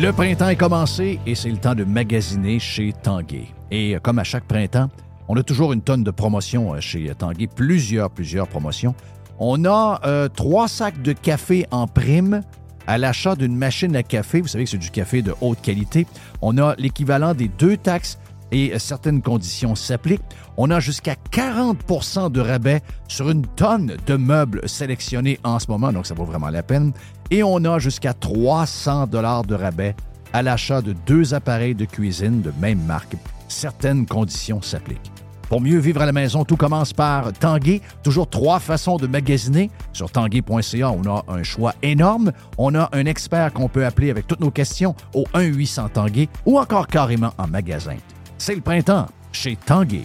Le 0.00 0.10
printemps 0.10 0.48
est 0.48 0.56
commencé 0.56 1.20
et 1.26 1.34
c'est 1.34 1.50
le 1.50 1.58
temps 1.58 1.74
de 1.74 1.84
magasiner 1.84 2.58
chez 2.58 2.94
Tanguay. 2.94 3.48
Et 3.70 3.94
euh, 3.94 3.98
comme 4.00 4.18
à 4.18 4.24
chaque 4.24 4.44
printemps, 4.44 4.88
on 5.28 5.36
a 5.36 5.42
toujours 5.42 5.72
une 5.74 5.82
tonne 5.82 6.02
de 6.02 6.10
promotions 6.10 6.74
euh, 6.74 6.80
chez 6.80 7.12
Tanguay, 7.14 7.46
plusieurs, 7.46 8.10
plusieurs 8.10 8.48
promotions. 8.48 8.94
On 9.38 9.64
a 9.66 10.00
euh, 10.04 10.28
trois 10.28 10.66
sacs 10.66 11.02
de 11.02 11.12
café 11.12 11.66
en 11.70 11.86
prime 11.86 12.40
à 12.86 12.96
l'achat 12.96 13.36
d'une 13.36 13.54
machine 13.54 13.94
à 13.94 14.02
café. 14.02 14.40
Vous 14.40 14.48
savez 14.48 14.64
que 14.64 14.70
c'est 14.70 14.78
du 14.78 14.90
café 14.90 15.20
de 15.20 15.34
haute 15.40 15.60
qualité. 15.60 16.06
On 16.40 16.56
a 16.58 16.74
l'équivalent 16.78 17.34
des 17.34 17.48
deux 17.48 17.76
taxes 17.76 18.18
et 18.52 18.72
euh, 18.72 18.78
certaines 18.78 19.22
conditions 19.22 19.74
s'appliquent. 19.74 20.22
On 20.56 20.70
a 20.70 20.78
jusqu'à 20.78 21.16
40% 21.32 22.30
de 22.30 22.40
rabais 22.40 22.82
sur 23.08 23.30
une 23.30 23.46
tonne 23.46 23.96
de 24.06 24.16
meubles 24.16 24.68
sélectionnés 24.68 25.40
en 25.42 25.58
ce 25.58 25.68
moment, 25.68 25.92
donc 25.92 26.06
ça 26.06 26.14
vaut 26.14 26.24
vraiment 26.24 26.50
la 26.50 26.62
peine. 26.62 26.92
Et 27.32 27.42
on 27.42 27.64
a 27.64 27.78
jusqu'à 27.78 28.12
300 28.12 29.06
dollars 29.06 29.44
de 29.44 29.54
rabais 29.54 29.96
à 30.34 30.42
l'achat 30.42 30.82
de 30.82 30.92
deux 30.92 31.32
appareils 31.32 31.74
de 31.74 31.86
cuisine 31.86 32.42
de 32.42 32.52
même 32.60 32.82
marque. 32.84 33.16
Certaines 33.48 34.04
conditions 34.04 34.60
s'appliquent. 34.60 35.10
Pour 35.48 35.62
mieux 35.62 35.78
vivre 35.78 36.02
à 36.02 36.06
la 36.06 36.12
maison, 36.12 36.44
tout 36.44 36.58
commence 36.58 36.92
par 36.92 37.32
Tanguay. 37.32 37.80
Toujours 38.02 38.28
trois 38.28 38.60
façons 38.60 38.98
de 38.98 39.06
magasiner. 39.06 39.70
Sur 39.94 40.10
tanguay.ca, 40.10 40.90
on 40.90 41.06
a 41.08 41.24
un 41.28 41.42
choix 41.42 41.74
énorme. 41.82 42.32
On 42.58 42.74
a 42.74 42.90
un 42.92 43.06
expert 43.06 43.54
qu'on 43.54 43.68
peut 43.68 43.86
appeler 43.86 44.10
avec 44.10 44.26
toutes 44.26 44.40
nos 44.40 44.50
questions 44.50 44.94
au 45.14 45.24
1-800 45.32 45.90
Tanguay 45.92 46.28
ou 46.44 46.58
encore 46.58 46.86
carrément 46.86 47.32
en 47.38 47.46
magasin. 47.46 47.96
C'est 48.36 48.54
le 48.54 48.60
printemps 48.60 49.06
chez 49.32 49.56
Tanguay. 49.56 50.04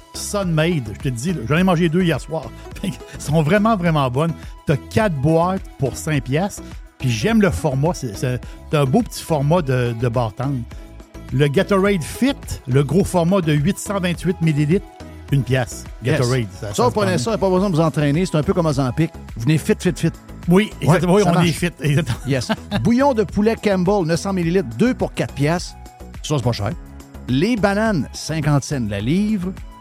Sunmade, 0.13 0.91
je 0.93 0.99
te 0.99 1.09
dis, 1.09 1.33
j'en 1.47 1.57
ai 1.57 1.63
mangé 1.63 1.89
deux 1.89 2.03
hier 2.03 2.19
soir. 2.19 2.45
Elles 2.83 2.91
sont 3.19 3.41
vraiment, 3.43 3.75
vraiment 3.77 4.09
bonnes. 4.09 4.33
T'as 4.65 4.77
4 4.77 5.15
boîtes 5.15 5.61
pour 5.79 5.95
5 5.95 6.23
piastres. 6.23 6.63
Puis 6.97 7.09
j'aime 7.09 7.41
le 7.41 7.49
format. 7.49 7.93
C'est 7.93 8.39
un 8.73 8.85
beau 8.85 9.01
petit 9.01 9.23
format 9.23 9.61
de, 9.61 9.93
de. 9.99 10.09
Le 11.33 11.47
Gatorade 11.47 12.03
Fit, 12.03 12.35
le 12.67 12.83
gros 12.83 13.03
format 13.05 13.41
de 13.41 13.53
828 13.53 14.37
ml, 14.41 14.81
une 15.31 15.43
pièce. 15.43 15.85
Yes. 16.03 16.19
Gatorade. 16.19 16.47
Ça, 16.59 16.73
se 16.73 16.81
vous 16.81 16.91
prenez 16.91 17.17
ça, 17.17 17.37
pas 17.37 17.49
besoin 17.49 17.69
de 17.69 17.75
vous 17.75 17.81
entraîner. 17.81 18.25
C'est 18.25 18.37
un 18.37 18.43
peu 18.43 18.53
comme 18.53 18.71
Zampic. 18.71 19.11
Vous 19.35 19.43
venez 19.43 19.57
fit, 19.57 19.73
fit, 19.79 19.93
fit. 19.95 20.11
Oui, 20.49 20.71
exactement. 20.81 21.13
Ouais, 21.13 21.21
oui, 21.21 21.23
ça 21.23 21.31
on 21.31 21.35
marche. 21.35 21.49
est 21.49 21.51
fit. 21.53 21.71
Exactement. 21.81 22.17
Yes. 22.27 22.51
Bouillon 22.83 23.13
de 23.13 23.23
poulet 23.23 23.55
Campbell, 23.55 24.05
900 24.05 24.33
ml, 24.33 24.63
2 24.77 24.93
pour 24.93 25.13
4 25.13 25.33
piastres. 25.33 25.75
Ça, 26.21 26.35
c'est 26.37 26.43
pas 26.43 26.51
cher. 26.51 26.71
Les 27.29 27.55
bananes, 27.55 28.09
50 28.13 28.63
cents 28.63 28.87
la 28.89 28.99
livre. 28.99 29.53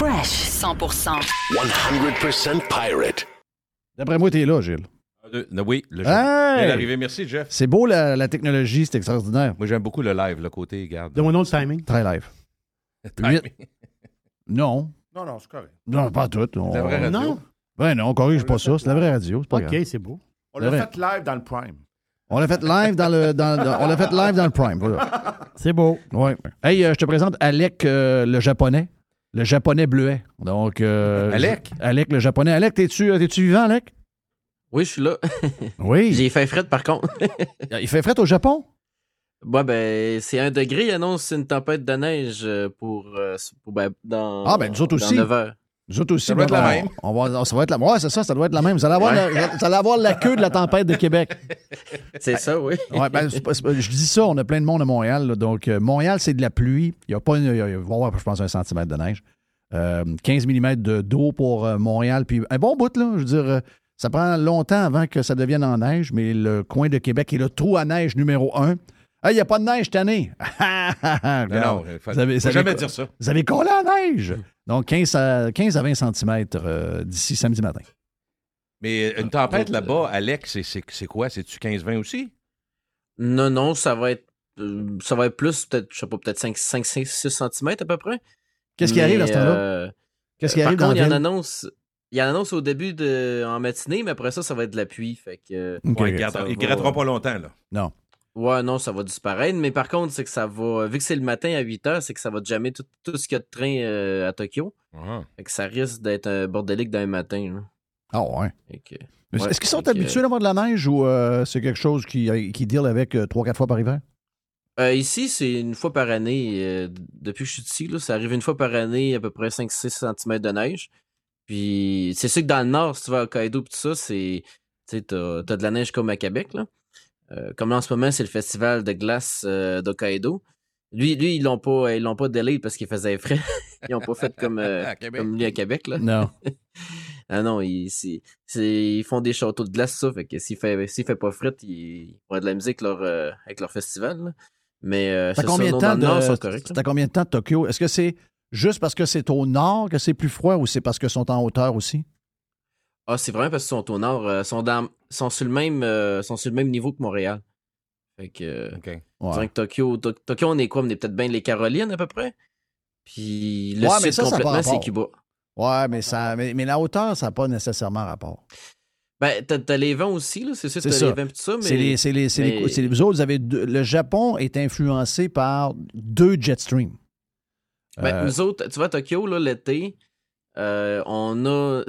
Fresh 0.00 0.48
100%. 0.48 1.20
100% 1.52 2.60
pirate. 2.70 3.26
D'après 3.98 4.16
moi, 4.16 4.30
t'es 4.30 4.46
là, 4.46 4.62
Gilles. 4.62 4.86
Euh, 5.34 5.44
oui, 5.66 5.84
le 5.90 6.06
Hey! 6.06 6.60
vient 6.60 6.68
d'arriver. 6.68 6.96
Merci, 6.96 7.28
Jeff. 7.28 7.48
C'est 7.50 7.66
beau, 7.66 7.84
la, 7.84 8.16
la 8.16 8.26
technologie, 8.26 8.86
c'est 8.86 8.96
extraordinaire. 8.96 9.54
Moi, 9.58 9.66
j'aime 9.66 9.82
beaucoup 9.82 10.00
le 10.00 10.14
live, 10.14 10.40
le 10.40 10.48
côté, 10.48 10.88
garde. 10.88 11.12
Donne-moi 11.12 11.32
nom 11.32 11.40
le 11.40 11.44
timing. 11.44 11.84
Très 11.84 12.02
live. 12.02 12.26
Timing. 13.14 13.40
Huit. 13.42 13.68
Non. 14.48 14.90
Non, 15.14 15.26
non, 15.26 15.38
c'est 15.38 15.48
correct. 15.50 15.74
Non, 15.86 16.10
pas 16.10 16.28
tout. 16.28 16.48
On... 16.56 16.72
C'est 16.72 16.78
la 16.78 16.84
vraie 16.84 16.96
radio. 17.04 17.10
Non. 17.20 17.38
Ben 17.76 17.94
non, 17.94 18.06
on 18.06 18.14
corrige 18.14 18.44
pas 18.46 18.56
ça. 18.56 18.78
C'est 18.78 18.86
la 18.86 18.94
vraie 18.94 19.10
radio. 19.10 19.42
C'est 19.42 19.50
pas 19.50 19.60
grave. 19.60 19.74
OK, 19.74 19.86
c'est 19.86 19.98
beau. 19.98 20.18
On 20.54 20.60
l'a 20.60 20.70
fait 20.70 20.96
live 20.96 21.24
dans 21.26 21.34
le 21.34 21.44
Prime. 21.44 21.76
On 22.30 22.38
l'a 22.38 22.48
fait 22.48 22.62
live 22.62 22.94
dans 22.94 23.08
le, 23.10 23.34
dans, 23.34 23.62
dans- 23.62 23.82
on 23.82 23.86
l'a 23.86 23.96
fait 23.98 24.10
live 24.12 24.34
dans 24.34 24.44
le 24.44 24.50
Prime. 24.50 24.78
Voilà. 24.78 25.36
C'est 25.56 25.74
beau. 25.74 25.98
Ouais. 26.12 26.38
Hey, 26.62 26.84
euh, 26.86 26.90
je 26.94 26.94
te 26.94 27.04
présente 27.04 27.36
Alec, 27.40 27.84
euh, 27.84 28.24
le 28.24 28.40
japonais. 28.40 28.88
Le 29.32 29.44
japonais 29.44 29.86
bleuet. 29.86 30.24
Donc, 30.40 30.80
euh, 30.80 31.30
Alec? 31.32 31.70
Alec, 31.80 32.12
le 32.12 32.18
japonais. 32.18 32.52
Alec, 32.52 32.74
t'es-tu, 32.74 33.12
euh, 33.12 33.18
vivant, 33.18 33.62
Alec? 33.62 33.94
Oui, 34.72 34.84
je 34.84 34.90
suis 34.90 35.02
là. 35.02 35.18
Oui. 35.78 36.12
J'ai 36.12 36.28
fait 36.30 36.46
fret 36.46 36.64
par 36.64 36.82
contre. 36.82 37.08
Il 37.80 37.88
fait 37.88 38.02
fret 38.02 38.18
au 38.18 38.26
Japon? 38.26 38.64
Ouais, 39.44 39.64
ben, 39.64 40.20
c'est 40.20 40.38
un 40.38 40.50
degré, 40.50 40.84
il 40.86 40.90
annonce 40.90 41.30
une 41.30 41.46
tempête 41.46 41.82
de 41.82 41.92
neige 41.94 42.42
euh, 42.44 42.68
pour, 42.78 43.06
euh, 43.16 43.36
pour 43.64 43.72
ben, 43.72 43.90
dans. 44.04 44.44
Ah, 44.44 44.58
ben, 44.58 44.70
nous 44.70 44.82
autres 44.82 44.98
dans 44.98 45.04
aussi. 45.04 45.14
9 45.14 45.32
heures. 45.32 45.54
Nous 45.90 46.00
autres 46.00 46.14
aussi. 46.14 46.26
Ça 46.26 46.34
doit 46.34 46.44
être 46.44 46.50
la 46.52 46.68
même. 46.68 46.86
On 47.02 47.12
va, 47.12 47.44
ça 47.44 47.56
va 47.56 47.64
être 47.64 47.70
la 47.70 47.78
Ouais, 47.78 47.98
c'est 47.98 48.08
ça, 48.10 48.22
ça 48.22 48.32
doit 48.34 48.46
être 48.46 48.54
la 48.54 48.62
même. 48.62 48.76
Vous 48.76 48.84
allez 48.84 48.94
avoir, 48.94 49.12
la, 49.12 49.28
vous 49.28 49.64
allez 49.64 49.74
avoir 49.74 49.98
la 49.98 50.14
queue 50.14 50.36
de 50.36 50.40
la 50.40 50.48
tempête 50.50 50.86
de 50.86 50.94
Québec. 50.94 51.36
C'est 52.20 52.38
ça, 52.38 52.58
oui. 52.60 52.74
Ouais, 52.92 53.08
ben, 53.10 53.28
je 53.28 53.88
dis 53.90 54.06
ça, 54.06 54.24
on 54.24 54.36
a 54.38 54.44
plein 54.44 54.60
de 54.60 54.66
monde 54.66 54.82
à 54.82 54.84
Montréal. 54.84 55.26
là. 55.26 55.34
donc, 55.34 55.66
euh, 55.68 55.80
Montréal, 55.80 56.18
c'est 56.20 56.34
de 56.34 56.40
la 56.42 56.50
pluie. 56.50 56.94
Il 57.08 57.12
y 57.12 57.14
a 57.14 57.20
pas 57.20 57.36
une- 57.38 57.44
il 57.44 57.56
y 57.56 57.60
a- 57.60 57.68
il 57.68 57.76
va 57.76 57.80
y 57.80 57.92
avoir, 57.94 58.16
je 58.18 58.22
pense, 58.22 58.40
un 58.40 58.48
centimètre 58.48 58.88
de 58.88 58.96
neige. 59.02 59.22
Euh, 59.74 60.04
15 60.22 60.46
mm 60.46 60.76
de- 60.76 61.00
d'eau 61.00 61.32
pour 61.32 61.66
euh, 61.66 61.78
Montréal. 61.78 62.24
Puis 62.24 62.42
un 62.50 62.58
bon 62.58 62.76
bout, 62.76 62.96
là. 62.96 63.10
Je 63.14 63.18
veux 63.18 63.24
dire, 63.24 63.44
euh, 63.44 63.60
ça 63.96 64.10
prend 64.10 64.36
longtemps 64.36 64.82
avant 64.84 65.06
que 65.06 65.22
ça 65.22 65.34
devienne 65.34 65.64
en 65.64 65.78
neige, 65.78 66.12
mais 66.12 66.34
le 66.34 66.62
coin 66.62 66.88
de 66.88 66.98
Québec 66.98 67.32
est 67.32 67.38
le 67.38 67.48
trou 67.50 67.76
à 67.76 67.84
neige 67.84 68.16
numéro 68.16 68.56
un. 68.56 68.74
Ah, 69.22 69.32
il 69.32 69.34
n'y 69.34 69.40
a 69.40 69.44
pas 69.44 69.58
de 69.58 69.64
neige 69.64 69.86
cette 69.86 69.96
année. 69.96 70.32
Non, 71.02 71.46
non, 71.48 71.84
faut, 72.00 72.12
Vous 72.12 72.18
avez- 72.18 72.40
faut 72.40 72.46
avez 72.48 72.52
jamais 72.54 72.74
dire 72.74 72.90
ça. 72.90 73.08
Vous 73.18 73.28
avez 73.28 73.44
collé 73.44 73.68
la 73.70 73.82
neige. 73.82 74.34
Donc, 74.66 74.86
15 74.86 75.14
à, 75.14 75.52
15 75.52 75.76
à 75.76 75.82
20 75.82 75.94
cm 75.94 76.46
d'ici 77.04 77.36
samedi 77.36 77.60
matin. 77.62 77.80
Mais 78.82 79.10
une 79.20 79.28
tempête 79.30 79.68
là-bas, 79.68 80.08
Alex, 80.10 80.58
c'est- 80.62 81.06
quoi? 81.06 81.28
C'est-tu 81.28 81.58
15-20 81.58 81.98
aussi? 81.98 82.30
Non, 83.18 83.50
non, 83.50 83.74
ça 83.74 83.94
va 83.94 84.12
être. 84.12 84.24
euh, 84.58 84.98
ça 85.02 85.14
va 85.14 85.26
être 85.26 85.36
plus, 85.36 85.66
peut-être, 85.66 85.88
je 85.92 85.98
sais 85.98 86.06
pas, 86.06 86.16
peut-être 86.18 86.38
5, 86.38 86.56
5, 86.56 86.84
6 86.86 87.06
cm 87.28 87.68
à 87.68 87.84
peu 87.84 87.96
près. 87.98 88.20
Qu'est-ce 88.76 88.92
qui 88.94 89.00
arrive 89.00 89.20
à 89.20 89.26
ce 89.26 89.32
temps-là? 89.34 89.54
euh, 89.56 89.90
Qu'est-ce 90.38 90.54
qui 90.54 90.60
par 90.60 90.68
arrive 90.68 90.78
dans 90.78 90.88
contre, 90.88 90.96
il 91.00 91.02
y 91.02 91.06
en 91.06 91.10
annonce. 91.12 91.70
Il 92.12 92.18
y 92.18 92.22
en 92.22 92.26
annonce 92.28 92.52
au 92.54 92.60
début 92.62 92.92
de, 92.94 93.44
en 93.46 93.60
matinée, 93.60 94.02
mais 94.02 94.10
après 94.12 94.30
ça, 94.32 94.42
ça 94.42 94.54
va 94.54 94.64
être 94.64 94.70
de 94.70 94.76
la 94.78 94.86
pluie. 94.86 95.14
Fait 95.14 95.36
que. 95.48 95.78
Ouais, 95.84 96.10
ils 96.12 96.18
va. 96.26 96.54
gratteront 96.54 96.92
pas 96.92 97.04
longtemps, 97.04 97.38
là. 97.38 97.50
Non. 97.70 97.92
Ouais, 98.40 98.62
non, 98.62 98.78
ça 98.78 98.92
va 98.92 99.02
disparaître. 99.02 99.58
Mais 99.58 99.70
par 99.70 99.88
contre, 99.88 100.12
c'est 100.12 100.24
que 100.24 100.30
ça 100.30 100.46
va. 100.46 100.86
Vu 100.86 100.98
que 100.98 101.04
c'est 101.04 101.16
le 101.16 101.22
matin 101.22 101.52
à 101.54 101.60
8 101.60 101.86
heures, 101.86 102.02
c'est 102.02 102.14
que 102.14 102.20
ça 102.20 102.30
va 102.30 102.40
jamais 102.42 102.72
tout, 102.72 102.84
tout 103.02 103.16
ce 103.16 103.28
qu'il 103.28 103.36
y 103.36 103.40
a 103.40 103.40
de 103.40 103.48
train 103.50 103.76
euh, 103.80 104.28
à 104.28 104.32
Tokyo. 104.32 104.74
Ah. 104.94 105.22
Fait 105.36 105.44
que 105.44 105.50
ça 105.50 105.64
risque 105.66 106.00
d'être 106.00 106.26
un 106.26 106.46
bordélique 106.48 106.90
d'un 106.90 107.06
matin. 107.06 107.52
là. 107.54 107.60
Ah 108.12 108.22
ouais. 108.22 108.52
Que- 108.84 108.94
Est-ce 109.48 109.60
qu'ils 109.60 109.68
sont 109.68 109.86
habitués 109.88 110.22
d'avoir 110.22 110.40
de 110.40 110.44
la 110.44 110.54
neige 110.54 110.86
ou 110.88 111.04
euh, 111.04 111.44
c'est 111.44 111.60
quelque 111.60 111.78
chose 111.78 112.06
qui, 112.06 112.28
qui 112.52 112.66
deal 112.66 112.86
avec 112.86 113.14
euh, 113.14 113.26
trois, 113.26 113.44
quatre 113.44 113.56
fois 113.58 113.66
par 113.66 113.78
hiver? 113.78 114.00
Euh, 114.78 114.94
ici, 114.94 115.28
c'est 115.28 115.60
une 115.60 115.74
fois 115.74 115.92
par 115.92 116.08
année. 116.08 116.64
euh, 116.64 116.88
depuis 117.20 117.44
que 117.44 117.48
je 117.50 117.54
suis 117.54 117.62
ici, 117.62 117.86
là, 117.88 117.98
ça 117.98 118.14
arrive 118.14 118.32
une 118.32 118.40
fois 118.42 118.56
par 118.56 118.74
année, 118.74 119.14
à 119.14 119.20
peu 119.20 119.30
près 119.30 119.48
5-6 119.48 119.90
cm 120.16 120.38
de 120.38 120.50
neige. 120.50 120.90
Puis 121.46 122.14
c'est 122.16 122.28
sûr 122.28 122.42
que 122.42 122.46
dans 122.46 122.60
le 122.64 122.70
nord, 122.70 122.96
si 122.96 123.04
tu 123.04 123.10
vas 123.10 123.20
à 123.20 123.22
Hokkaido 123.24 123.62
pis 123.62 123.70
tout 123.70 123.76
ça, 123.76 123.94
c'est. 123.94 124.42
Tu 124.88 124.96
sais, 124.96 125.02
t'as 125.02 125.42
t'as 125.42 125.56
de 125.56 125.62
la 125.62 125.70
neige 125.70 125.92
comme 125.92 126.08
à 126.10 126.16
Québec, 126.16 126.54
là. 126.54 126.66
Euh, 127.32 127.52
comme 127.56 127.70
là, 127.70 127.76
en 127.76 127.80
ce 127.80 127.92
moment, 127.92 128.10
c'est 128.10 128.22
le 128.22 128.28
festival 128.28 128.84
de 128.84 128.92
glace 128.92 129.44
euh, 129.46 129.82
d'Hokkaido. 129.82 130.42
Lui, 130.92 131.14
lui, 131.14 131.36
ils 131.36 131.42
l'ont 131.42 131.58
pas, 131.58 131.94
ils 131.94 132.02
l'ont 132.02 132.16
pas 132.16 132.28
délai 132.28 132.58
parce 132.58 132.76
qu'il 132.76 132.88
faisait 132.88 133.18
frais. 133.18 133.38
ils 133.88 133.94
ont 133.94 134.00
pas 134.00 134.14
fait 134.14 134.34
comme, 134.34 134.58
euh, 134.58 134.84
comme 135.12 135.36
lui 135.36 135.44
à 135.44 135.52
Québec, 135.52 135.86
là. 135.86 135.98
Non. 135.98 136.30
Ah 137.32 137.42
non, 137.42 137.60
ils, 137.60 137.88
ils 138.56 139.04
font 139.04 139.20
des 139.20 139.32
châteaux 139.32 139.62
de 139.62 139.70
glace, 139.70 139.92
ça. 139.92 140.12
Fait 140.12 140.24
que 140.24 140.40
s'il 140.40 140.56
fait, 140.56 140.88
s'il 140.88 141.04
fait 141.04 141.14
pas 141.14 141.30
fret, 141.30 141.54
ils, 141.62 141.68
ils 141.70 142.18
vont 142.28 142.34
avoir 142.34 142.40
de 142.40 142.46
la 142.46 142.54
musique 142.54 142.82
avec 142.82 142.98
leur, 142.98 143.02
euh, 143.02 143.30
avec 143.46 143.60
leur 143.60 143.70
festival. 143.70 144.18
là. 144.18 144.32
Mais 144.82 145.10
euh, 145.10 145.32
c'est 145.34 145.46
combien 145.46 145.70
ça, 145.70 145.76
de 145.76 145.80
temps 145.80 145.96
de, 145.96 146.82
combien 146.82 147.06
de 147.06 147.12
temps 147.12 147.22
de 147.22 147.28
Tokyo? 147.28 147.68
Est-ce 147.68 147.78
que 147.78 147.86
c'est 147.86 148.16
juste 148.50 148.80
parce 148.80 148.96
que 148.96 149.06
c'est 149.06 149.30
au 149.30 149.46
nord 149.46 149.88
que 149.88 149.98
c'est 149.98 150.14
plus 150.14 150.28
froid 150.28 150.56
ou 150.56 150.66
c'est 150.66 150.80
parce 150.80 150.98
qu'ils 150.98 151.08
sont 151.10 151.30
en 151.30 151.40
hauteur 151.40 151.76
aussi? 151.76 152.04
Ah, 153.12 153.18
c'est 153.18 153.32
vraiment 153.32 153.50
parce 153.50 153.64
qu'ils 153.64 153.68
sont 153.70 153.90
au 153.90 153.98
nord. 153.98 154.26
euh, 154.28 154.42
sont, 154.44 154.62
dans, 154.62 154.88
sont, 155.10 155.30
sur 155.30 155.44
le 155.44 155.50
même, 155.50 155.82
euh, 155.82 156.22
sont 156.22 156.36
sur 156.36 156.50
le 156.50 156.54
même 156.54 156.70
niveau 156.70 156.92
que 156.92 157.02
Montréal. 157.02 157.42
Fait 158.18 158.28
que, 158.28 158.44
euh, 158.44 158.70
OK. 158.76 158.86
je 158.86 159.26
Ouais. 159.26 159.32
dirais 159.32 159.48
que 159.48 159.52
Tokyo, 159.54 159.96
To- 159.96 160.12
Tokyo, 160.12 160.46
on 160.48 160.58
est 160.58 160.68
quoi? 160.68 160.82
On 160.82 160.88
est 160.88 160.96
peut-être 160.96 161.16
bien 161.16 161.28
les 161.28 161.42
Carolines 161.42 161.90
à 161.90 161.96
peu 161.96 162.06
près? 162.06 162.34
Puis 163.04 163.74
le 163.74 163.88
Ouais, 163.88 163.94
mais 164.02 164.12
sud 164.12 164.12
ça 164.12 164.22
pas 164.24 164.30
complètement, 164.30 164.62
c'est. 164.62 164.80
Cuba. 164.80 165.06
Ouais, 165.56 165.88
mais, 165.88 166.02
ça, 166.02 166.36
mais, 166.36 166.54
mais 166.54 166.64
la 166.64 166.78
hauteur, 166.78 167.16
ça 167.16 167.26
n'a 167.26 167.32
pas 167.32 167.48
nécessairement 167.48 168.04
rapport. 168.04 168.44
Ben, 169.20 169.44
t'as, 169.44 169.76
les 169.76 169.94
vents 169.94 170.12
aussi, 170.12 170.44
là. 170.44 170.52
C'est 170.54 170.68
sûr 170.68 170.80
t'as 170.80 170.88
les 170.90 171.12
vents 171.12 171.24
et 171.24 171.28
tout 171.28 171.32
ça, 171.34 171.56
mais. 171.56 171.62
C'est 171.62 171.76
les, 171.76 171.96
c'est 171.96 172.12
les, 172.12 172.28
c'est 172.28 172.42
les- 172.44 172.60
mais- 172.62 172.66
les- 172.68 172.88
vous 172.88 173.02
autres, 173.02 173.16
vous 173.16 173.20
avez 173.20 173.38
deux- 173.38 173.66
le 173.66 173.82
Japon 173.82 174.38
est 174.38 174.56
influencé 174.56 175.28
par 175.28 175.74
deux 175.94 176.36
jet 176.40 176.58
streams. 176.60 176.96
Ben, 177.98 178.14
Euh, 178.14 178.24
nous 178.24 178.40
autres, 178.40 178.68
tu 178.68 178.78
vois, 178.78 178.88
Tokyo, 178.88 179.26
là, 179.26 179.38
l'été, 179.38 179.96
euh, 180.60 181.02
on 181.06 181.44
a. 181.46 181.82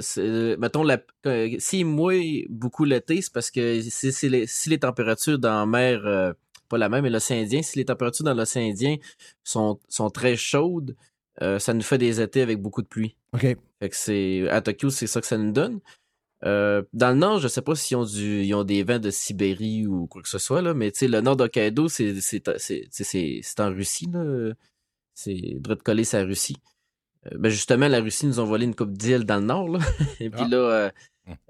Mettons, 0.58 0.82
la, 0.82 0.98
euh, 1.26 1.54
s'il 1.58 1.86
mouille 1.86 2.46
beaucoup 2.48 2.84
l'été, 2.84 3.22
c'est 3.22 3.32
parce 3.32 3.50
que 3.50 3.80
si, 3.82 4.12
si 4.12 4.28
les, 4.28 4.46
si 4.46 4.70
les 4.70 4.78
températures 4.78 5.38
dans 5.38 5.60
la 5.60 5.66
mer, 5.66 6.06
euh, 6.06 6.32
pas 6.68 6.78
la 6.78 6.88
mer, 6.88 7.02
mais 7.02 7.10
l'océan 7.10 7.38
Indien, 7.42 7.62
si 7.62 7.78
les 7.78 7.84
températures 7.84 8.24
dans 8.24 8.34
l'océan 8.34 8.62
Indien 8.68 8.96
sont, 9.44 9.78
sont 9.88 10.10
très 10.10 10.36
chaudes, 10.36 10.96
euh, 11.42 11.58
ça 11.58 11.74
nous 11.74 11.82
fait 11.82 11.98
des 11.98 12.20
étés 12.20 12.42
avec 12.42 12.60
beaucoup 12.60 12.82
de 12.82 12.88
pluie. 12.88 13.16
OK. 13.34 13.42
Fait 13.42 13.88
que 13.88 13.96
c'est. 13.96 14.48
À 14.48 14.60
Tokyo, 14.60 14.90
c'est 14.90 15.06
ça 15.06 15.20
que 15.20 15.26
ça 15.26 15.38
nous 15.38 15.52
donne. 15.52 15.80
Dans 16.44 17.10
le 17.10 17.14
nord, 17.14 17.38
je 17.38 17.46
sais 17.48 17.62
pas 17.62 17.74
s'ils 17.76 17.96
ont 17.96 18.04
du. 18.04 18.42
Ils 18.42 18.54
ont 18.54 18.64
des 18.64 18.82
vents 18.82 18.98
de 18.98 19.10
Sibérie 19.10 19.86
ou 19.86 20.06
quoi 20.08 20.22
que 20.22 20.28
ce 20.28 20.38
soit, 20.38 20.60
là, 20.62 20.74
mais 20.74 20.90
le 21.00 21.20
nord 21.20 21.36
d'Hokkaido, 21.36 21.88
c'est, 21.88 22.20
c'est, 22.20 22.42
c'est, 22.58 22.88
c'est, 22.90 23.04
c'est- 23.04 23.40
c'est 23.42 23.60
en 23.60 23.70
Russie, 23.70 24.08
là. 24.12 24.52
C'est 25.14 25.36
droit 25.60 25.76
de 25.76 25.82
coller 25.82 26.04
sa 26.04 26.22
Russie. 26.24 26.56
Euh, 27.26 27.36
ben 27.38 27.48
justement, 27.50 27.88
la 27.88 28.00
Russie 28.00 28.26
nous 28.26 28.40
a 28.40 28.44
volé 28.44 28.64
une 28.64 28.74
coupe 28.74 28.92
d'îles 28.92 29.24
dans 29.24 29.36
le 29.36 29.44
nord, 29.44 29.68
là. 29.68 29.78
Et 30.20 30.28
puis 30.30 30.42
Ah. 30.44 30.48
là, 30.50 30.56
euh, 30.56 30.90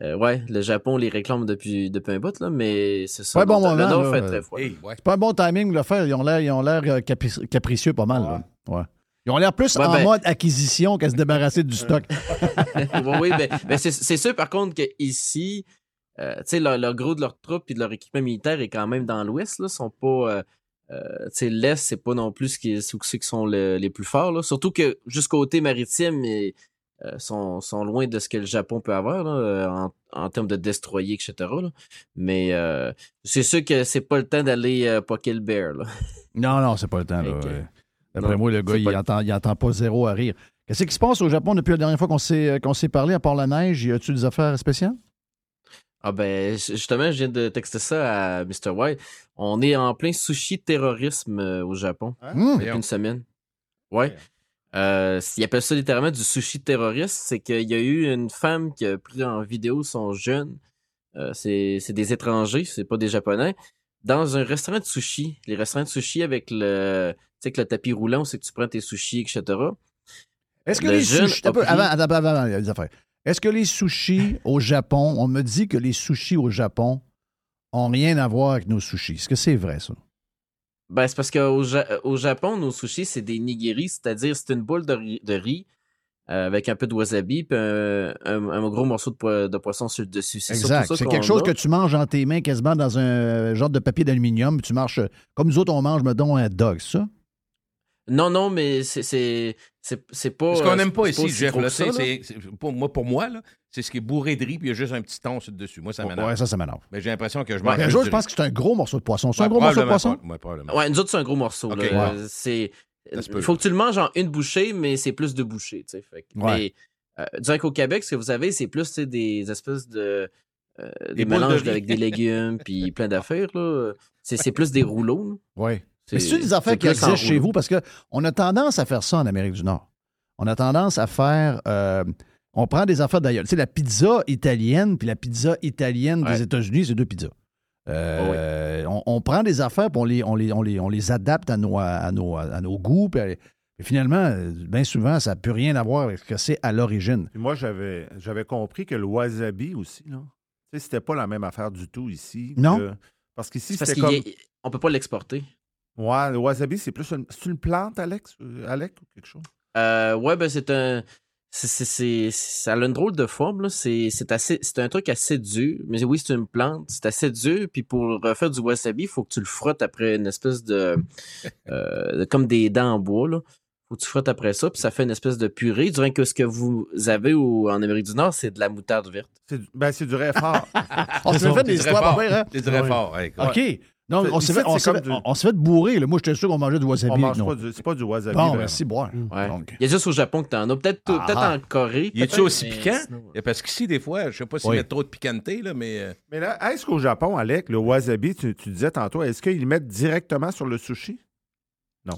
euh, 0.02 0.16
ouais, 0.16 0.42
le 0.48 0.60
Japon 0.60 0.96
les 0.98 1.08
réclame 1.08 1.46
depuis, 1.46 1.90
depuis 1.90 2.12
un 2.12 2.18
bout, 2.20 2.38
là, 2.40 2.50
mais 2.50 3.06
c'est 3.06 3.24
ça. 3.24 3.38
Ouais, 3.38 3.46
bon 3.46 3.56
le 3.56 3.68
moment, 3.76 3.88
nord 3.88 4.02
là, 4.04 4.12
fait 4.20 4.26
très 4.26 4.42
froid. 4.42 4.60
Hey, 4.60 4.76
ouais. 4.82 4.94
C'est 4.96 5.04
pas 5.04 5.14
un 5.14 5.18
bon 5.18 5.32
timing 5.32 5.70
de 5.70 5.74
le 5.76 5.82
faire. 5.82 6.06
Ils 6.06 6.12
ont 6.14 6.22
l'air, 6.22 6.40
ils 6.40 6.50
ont 6.50 6.60
l'air 6.62 6.82
euh, 6.86 7.00
capri- 7.00 7.46
capricieux 7.48 7.94
pas 7.94 8.04
mal. 8.06 8.22
là. 8.22 8.42
Ouais. 8.68 8.82
Ils 9.24 9.30
ont 9.32 9.38
l'air 9.38 9.52
plus 9.52 9.74
Ouais, 9.76 9.84
en 9.86 9.92
ben- 9.92 10.04
mode 10.04 10.20
acquisition 10.24 10.98
qu'à 10.98 11.08
se 11.08 11.14
débarrasser 11.14 11.62
du 11.62 11.74
stock. 11.76 12.02
oui, 12.10 13.16
oui, 13.20 13.30
ben, 13.30 13.48
ben, 13.66 13.78
c'est, 13.78 13.90
c'est 13.92 14.16
sûr, 14.16 14.34
par 14.34 14.50
contre, 14.50 14.74
qu'ici, 14.74 15.64
euh, 16.18 16.34
tu 16.38 16.42
sais, 16.46 16.60
le, 16.60 16.76
le 16.76 16.92
gros 16.92 17.14
de 17.14 17.20
leurs 17.20 17.38
troupes 17.40 17.64
et 17.70 17.74
de 17.74 17.78
leur 17.78 17.92
équipement 17.92 18.20
militaire 18.20 18.60
est 18.60 18.68
quand 18.68 18.86
même 18.86 19.06
dans 19.06 19.24
l'ouest, 19.24 19.58
là. 19.60 19.68
sont 19.68 19.90
pas. 19.90 20.06
euh, 20.30 20.42
euh, 20.92 21.24
tu 21.26 21.30
sais, 21.32 21.50
l'est, 21.50 21.76
c'est 21.76 21.96
pas 21.96 22.14
non 22.14 22.32
plus 22.32 22.50
ce 22.50 22.58
qui, 22.58 22.82
ceux 22.82 22.98
qui 22.98 23.26
sont 23.26 23.46
le- 23.46 23.76
les 23.78 23.90
plus 23.90 24.04
forts, 24.04 24.32
là. 24.32 24.42
Surtout 24.42 24.70
que 24.70 24.98
jusqu'au 25.06 25.38
côté 25.40 25.60
maritime, 25.60 26.24
ils 26.24 26.52
euh, 27.04 27.18
sont, 27.18 27.60
sont 27.60 27.84
loin 27.84 28.06
de 28.06 28.18
ce 28.18 28.28
que 28.28 28.36
le 28.38 28.46
Japon 28.46 28.80
peut 28.80 28.94
avoir, 28.94 29.24
là, 29.24 29.30
euh, 29.30 29.68
en, 29.68 29.92
en 30.12 30.30
termes 30.30 30.46
de 30.46 30.56
destroyer, 30.56 31.14
etc. 31.14 31.34
là. 31.38 31.70
Mais 32.14 32.52
euh, 32.52 32.92
c'est 33.24 33.42
sûr 33.42 33.64
que 33.64 33.84
c'est 33.84 34.02
pas 34.02 34.18
le 34.18 34.28
temps 34.28 34.42
d'aller 34.42 35.00
poker 35.06 35.34
le 35.34 35.40
bear, 35.40 35.72
là. 35.74 35.84
Non, 36.34 36.60
non, 36.60 36.76
c'est 36.76 36.86
pas 36.88 36.98
le 36.98 37.04
temps. 37.04 37.22
D'après 38.14 38.36
moi, 38.36 38.50
le 38.50 38.62
gars, 38.62 38.76
il, 38.76 38.84
le- 38.84 38.96
entend, 38.96 39.20
il 39.20 39.32
entend 39.32 39.56
pas 39.56 39.72
zéro 39.72 40.06
à 40.06 40.12
rire. 40.14 40.34
Qu'est-ce 40.66 40.84
qui 40.84 40.94
se 40.94 40.98
passe 40.98 41.20
au 41.22 41.28
Japon 41.28 41.54
depuis 41.54 41.72
la 41.72 41.76
dernière 41.76 41.98
fois 41.98 42.08
qu'on 42.08 42.18
s'est, 42.18 42.58
qu'on 42.62 42.72
s'est 42.74 42.88
parlé, 42.88 43.14
à 43.14 43.20
part 43.20 43.34
la 43.34 43.46
neige? 43.46 43.84
Y 43.84 43.92
a-tu 43.92 44.12
des 44.14 44.24
affaires 44.24 44.58
spéciales? 44.58 44.94
Ah 46.02 46.12
ben, 46.12 46.56
ju- 46.58 46.72
justement, 46.72 47.10
je 47.12 47.18
viens 47.18 47.28
de 47.28 47.48
texter 47.48 47.78
ça 47.78 48.38
à 48.40 48.44
Mr. 48.44 48.70
White. 48.70 49.00
On 49.36 49.62
est 49.62 49.76
en 49.76 49.94
plein 49.94 50.12
sushi 50.12 50.58
terrorisme 50.58 51.38
euh, 51.38 51.64
au 51.64 51.74
Japon. 51.74 52.14
Hum, 52.22 52.58
depuis 52.58 52.70
une 52.76 52.82
semaine. 52.82 53.22
Ouais. 53.90 54.16
Euh, 54.74 55.20
ils 55.36 55.44
appellent 55.44 55.62
ça 55.62 55.74
littéralement 55.74 56.10
du 56.10 56.24
sushi 56.24 56.60
terroriste. 56.60 57.22
C'est 57.26 57.40
qu'il 57.40 57.70
y 57.70 57.74
a 57.74 57.78
eu 57.78 58.12
une 58.12 58.30
femme 58.30 58.74
qui 58.74 58.86
a 58.86 58.98
pris 58.98 59.22
en 59.22 59.42
vidéo 59.42 59.82
son 59.82 60.12
jeune. 60.12 60.56
euh, 61.16 61.32
c'est 61.34 61.76
c'est 61.80 61.92
des 61.92 62.12
étrangers, 62.12 62.64
c'est 62.64 62.84
pas 62.84 62.96
des 62.96 63.08
japonais. 63.08 63.54
Dans 64.02 64.36
un 64.36 64.42
restaurant 64.44 64.78
de 64.80 64.84
sushi. 64.84 65.38
Les 65.46 65.54
restaurants 65.54 65.84
de 65.84 65.88
sushi 65.88 66.22
avec 66.22 66.50
le, 66.50 67.12
tu 67.12 67.18
sais, 67.40 67.48
avec 67.48 67.56
le 67.58 67.64
tapis 67.66 67.92
roulant, 67.92 68.24
c'est 68.24 68.38
que 68.38 68.44
tu 68.44 68.52
prends 68.52 68.66
tes 68.66 68.80
sushis, 68.80 69.20
etc. 69.20 69.42
Est-ce 70.66 70.80
que 70.80 70.86
Le 70.86 70.92
les 70.92 71.04
sushis. 71.04 71.42
pris- 71.42 71.50
avant, 71.66 71.82
avant, 71.82 72.14
avant, 72.14 72.46
il 72.46 72.52
y 72.52 72.54
a 72.54 72.60
des 72.60 72.68
affaires. 72.70 72.88
Est-ce 73.24 73.40
que 73.40 73.48
les 73.48 73.64
sushis 73.64 74.36
au 74.44 74.58
Japon, 74.60 75.14
on 75.18 75.28
me 75.28 75.42
dit 75.42 75.68
que 75.68 75.76
les 75.78 75.92
sushis 75.92 76.36
au 76.36 76.50
Japon 76.50 77.00
ont 77.72 77.88
rien 77.88 78.18
à 78.18 78.26
voir 78.28 78.52
avec 78.52 78.66
nos 78.68 78.80
sushis. 78.80 79.14
Est-ce 79.14 79.28
que 79.28 79.36
c'est 79.36 79.56
vrai, 79.56 79.78
ça? 79.80 79.94
Ben, 80.90 81.06
c'est 81.08 81.16
parce 81.16 81.30
qu'au 81.30 81.62
Ja- 81.62 81.86
au 82.04 82.16
Japon, 82.16 82.56
nos 82.58 82.70
sushis, 82.70 83.06
c'est 83.06 83.22
des 83.22 83.38
nigiri, 83.38 83.88
c'est-à-dire 83.88 84.36
c'est 84.36 84.50
une 84.52 84.60
boule 84.62 84.84
de 84.84 84.92
riz, 84.92 85.20
de 85.24 85.34
riz, 85.34 85.66
euh, 86.30 86.46
avec 86.46 86.68
un 86.68 86.76
peu 86.76 86.86
de 86.86 86.94
wasabi 86.94 87.44
puis 87.44 87.56
un, 87.56 88.12
un- 88.24 88.48
un 88.50 88.68
gros 88.68 88.84
morceau 88.84 89.10
de, 89.10 89.16
po- 89.16 89.48
de 89.48 89.58
poisson 89.58 89.88
sur 89.88 90.02
le 90.02 90.08
dessus. 90.08 90.38
Exact. 90.50 90.92
C'est 90.94 91.06
quelque 91.06 91.24
chose 91.24 91.40
a. 91.40 91.44
que 91.44 91.52
tu 91.52 91.68
manges 91.68 91.92
dans 91.92 92.06
tes 92.06 92.26
mains 92.26 92.40
quasiment 92.42 92.76
dans 92.76 92.98
un 92.98 93.54
genre 93.54 93.70
de 93.70 93.78
papier 93.78 94.04
d'aluminium. 94.04 94.56
puis 94.58 94.66
Tu 94.66 94.72
marches 94.74 95.00
comme 95.34 95.46
nous 95.48 95.58
autres, 95.58 95.72
on 95.72 95.80
mange, 95.80 96.02
mettons, 96.02 96.36
un 96.36 96.48
dog, 96.48 96.78
c'est 96.80 96.98
ça? 96.98 97.08
Non, 98.08 98.30
non, 98.30 98.50
mais 98.50 98.82
c'est 98.82 99.02
c'est 99.02 99.56
c'est 99.80 100.04
c'est 100.10 100.30
pas. 100.30 100.56
Ce 100.56 100.62
qu'on 100.62 100.70
euh, 100.70 100.76
n'aime 100.76 100.90
pas 100.92 101.04
c'est 101.12 101.22
ici, 101.22 101.28
Jeff, 101.28 101.54
c'est, 101.68 102.20
pour, 102.58 102.72
moi, 102.72 102.92
pour 102.92 103.04
moi, 103.04 103.28
là, 103.28 103.42
c'est 103.70 103.82
ce 103.82 103.90
qui 103.92 103.98
est 103.98 104.00
bourré 104.00 104.34
de 104.36 104.44
riz, 104.44 104.58
puis 104.58 104.66
il 104.66 104.70
y 104.70 104.72
a 104.72 104.74
juste 104.74 104.92
un 104.92 105.02
petit 105.02 105.20
ton 105.20 105.38
sur 105.38 105.52
dessus. 105.52 105.80
Moi, 105.80 105.92
ça 105.92 106.04
m'énerve. 106.04 106.26
Ouais, 106.28 106.36
ça, 106.36 106.46
ça 106.46 106.56
m'énerve. 106.56 106.80
Mais 106.90 107.00
j'ai 107.00 107.10
l'impression 107.10 107.44
que 107.44 107.56
je 107.56 107.62
Ouais, 107.62 107.70
mange. 107.70 107.78
un 107.78 107.82
juste 107.84 107.90
jour, 107.92 108.00
du 108.02 108.06
je 108.06 108.10
pense 108.10 108.26
que 108.26 108.32
c'est 108.32 108.40
un 108.42 108.50
gros 108.50 108.74
morceau 108.74 108.98
de 108.98 109.04
poisson. 109.04 109.32
C'est 109.32 109.40
Ouais, 109.40 109.46
un 109.46 109.50
gros 109.50 109.60
morceau 109.60 109.80
de 109.82 109.86
poisson? 109.86 110.16
pas. 110.16 110.26
Ouais, 110.28 110.38
probablement. 110.38 110.74
Ouais, 110.76 110.88
nous 110.90 110.98
autres, 110.98 111.10
c'est 111.10 111.16
un 111.16 111.22
gros 111.22 111.36
morceau. 111.36 111.70
Euh, 111.72 112.26
C'est. 112.28 112.72
Il 113.12 113.42
faut 113.42 113.56
que 113.56 113.62
tu 113.62 113.68
le 113.68 113.74
manges 113.76 113.98
en 113.98 114.10
une 114.14 114.28
bouchée, 114.28 114.72
mais 114.72 114.96
c'est 114.96 115.12
plus 115.12 115.34
de 115.34 115.42
bouchées. 115.42 115.84
tu 115.88 115.98
sais. 115.98 116.04
Ouais. 116.12 116.24
Mais 116.34 116.74
euh, 117.20 117.24
disons 117.40 117.58
qu'au 117.58 117.70
Québec, 117.70 118.02
ce 118.04 118.10
que 118.10 118.16
vous 118.16 118.30
avez, 118.30 118.50
c'est 118.52 118.66
plus 118.68 118.88
tu 118.88 118.94
sais, 118.94 119.06
des 119.06 119.50
espèces 119.50 119.88
de. 119.88 120.28
euh, 120.80 120.90
Des 121.14 121.24
mélanges 121.24 121.66
avec 121.68 121.86
des 121.86 121.96
légumes, 121.96 122.58
puis 122.64 122.90
plein 122.92 123.08
d'affaires. 123.08 123.48
là. 123.54 123.92
C'est 124.22 124.36
c'est 124.36 124.52
plus 124.52 124.70
des 124.72 124.82
rouleaux. 124.82 125.40
là. 125.56 125.76
Mais 126.10 126.18
c'est 126.20 126.38
des 126.38 126.52
affaires 126.52 126.76
qui 126.78 126.88
existent 126.88 127.16
chez 127.16 127.38
vous 127.38 127.52
parce 127.52 127.68
qu'on 127.68 128.24
a 128.24 128.32
tendance 128.32 128.78
à 128.78 128.84
faire 128.84 129.02
ça 129.02 129.18
en 129.18 129.26
Amérique 129.26 129.52
du 129.52 129.62
Nord. 129.64 129.90
On 130.38 130.46
a 130.46 130.56
tendance 130.56 130.98
à 130.98 131.06
faire. 131.06 131.60
euh, 131.68 132.04
on 132.54 132.66
prend 132.66 132.84
des 132.84 133.00
affaires 133.00 133.20
d'ailleurs. 133.20 133.44
Tu 133.44 133.50
sais, 133.50 133.56
la 133.56 133.66
pizza 133.66 134.22
italienne 134.26 134.98
puis 134.98 135.06
la 135.06 135.16
pizza 135.16 135.56
italienne 135.62 136.22
Ouais. 136.24 136.34
des 136.34 136.42
États-Unis, 136.42 136.86
c'est 136.86 136.94
deux 136.94 137.06
pizzas. 137.06 137.28
Euh, 137.88 138.84
on, 138.86 139.02
on 139.06 139.20
prend 139.20 139.42
des 139.42 139.60
affaires 139.60 139.90
puis 139.90 140.00
on 140.00 140.04
les, 140.04 140.22
on 140.24 140.34
les, 140.36 140.52
on 140.52 140.62
les, 140.62 140.78
on 140.80 140.88
les 140.88 141.10
adapte 141.10 141.50
à 141.50 141.56
nos, 141.56 141.78
à 141.78 142.10
nos, 142.12 142.36
à 142.36 142.60
nos 142.60 142.78
goûts. 142.78 143.08
Puis, 143.08 143.20
puis 143.76 143.86
finalement, 143.86 144.34
bien 144.68 144.84
souvent, 144.84 145.18
ça 145.20 145.30
n'a 145.30 145.36
plus 145.36 145.50
rien 145.52 145.76
à 145.76 145.82
voir 145.82 146.02
avec 146.04 146.18
ce 146.18 146.24
que 146.24 146.36
c'est 146.36 146.58
à 146.62 146.72
l'origine. 146.72 147.28
Puis 147.30 147.40
moi, 147.40 147.54
j'avais, 147.54 148.08
j'avais 148.18 148.44
compris 148.44 148.86
que 148.86 148.94
le 148.94 149.04
wasabi 149.04 149.74
aussi, 149.74 150.04
là, 150.06 150.18
tu 150.72 150.78
sais, 150.78 150.84
c'était 150.84 151.00
pas 151.00 151.14
la 151.14 151.26
même 151.26 151.44
affaire 151.44 151.70
du 151.70 151.88
tout 151.88 152.08
ici. 152.08 152.54
Non. 152.56 152.78
que- 152.78 152.92
parce 153.34 153.48
qu'ici, 153.50 153.76
c'était 153.76 153.98
comme. 153.98 154.14
on 154.62 154.70
peut 154.70 154.78
pas 154.78 154.90
l'exporter. 154.90 155.42
Ouais, 155.98 156.30
le 156.30 156.38
wasabi, 156.38 156.78
c'est 156.78 156.92
plus 156.92 157.10
une, 157.12 157.26
c'est 157.28 157.46
une 157.46 157.58
plante, 157.58 157.98
Alex, 157.98 158.36
euh, 158.40 158.64
Alec, 158.68 158.94
ou 159.00 159.04
quelque 159.14 159.26
chose? 159.26 159.42
Euh, 159.76 160.14
ouais, 160.14 160.36
ben 160.36 160.48
c'est 160.48 160.70
un. 160.70 161.02
c'est- 161.50 162.30
ça 162.30 162.72
a 162.72 162.76
une 162.76 162.92
drôle 162.94 163.14
de 163.14 163.26
forme. 163.26 163.60
là. 163.62 163.68
C'est 163.68 164.08
c'est 164.10 164.32
assez- 164.32 164.58
c'est 164.62 164.78
un 164.78 164.88
truc 164.88 165.08
assez 165.10 165.36
dur. 165.38 165.78
Mais 165.86 166.02
oui, 166.02 166.18
c'est 166.18 166.32
une 166.32 166.46
plante. 166.46 166.86
C'est 166.88 167.04
assez 167.06 167.30
dur. 167.30 167.66
Puis 167.72 167.82
pour 167.82 168.20
refaire 168.22 168.50
du 168.50 168.60
wasabi, 168.60 169.02
il 169.04 169.08
faut 169.08 169.22
que 169.24 169.28
tu 169.34 169.40
le 169.40 169.46
frottes 169.46 169.82
après 169.82 170.16
une 170.16 170.26
espèce 170.26 170.64
de. 170.64 170.96
euh, 171.68 172.18
de- 172.20 172.24
comme 172.24 172.46
des 172.46 172.70
dents 172.70 172.94
en 172.94 172.98
bois. 172.98 173.28
Là. 173.28 173.40
faut 173.88 173.96
que 173.96 174.00
tu 174.00 174.08
frottes 174.08 174.28
après 174.28 174.54
ça. 174.54 174.70
Puis 174.70 174.80
ça 174.80 174.90
fait 174.90 175.02
une 175.02 175.10
espèce 175.10 175.36
de 175.36 175.48
purée. 175.48 175.90
Du 175.90 176.12
que 176.14 176.24
ce 176.24 176.32
que 176.32 176.42
vous 176.42 176.88
avez 177.08 177.34
au- 177.34 177.68
en 177.68 177.82
Amérique 177.82 178.06
du 178.06 178.14
Nord, 178.14 178.32
c'est 178.32 178.50
de 178.50 178.58
la 178.58 178.70
moutarde 178.70 179.10
verte. 179.12 179.30
C'est, 179.46 179.58
du- 179.58 179.68
ben, 179.74 179.92
c'est 179.92 180.06
du 180.06 180.14
réfort. 180.14 180.66
On 181.26 181.34
ça, 181.34 181.52
fait 181.52 181.64
des 181.64 181.74
histoires 181.74 182.16
pas 182.16 182.24
hein? 182.40 182.44
C'est 182.50 182.62
très 182.62 182.80
Ouais. 182.80 182.88
fort. 182.88 183.12
ouais, 183.12 183.26
écoute. 183.26 183.44
OK. 183.46 183.80
Non, 184.12 184.24
on 184.32 184.40
s'est 184.40 184.52
fait, 184.52 184.62
on 184.66 184.78
s'est 184.78 184.92
fait- 184.92 185.00
du- 185.00 185.10
on- 185.10 185.22
on 185.24 185.34
s'est 185.34 185.48
fait 185.48 185.52
bourrer. 185.56 185.98
là. 185.98 186.06
Moi, 186.06 186.18
j'étais 186.24 186.36
sûr 186.36 186.48
qu'on 186.48 186.58
mangeait 186.58 186.78
du 186.78 186.84
wasabi. 186.84 187.12
On 187.14 187.18
mange 187.18 187.38
non. 187.38 187.46
pas 187.46 187.54
du- 187.56 187.72
C'est 187.72 187.82
pas 187.82 187.94
du 187.94 188.02
wasabi. 188.04 188.36
Bon, 188.36 188.54
merci, 188.56 188.84
boire. 188.84 189.10
Ouais. 189.32 189.48
Donc, 189.48 189.74
Il 189.80 189.86
y 189.86 189.88
a 189.88 189.92
juste 189.92 190.06
au 190.06 190.12
Japon 190.12 190.42
que 190.42 190.48
t'en 190.50 190.68
as. 190.68 190.76
Peut-être 190.76 191.02
Ah. 191.06 191.24
peut-être 191.26 191.38
en 191.42 191.58
Corée. 191.68 192.10
Il 192.14 192.22
est-tu 192.22 192.40
aussi 192.40 192.68
piquant? 192.68 192.98
Parce 193.44 193.62
qu'ici, 193.62 193.86
des 193.86 193.98
fois, 193.98 194.30
je 194.30 194.38
sais 194.38 194.46
pas 194.46 194.58
s'ils 194.58 194.70
Oui. 194.70 194.76
mettent 194.76 194.88
trop 194.88 195.02
de 195.02 195.08
piquanteté, 195.08 195.62
là, 195.62 195.74
mais. 195.74 195.98
euh, 196.00 196.12
Mais 196.30 196.40
là, 196.40 196.58
est-ce 196.72 196.84
qu'au 196.86 196.98
Japon, 196.98 197.36
Alec, 197.36 197.68
le 197.68 197.78
wasabi, 197.78 198.34
tu, 198.34 198.54
tu 198.54 198.70
disais 198.70 198.90
tantôt, 198.90 199.22
est-ce 199.22 199.40
qu'ils 199.42 199.58
le 199.60 199.66
mettent 199.66 199.86
directement 199.88 200.50
sur 200.52 200.66
le 200.66 200.78
sushi? 200.78 201.18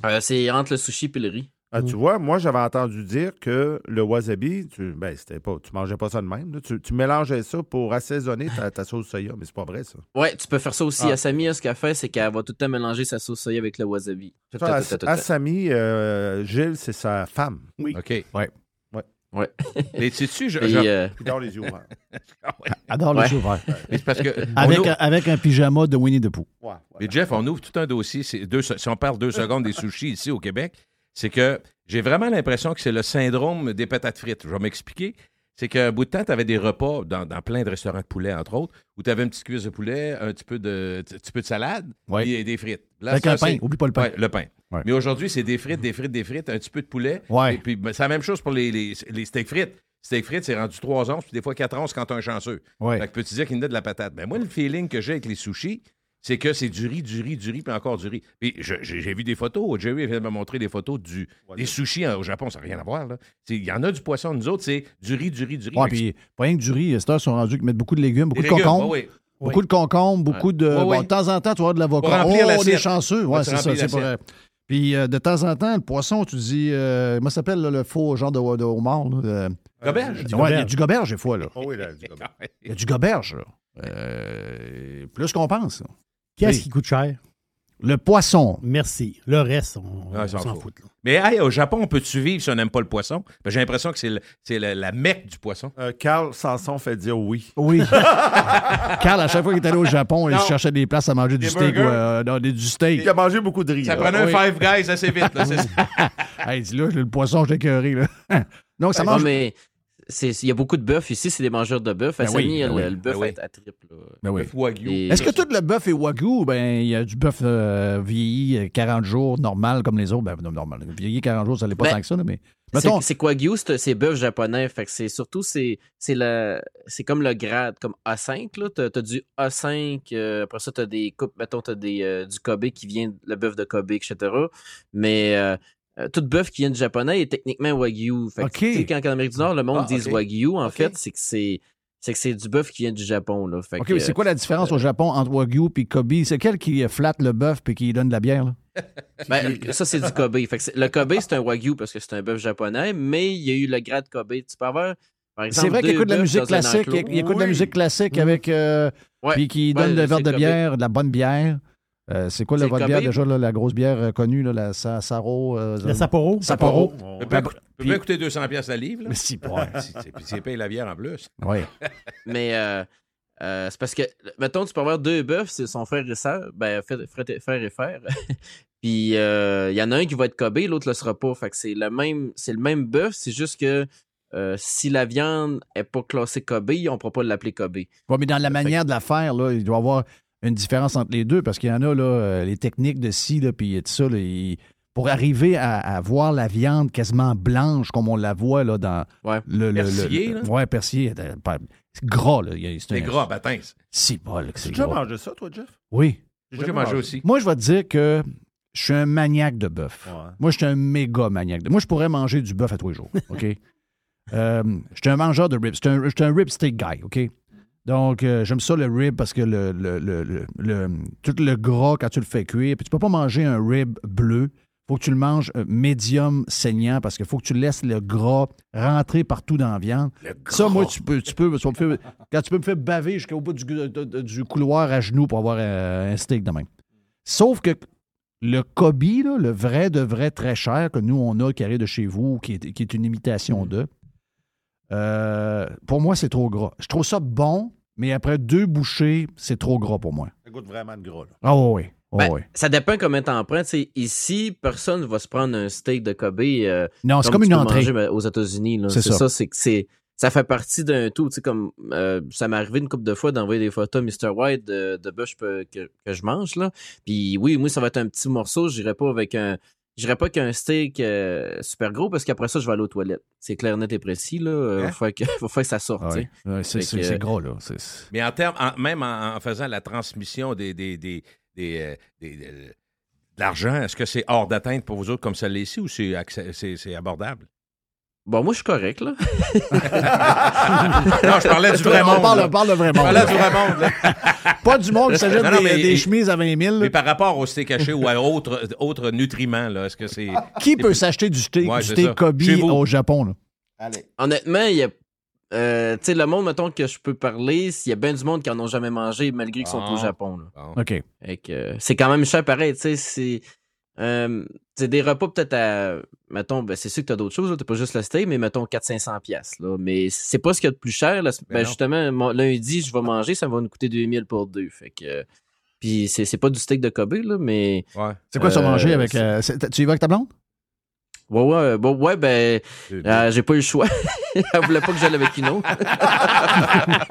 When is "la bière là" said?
148.13-148.55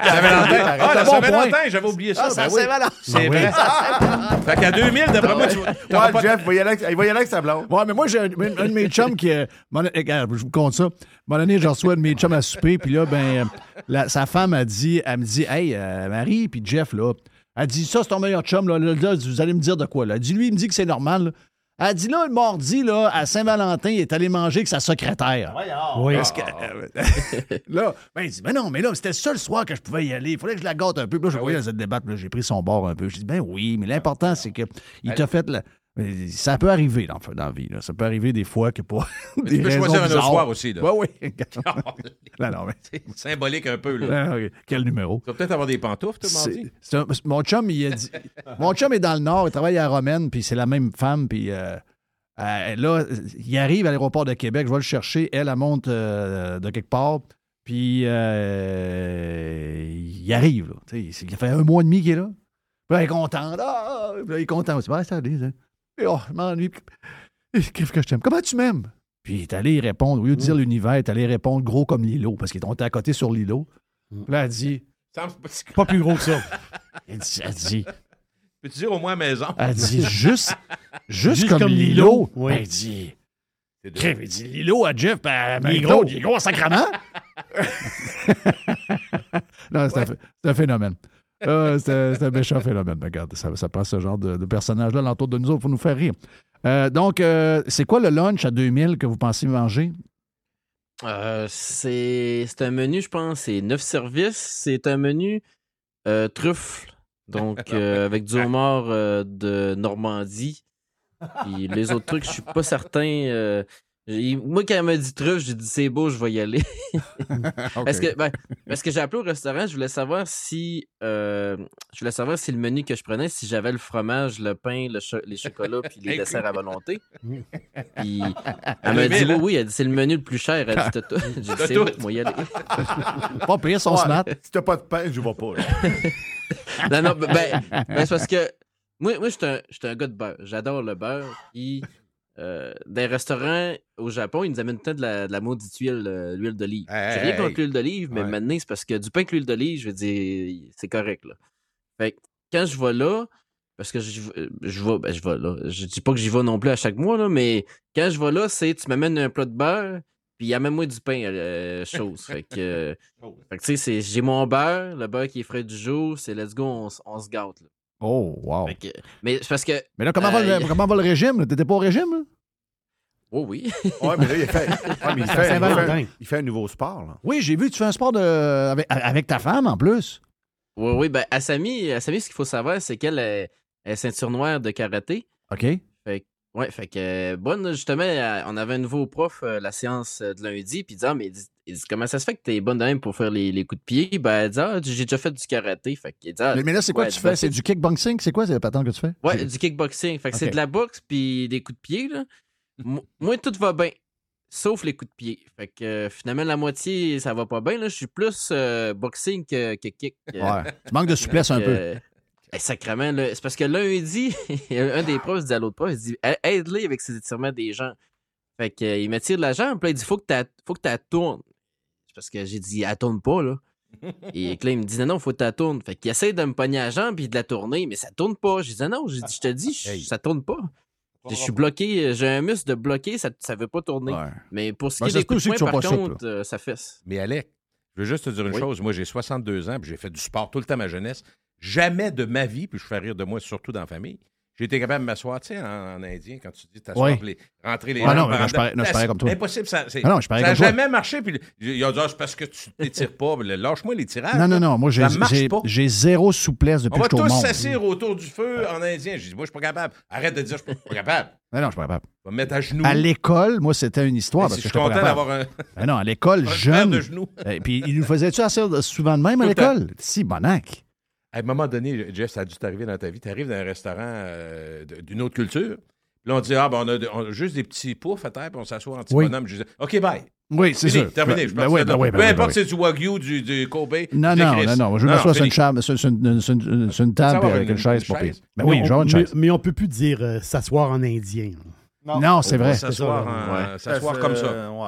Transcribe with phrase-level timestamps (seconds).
[0.03, 0.77] Saint-Valentin.
[0.79, 2.25] Ah, la Bon Saint-Valentin, j'avais oublié ça.
[2.27, 2.61] Ah, ça, ben oui.
[2.61, 2.89] c'est malin.
[3.01, 3.51] C'est vrai.
[4.45, 7.27] fait qu'à 2000, d'après moi, tu vas- t'auras Ouais, Jeff, il va y aller avec,
[7.27, 7.65] sa blonde.
[7.69, 9.31] Ouais, mais moi, j'ai un, de mes chums qui.
[9.31, 10.83] euh, m'en- regarde, je vous compte ça.
[10.83, 10.89] À un
[11.27, 13.45] moment donné, je reçois un de mes chums à souper, puis là, ben, euh,
[13.87, 17.13] la- sa femme a dit, elle me dit, Hey, euh, Marie, puis Jeff, là,
[17.55, 19.85] elle dit, ça, c'est ton meilleur chum, là, là, là, vous allez me dire de
[19.85, 20.15] quoi, là.
[20.15, 21.31] Elle dit, lui, il me dit que c'est normal, là.
[21.79, 25.53] Elle dit, là, le mardi, là, à Saint-Valentin, il est allé manger avec sa secrétaire.
[25.99, 26.13] Oui.
[26.15, 29.65] Parce que, euh, là, ben, il dit, mais non, mais là, c'était le seul soir
[29.65, 30.33] que je pouvais y aller.
[30.33, 31.19] Il fallait que je la gâte un peu.
[31.19, 33.09] Puis là, je voyais cette débat, là, j'ai pris son bord un peu.
[33.09, 34.61] Je dis, ben oui, mais l'important, c'est que
[35.03, 35.49] il t'a fait.
[35.49, 35.63] la-
[36.29, 37.67] Ça peut arriver dans, dans la vie.
[37.69, 37.81] Là.
[37.81, 39.07] Ça peut arriver des fois que pour
[39.37, 40.25] Mais des tu peux choisir un bizarres.
[40.25, 40.73] soir aussi.
[40.73, 40.91] Là.
[40.93, 41.07] Oui.
[42.39, 42.73] non, non, mais.
[42.91, 43.95] C'est symbolique un peu.
[43.97, 44.31] Là.
[44.33, 44.37] Ah.
[44.65, 45.21] Quel numéro?
[45.23, 46.71] Tu vas peut-être avoir des pantoufles, mardi?
[46.81, 48.09] c'est un- mon chum, il a dit.
[48.59, 51.27] mon chum est dans le Nord, il travaille à Romaine, puis c'est la même femme,
[51.27, 51.75] puis euh,
[52.39, 53.03] euh, là,
[53.37, 56.71] il arrive à l'aéroport de Québec, je vais le chercher, elle, elle monte euh, de
[56.71, 57.19] quelque part,
[57.63, 60.75] puis euh, il arrive, là.
[60.97, 62.29] Il fait un mois et demi qu'il est là.
[62.89, 63.55] Puis là, il est content.
[63.59, 64.11] Ah!
[64.15, 64.77] Puis là, il est content.
[64.77, 64.87] aussi.
[64.87, 65.21] Ça ça.
[66.05, 66.71] Oh, je m'ennuie.
[67.53, 68.21] Qu'est-ce que je t'aime?
[68.21, 68.89] Comment tu m'aimes?
[69.23, 71.85] Puis il est allé répondre, au lieu de dire l'univers, il est allé répondre gros
[71.85, 73.67] comme l'îlot, parce qu'il est monté à côté sur l'îlot.
[74.09, 74.83] Puis là, elle dit,
[75.75, 76.41] pas plus gros que ça.
[77.07, 77.85] elle dit, elle dit
[78.61, 79.47] Peux-tu dire au moins à maison?
[79.57, 80.55] Elle dit juste,
[81.07, 82.03] juste, Juste comme, comme Lilo.
[82.03, 82.53] Lilo, oui.
[82.57, 83.15] Elle dit.
[83.85, 83.91] Il
[84.27, 86.05] dit Lilo à Jeff, ben, ben, Il est gros.
[86.07, 86.37] il est gros
[89.71, 90.95] non, c'est un, ph- c'est un phénomène.
[91.47, 92.99] Euh, c'est un méchant phénomène.
[93.01, 95.77] Regarde, ça, ça passe ce genre de, de personnage-là l'entour de nous autres pour nous
[95.77, 96.13] faire rire.
[96.65, 99.91] Euh, donc, euh, c'est quoi le lunch à 2000 que vous pensez manger?
[101.03, 104.37] Euh, c'est un menu, je pense, c'est neuf services.
[104.37, 105.41] C'est un menu
[106.33, 106.93] truffle,
[107.27, 108.85] donc avec du homard
[109.25, 110.63] de Normandie.
[111.43, 113.63] Puis les autres trucs, je suis pas certain.
[114.07, 116.61] Moi, quand elle m'a dit truffe, j'ai dit c'est beau, je vais y aller.
[117.73, 118.29] Parce que, ben,
[118.67, 121.57] parce que j'ai appelé au restaurant, je voulais savoir si euh,
[121.93, 124.87] je voulais savoir si le menu que je prenais, si j'avais le fromage, le pain,
[124.91, 126.99] le cho- les chocolats, puis les desserts à volonté.
[127.95, 128.21] Puis
[128.83, 130.67] elle m'a dit oui, oui, elle dit c'est le menu le plus cher.
[130.67, 131.15] Elle dit tout.
[131.35, 131.85] J'ai dit c'est tout.
[131.85, 132.33] bon, moi y aller.
[133.47, 134.25] Pas pire, son Ouais, smart.
[134.41, 135.53] Si t'as pas de pain, je vais pas.
[136.91, 137.29] Non, non, ben,
[137.71, 138.49] ben, c'est parce que
[138.99, 139.35] moi, moi je
[139.69, 140.35] suis un, gars de beurre.
[140.39, 141.25] J'adore le beurre.
[141.53, 141.81] Puis,
[142.39, 145.41] euh, les restaurants au Japon, ils nous amènent tout le temps de la, de la
[145.41, 146.85] maudite huile, euh, l'huile d'olive.
[146.89, 148.27] Hey, J'ai rien hey, contre l'huile d'olive, mais Ouais.
[148.29, 151.25] maintenant, c'est parce que du pain avec l'huile d'olive, je veux dire, c'est correct.
[151.25, 151.35] Là.
[151.99, 152.17] Fait que
[152.51, 153.25] quand je vais là,
[153.77, 154.21] parce que je,
[154.61, 155.55] je vais, ben, je vais là.
[155.65, 157.65] Je dis pas que j'y vais non plus à chaque mois, là, mais
[157.95, 159.99] quand je vais là, c'est tu m'amènes un plat de beurre,
[160.39, 162.21] puis amène-moi du pain euh, chose.
[162.25, 162.95] fait que, euh,
[163.49, 166.33] fait que tu sais, j'ai mon beurre, le beurre qui est frais du jour, c'est
[166.33, 167.61] let's go, on, on se gâte.
[167.61, 167.67] Là.
[168.05, 168.67] Oh, wow.
[168.67, 171.01] Fait que- mais c'est parce que, Mais là, comment, va, Euh, le, comment va le
[171.03, 171.45] régime?
[171.47, 172.11] T'étais pas au régime?
[172.11, 172.21] là?
[173.31, 176.05] oh oui, Ouais, mais là, il fait, ouais, mais il fait, il fait, Saint-Valentin.
[176.19, 177.05] il fait un nouveau sport.
[177.07, 177.17] Là.
[177.23, 180.21] Oui, j'ai vu tu fais un sport de, avec, avec ta femme en plus.
[180.77, 183.49] oui, oui, ben, Asami, Asami, ce qu'il faut savoir, c'est qu'elle est,
[183.85, 185.25] elle est ceinture noire de karaté.
[185.51, 185.65] OK?
[186.55, 186.99] Ouais, fait que
[187.33, 190.83] euh, bonne, justement, euh, on avait un nouveau prof euh, la séance euh, de lundi,
[190.83, 191.31] puis il dit, ah, mais
[191.65, 193.51] il dit, dit, comment ça se fait que t'es bonne de même pour faire les,
[193.51, 194.19] les coups de pied?
[194.19, 195.95] Ben, elle dit, ah, j'ai déjà fait du karaté.
[195.95, 197.35] Fait qu'il dit, ah, Mais, là, c'est quoi que tu ben, fais?
[197.35, 198.19] C'est du kickboxing?
[198.19, 199.13] C'est quoi, c'est la patente que tu fais?
[199.23, 200.19] Ouais, du kickboxing.
[200.19, 202.25] Fait que c'est de la boxe puis des coups de pied, là.
[202.83, 203.89] Mo- Moi, tout va bien.
[204.49, 205.39] Sauf les coups de pied.
[205.57, 207.77] Fait que euh, finalement, la moitié, ça va pas bien.
[207.77, 207.87] Là.
[207.87, 210.15] Je suis plus euh, boxing que, que kick.
[210.33, 210.63] Ouais.
[210.85, 211.71] Tu manques de souplesse un peu.
[211.71, 211.95] euh,
[212.57, 214.35] sacrément, c'est parce que lundi,
[214.71, 217.95] un des profs dit à l'autre prof, il dit aide-les avec ses étirements des jambes.
[218.59, 220.73] Fait que, euh, il m'attire la jambe, puis là, il dit faut que tu faut
[220.75, 221.41] que tu tournes.
[222.13, 223.55] C'est parce que j'ai dit elle tourne pas, là.
[224.33, 225.81] Et que là, il me dit non, non, faut que tu la tournes.
[225.83, 228.35] Fait qu'il essaie de me pogner la jambe puis de la tourner, mais ça tourne
[228.35, 228.61] pas.
[228.61, 230.57] J'ai dit non, je te dis, je- ça tourne pas.
[231.29, 234.11] Je suis bloqué, j'ai un muscle de bloqué, ça, ça veut pas tourner.
[234.13, 234.29] Ouais.
[234.51, 237.01] Mais pour ce qui est des coups de poing, par contre, euh, ça fesse.
[237.05, 237.49] Mais Alec,
[237.95, 238.59] je veux juste te dire une Oui.
[238.59, 238.81] chose.
[238.81, 241.23] Moi, j'ai 62 ans, puis j'ai fait du sport tout le temps ma jeunesse.
[241.59, 244.19] Jamais de ma vie, puis je fais rire de moi, surtout dans la famille,
[244.55, 247.17] J'ai été capable de m'asseoir, tu sais, en, en indien, quand tu dis t'asseoir, Oui.
[247.23, 249.31] les- rentrer les Ah non, non, je parais- non, je parais comme toi.
[249.31, 249.85] Impossible, ça.
[250.03, 250.53] Ah n'a toi.
[250.53, 251.23] jamais marché.
[251.23, 253.35] Puis ils ont dit, Ah, c'est parce que tu t'étires pas.
[253.41, 254.35] Lâche-moi les tirages.
[254.35, 254.77] Non, non, non.
[254.77, 258.25] Moi, j'ai zéro souplesse depuis On va que je suis au tous s'asseoir autour du
[258.27, 259.17] feu en indien.
[259.17, 259.93] Je dis, moi, je suis pas capable.
[260.09, 261.29] Arrête de dire, je suis pas capable.
[261.51, 262.05] Non, non, je suis pas capable.
[262.25, 262.83] On va me mettre à genoux.
[262.85, 264.49] À l'école, moi, c'était une histoire.
[264.49, 265.43] Parce si que je suis content d'avoir un,
[265.77, 266.91] Ben non, à l'école, jeune.
[266.91, 267.27] de genoux.
[267.49, 269.87] Et puis, il nous faisait-tu assez souvent de même à l'école?
[269.97, 270.83] Si, bonac.
[271.33, 273.19] À un moment donné, Jeff, ça a dû t'arriver dans ta vie.
[273.19, 275.77] Tu arrives dans un restaurant euh, d'une autre culture.
[275.77, 278.23] Puis là, on dit, ah, ben, on a, de- on a juste des petits poufs
[278.23, 279.25] à terre, puis on s'assoit en petit Oui.
[279.25, 279.47] bonhomme.
[279.47, 280.21] Je disais, OK, bye.
[280.51, 281.05] Oui, c'est ça.
[281.05, 281.47] terminé.
[281.47, 283.17] Je Ben, oui, que ben oui, ben Peu oui, importe ben si c'est du Wagyu,
[283.17, 283.95] du, du Kobe.
[284.13, 284.97] Non, non, non, non.
[284.99, 285.55] Je m'assois sur une, fini.
[285.55, 288.35] chambre, sur, sur une, sur une- sur une table avec une- une chaise pour pire.
[288.55, 289.33] Ben oui, Mais on- genre une chaise.
[289.35, 291.49] mais on peut plus dire euh, s'asseoir en indien.
[292.05, 292.75] Non, c'est vrai.
[292.75, 293.79] S'asseoir ouais.
[293.79, 294.45] Ça, comme ça.
[294.51, 294.67] ouais.
[294.67, 294.83] En,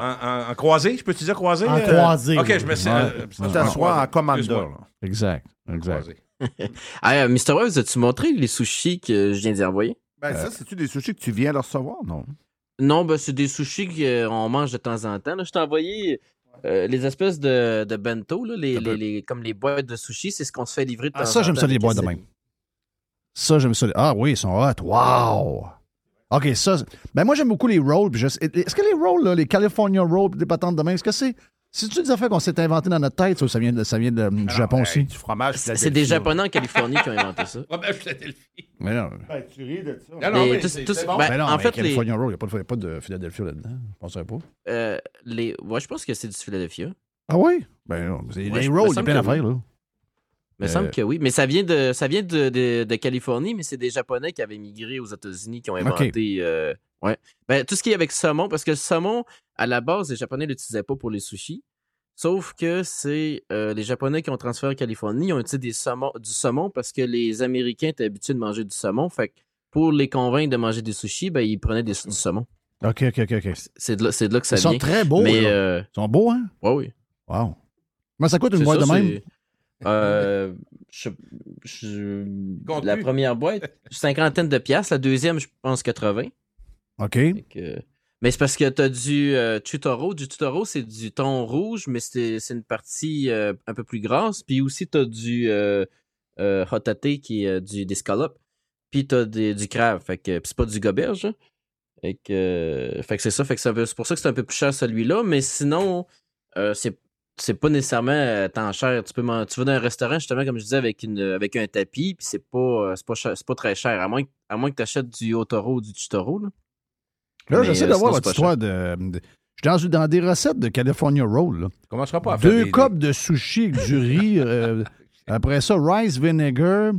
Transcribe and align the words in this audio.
en- 0.47 0.51
en 0.51 0.53
croisé, 0.53 0.95
je 0.97 1.03
peux 1.03 1.13
te 1.13 1.23
dire 1.23 1.34
croisé? 1.34 1.65
En 1.67 1.77
euh? 1.77 1.79
croisé, 1.79 2.38
OK, 2.38 2.45
oui. 2.47 2.60
je 2.60 2.65
me 2.67 2.75
suis. 2.75 2.89
Euh, 2.89 3.10
s'asseoir 3.51 4.03
en 4.03 4.08
commandeur. 4.08 4.81
Exact. 5.01 5.45
Exact. 5.73 6.10
Ah, 7.02 7.13
euh, 7.24 7.28
Mr. 7.30 7.54
Webb, 7.54 7.78
as-tu 7.78 8.00
montré 8.00 8.32
les 8.32 8.48
sushis 8.48 9.00
que 9.00 9.34
je 9.34 9.39
viens 9.39 9.52
d'y 9.54 9.63
envoyer? 9.63 9.98
Ben, 10.21 10.34
ça, 10.36 10.50
c'est-tu 10.52 10.76
des 10.76 10.88
sushis 10.88 11.13
que 11.15 11.19
tu 11.19 11.32
viens 11.32 11.54
de 11.54 11.58
recevoir? 11.60 11.98
Non. 12.06 12.26
Non, 12.80 13.06
ben, 13.06 13.17
c'est 13.17 13.34
des 13.34 13.48
sushis 13.48 13.88
qu'on 13.88 14.50
mange 14.50 14.71
de 14.71 14.78
temps 14.78 15.06
en 15.06 15.19
temps. 15.19 15.36
là. 15.36 15.43
Je 15.43 15.52
t'ai 15.52 15.60
envoyé 15.60 16.19
euh, 16.65 16.88
les 16.88 17.06
espèces 17.06 17.39
de, 17.39 17.86
de 17.88 17.95
bento, 17.95 18.43
là, 18.43 18.56
les, 18.58 18.76
Ça 18.76 18.80
les- 18.82 18.98
les- 18.98 19.24
comme 19.24 19.43
les 19.43 19.54
boîtes 19.54 19.86
de 19.86 19.95
sushis. 19.95 20.32
C'est 20.32 20.43
ce 20.45 20.52
qu'on 20.52 20.65
se 20.65 20.74
fait 20.74 20.86
livrer 20.86 21.10
de 21.10 21.13
temps 21.13 21.19
Ah, 21.21 21.26
ça, 21.26 21.39
en 21.39 21.43
j'aime 21.43 21.56
temps 21.56 21.62
ça, 21.62 21.67
les 21.67 21.74
avec 21.74 21.82
boîtes 21.82 21.95
de 21.98 22.02
les 22.02 22.08
même. 22.08 22.19
Ça, 23.34 23.60
j'aime 23.60 23.74
ça. 23.74 23.88
Ah 23.95 24.13
oui, 24.15 24.32
ils 24.32 24.38
sont 24.38 24.50
hot. 24.58 24.82
Wow! 24.84 25.67
OK, 26.32 26.48
ça. 26.56 26.78
Ben, 27.13 27.24
moi, 27.24 27.36
j'aime 27.36 27.50
beaucoup 27.50 27.67
les 27.67 27.80
rolls. 27.80 28.12
je 28.15 28.26
Est-ce 28.28 28.76
que 28.76 28.82
les 28.82 28.93
rolls, 28.93 29.24
là, 29.24 29.36
les 29.36 29.45
California 29.45 30.02
rolls, 30.02 30.36
des 30.36 30.45
patentes 30.45 30.76
de 30.76 30.82
main, 30.84 30.91
est-ce 30.93 31.04
que 31.04 31.12
c'est. 31.12 31.36
C'est-tu 31.77 32.01
des 32.03 32.09
affaires 32.11 32.29
qu'on 32.29 32.39
s'est 32.39 32.57
inventées 32.59 32.89
dans 32.89 32.99
notre 32.99 33.17
tête, 33.17 33.38
ça, 33.38 33.43
ou 33.43 33.47
ça 33.49 33.59
vient, 33.59 33.73
de- 33.73 33.83
ça 33.83 33.97
vient 33.99 34.11
de- 34.11 34.29
du 34.29 34.53
Japon 34.53 34.77
Hey, 34.77 34.81
aussi? 34.83 35.03
Du 35.03 35.15
fromage. 35.17 35.55
C'est 35.57 35.75
c'est 35.75 35.89
des 35.91 36.05
Japonais 36.05 36.43
en 36.43 36.47
Californie 36.47 36.95
qui 37.03 37.09
ont 37.09 37.17
inventé 37.17 37.45
ça. 37.45 37.59
Ah, 37.69 37.77
ben, 37.77 37.91
Philadelphie. 37.93 38.69
Mais 38.79 38.93
non. 38.93 39.09
Ben, 39.27 39.43
tu 39.53 39.63
ris 39.63 39.83
de 39.83 39.99
ça. 39.99 40.13
Non, 40.13 40.19
non, 40.38 40.45
Mais 40.45 40.51
mais 40.53 40.59
tout- 40.61 40.67
c'est 40.69 40.85
tout- 40.85 40.93
c'est 40.93 41.05
bon. 41.05 41.17
ben, 41.17 41.27
Mais 41.29 41.38
non, 41.38 41.43
en 41.45 41.57
mais 41.57 41.63
fait, 41.63 41.75
les, 41.75 41.81
California 41.83 42.15
roll, 42.15 42.25
il 42.27 42.27
n'y 42.29 42.33
a 42.35 42.38
pas 42.38 42.47
de, 42.47 42.63
pas 42.63 42.75
de 42.77 42.99
Philadelphia 43.01 43.43
là-dedans. 43.45 43.69
Je 43.93 43.99
penserais 43.99 44.23
pas. 44.23 44.38
euh, 44.69 44.97
les... 45.25 45.53
Ouais, 45.63 45.81
je 45.81 45.88
pense 45.88 46.05
que 46.05 46.13
c'est 46.13 46.29
du 46.29 46.38
Philadelphia. 46.38 46.91
Ah 47.27 47.38
oui? 47.38 47.65
Ben 47.85 48.07
non. 48.07 48.21
c'est- 48.31 48.49
Ouais, 48.49 48.61
les 48.61 48.67
rolls, 48.69 48.89
il 48.91 48.95
y 48.95 48.99
a 48.99 49.03
plein 49.03 49.13
d'affaires, 49.15 49.43
là. 49.43 49.59
Il 50.57 50.63
me 50.63 50.69
Euh, 50.69 50.71
semble 50.71 50.91
que 50.91 51.01
oui. 51.01 51.17
Mais 51.19 51.31
ça 51.31 51.45
vient 51.45 51.63
de, 51.63 51.91
ça 51.91 52.07
vient 52.07 52.21
de, 52.23 52.47
de- 52.47 52.85
de 52.85 52.95
Californie, 52.95 53.53
mais 53.53 53.63
c'est 53.63 53.75
des 53.75 53.89
Japonais 53.89 54.31
qui 54.31 54.41
avaient 54.41 54.57
migré 54.57 54.99
aux 55.01 55.05
États-Unis 55.07 55.61
qui 55.61 55.69
ont 55.71 55.75
inventé. 55.75 56.38
euh, 56.39 56.73
ouais. 57.05 57.17
Ben, 57.47 57.63
tout 57.65 57.75
ce 57.75 57.83
qui 57.83 57.91
est 57.91 57.95
avec 57.95 58.11
saumon, 58.11 58.47
parce 58.49 58.63
que 58.63 58.71
le 58.71 58.77
saumon, 58.77 59.23
à 59.55 59.65
la 59.67 59.79
base, 59.81 60.09
les 60.09 60.15
Japonais 60.15 60.45
ne 60.45 60.49
l'utilisaient 60.51 60.83
pas 60.83 60.95
pour 60.95 61.09
les 61.11 61.19
sushis. 61.21 61.63
Sauf 62.17 62.53
que 62.53 62.81
c'est 62.83 63.43
euh, 63.51 63.73
les 63.73 63.83
Japonais 63.83 64.21
qui 64.21 64.29
ont 64.29 64.37
transféré 64.37 64.73
en 64.73 64.75
Californie, 64.75 65.27
ils 65.27 65.33
ont 65.33 65.39
utilisé 65.39 65.57
des 65.57 65.73
saumons, 65.73 66.11
du 66.17 66.29
saumon 66.31 66.69
parce 66.69 66.91
que 66.93 67.01
les 67.01 67.41
Américains 67.41 67.89
étaient 67.89 68.05
habitués 68.05 68.33
de 68.33 68.39
manger 68.39 68.63
du 68.63 68.73
saumon. 68.75 69.09
Fait 69.09 69.27
que 69.29 69.33
pour 69.71 69.91
les 69.91 70.07
convaincre 70.09 70.49
de 70.51 70.55
manger 70.57 70.81
des 70.81 70.93
sushis, 70.93 71.29
ben, 71.29 71.41
ils 71.41 71.57
prenaient 71.59 71.83
des- 71.83 71.91
du 71.91 72.11
saumon. 72.11 72.45
OK, 72.83 73.03
OK, 73.03 73.19
OK. 73.19 73.31
OK. 73.45 73.53
C'est 73.75 73.95
de, 73.97 74.03
là- 74.05 74.11
c'est 74.13 74.27
de 74.29 74.33
là 74.33 74.39
que 74.39 74.47
ça 74.47 74.55
Ils 74.55 74.59
sont 74.61 74.77
très 74.77 75.03
beaux. 75.03 75.21
mais, 75.23 75.45
euh, 75.45 75.81
Ils 75.81 75.95
sont 75.95 76.07
beaux, 76.07 76.31
hein? 76.31 76.45
ouais, 76.61 76.71
oui. 76.71 76.91
Wow. 77.27 77.55
Comment 78.17 78.29
ça 78.29 78.39
coûte 78.39 78.53
une 78.53 78.63
boîte 78.63 78.79
ça, 78.79 78.85
de 78.85 78.91
même? 78.91 79.19
Euh, 79.85 80.53
je- 80.89 81.09
je- 81.63 82.25
Compte 82.65 82.85
la 82.85 82.95
première 82.95 83.35
boîte, 83.35 83.77
cinquantaine 83.91 84.47
de 84.47 84.57
piastres. 84.57 84.93
La 84.93 84.97
deuxième, 84.99 85.37
je 85.39 85.47
pense 85.61 85.83
80. 85.83 86.27
OK. 86.99 87.17
Mais 88.21 88.31
c'est 88.31 88.38
parce 88.39 88.55
que 88.58 88.67
tu 88.69 88.81
as 88.81 88.89
du 88.89 89.36
euh, 89.36 89.60
Tutoro. 89.60 90.13
Du 90.13 90.27
Tutoro, 90.27 90.65
c'est 90.65 90.84
du 90.84 91.12
thon 91.12 91.45
rouge, 91.45 91.88
mais 91.88 91.99
c'est 91.99 92.39
une 92.49 92.63
partie 92.63 93.29
euh, 93.29 93.53
un 93.67 93.73
peu 93.73 93.84
plus 93.84 93.99
grasse. 93.99 94.41
Puis 94.43 94.62
aussi, 94.62 94.88
tu 94.88 94.97
as 94.97 95.05
du 95.05 95.49
euh, 95.49 95.86
euh, 96.39 96.65
hotate 96.71 97.19
qui 97.21 97.43
est 97.43 97.47
euh, 97.47 97.60
du, 97.60 97.86
des 97.86 97.95
scallops. 97.95 98.39
Puis 98.91 99.08
tu 99.08 99.15
as 99.15 99.25
du 99.25 99.67
crabe. 99.67 100.01
Fait 100.01 100.17
que 100.17 100.39
c'est 100.43 100.55
pas 100.55 100.65
du 100.65 100.79
goberge. 100.79 101.25
hein. 101.25 101.36
Fait 102.01 102.15
que, 102.15 102.31
euh, 102.99 103.01
que 103.03 103.17
c'est 103.21 103.31
ça. 103.31 103.43
Fait 103.43 103.55
que 103.55 103.62
c'est 103.62 103.95
pour 103.95 104.08
ça 104.08 104.15
que 104.15 104.21
c'est 104.21 104.27
un 104.29 104.34
peu 104.34 104.43
plus 104.43 104.55
cher 104.55 104.73
celui-là. 104.73 105.23
Mais 105.23 105.41
sinon, 105.41 106.05
euh, 106.58 106.73
c'est 106.73 106.97
c'est 107.38 107.53
pas 107.55 107.69
nécessairement 107.69 108.12
euh, 108.13 108.47
tant 108.47 108.71
cher. 108.71 109.03
Tu 109.03 109.13
peux 109.13 109.21
tu 109.21 109.60
vas 109.60 109.65
dans 109.65 109.71
un 109.73 109.79
restaurant, 109.79 110.19
justement, 110.19 110.45
comme 110.45 110.58
je 110.58 110.63
disais, 110.63 110.77
avec, 110.77 111.03
une, 111.03 111.19
avec 111.19 111.58
un 111.58 111.67
tapis, 111.67 112.13
puis 112.15 112.25
c'est 112.25 112.47
pas, 112.49 112.58
euh, 112.91 112.95
pas, 113.05 113.13
pas 113.45 113.55
très 113.55 113.75
cher. 113.75 114.01
À 114.01 114.08
moins, 114.08 114.23
à 114.47 114.55
moins 114.55 114.71
que 114.71 114.75
tu 114.77 114.84
achètes 114.84 115.10
du 115.10 115.34
Otoro 115.34 115.75
ou 115.75 115.81
du 115.81 115.91
Tutoro. 115.91 116.39
Là. 116.39 116.49
Là, 117.49 117.63
j'essaie 117.63 117.86
euh, 117.86 117.88
de 117.88 117.93
voir 117.93 118.12
sinon, 118.12 118.12
votre 118.13 118.29
histoire 118.31 118.58
de. 118.58 118.95
de- 119.12 119.21
Je 119.63 119.77
suis 119.77 119.89
dans, 119.89 119.99
dans 120.01 120.08
des 120.08 120.19
recettes 120.21 120.60
de 120.60 120.67
California 120.69 121.23
Roll. 121.23 121.62
là. 121.62 121.67
Tu 121.69 121.88
commenceras 121.89 122.19
pas 122.19 122.34
à 122.34 122.38
faire 122.38 122.49
Deux 122.51 122.63
des- 122.65 122.71
copes 122.71 122.97
de 122.97 123.12
sushi 123.12 123.65
avec 123.65 123.86
du 123.86 123.97
riz. 123.97 124.39
euh, 124.39 124.84
après 125.27 125.62
ça, 125.62 125.75
rice 125.79 126.17
vinegar. 126.19 126.93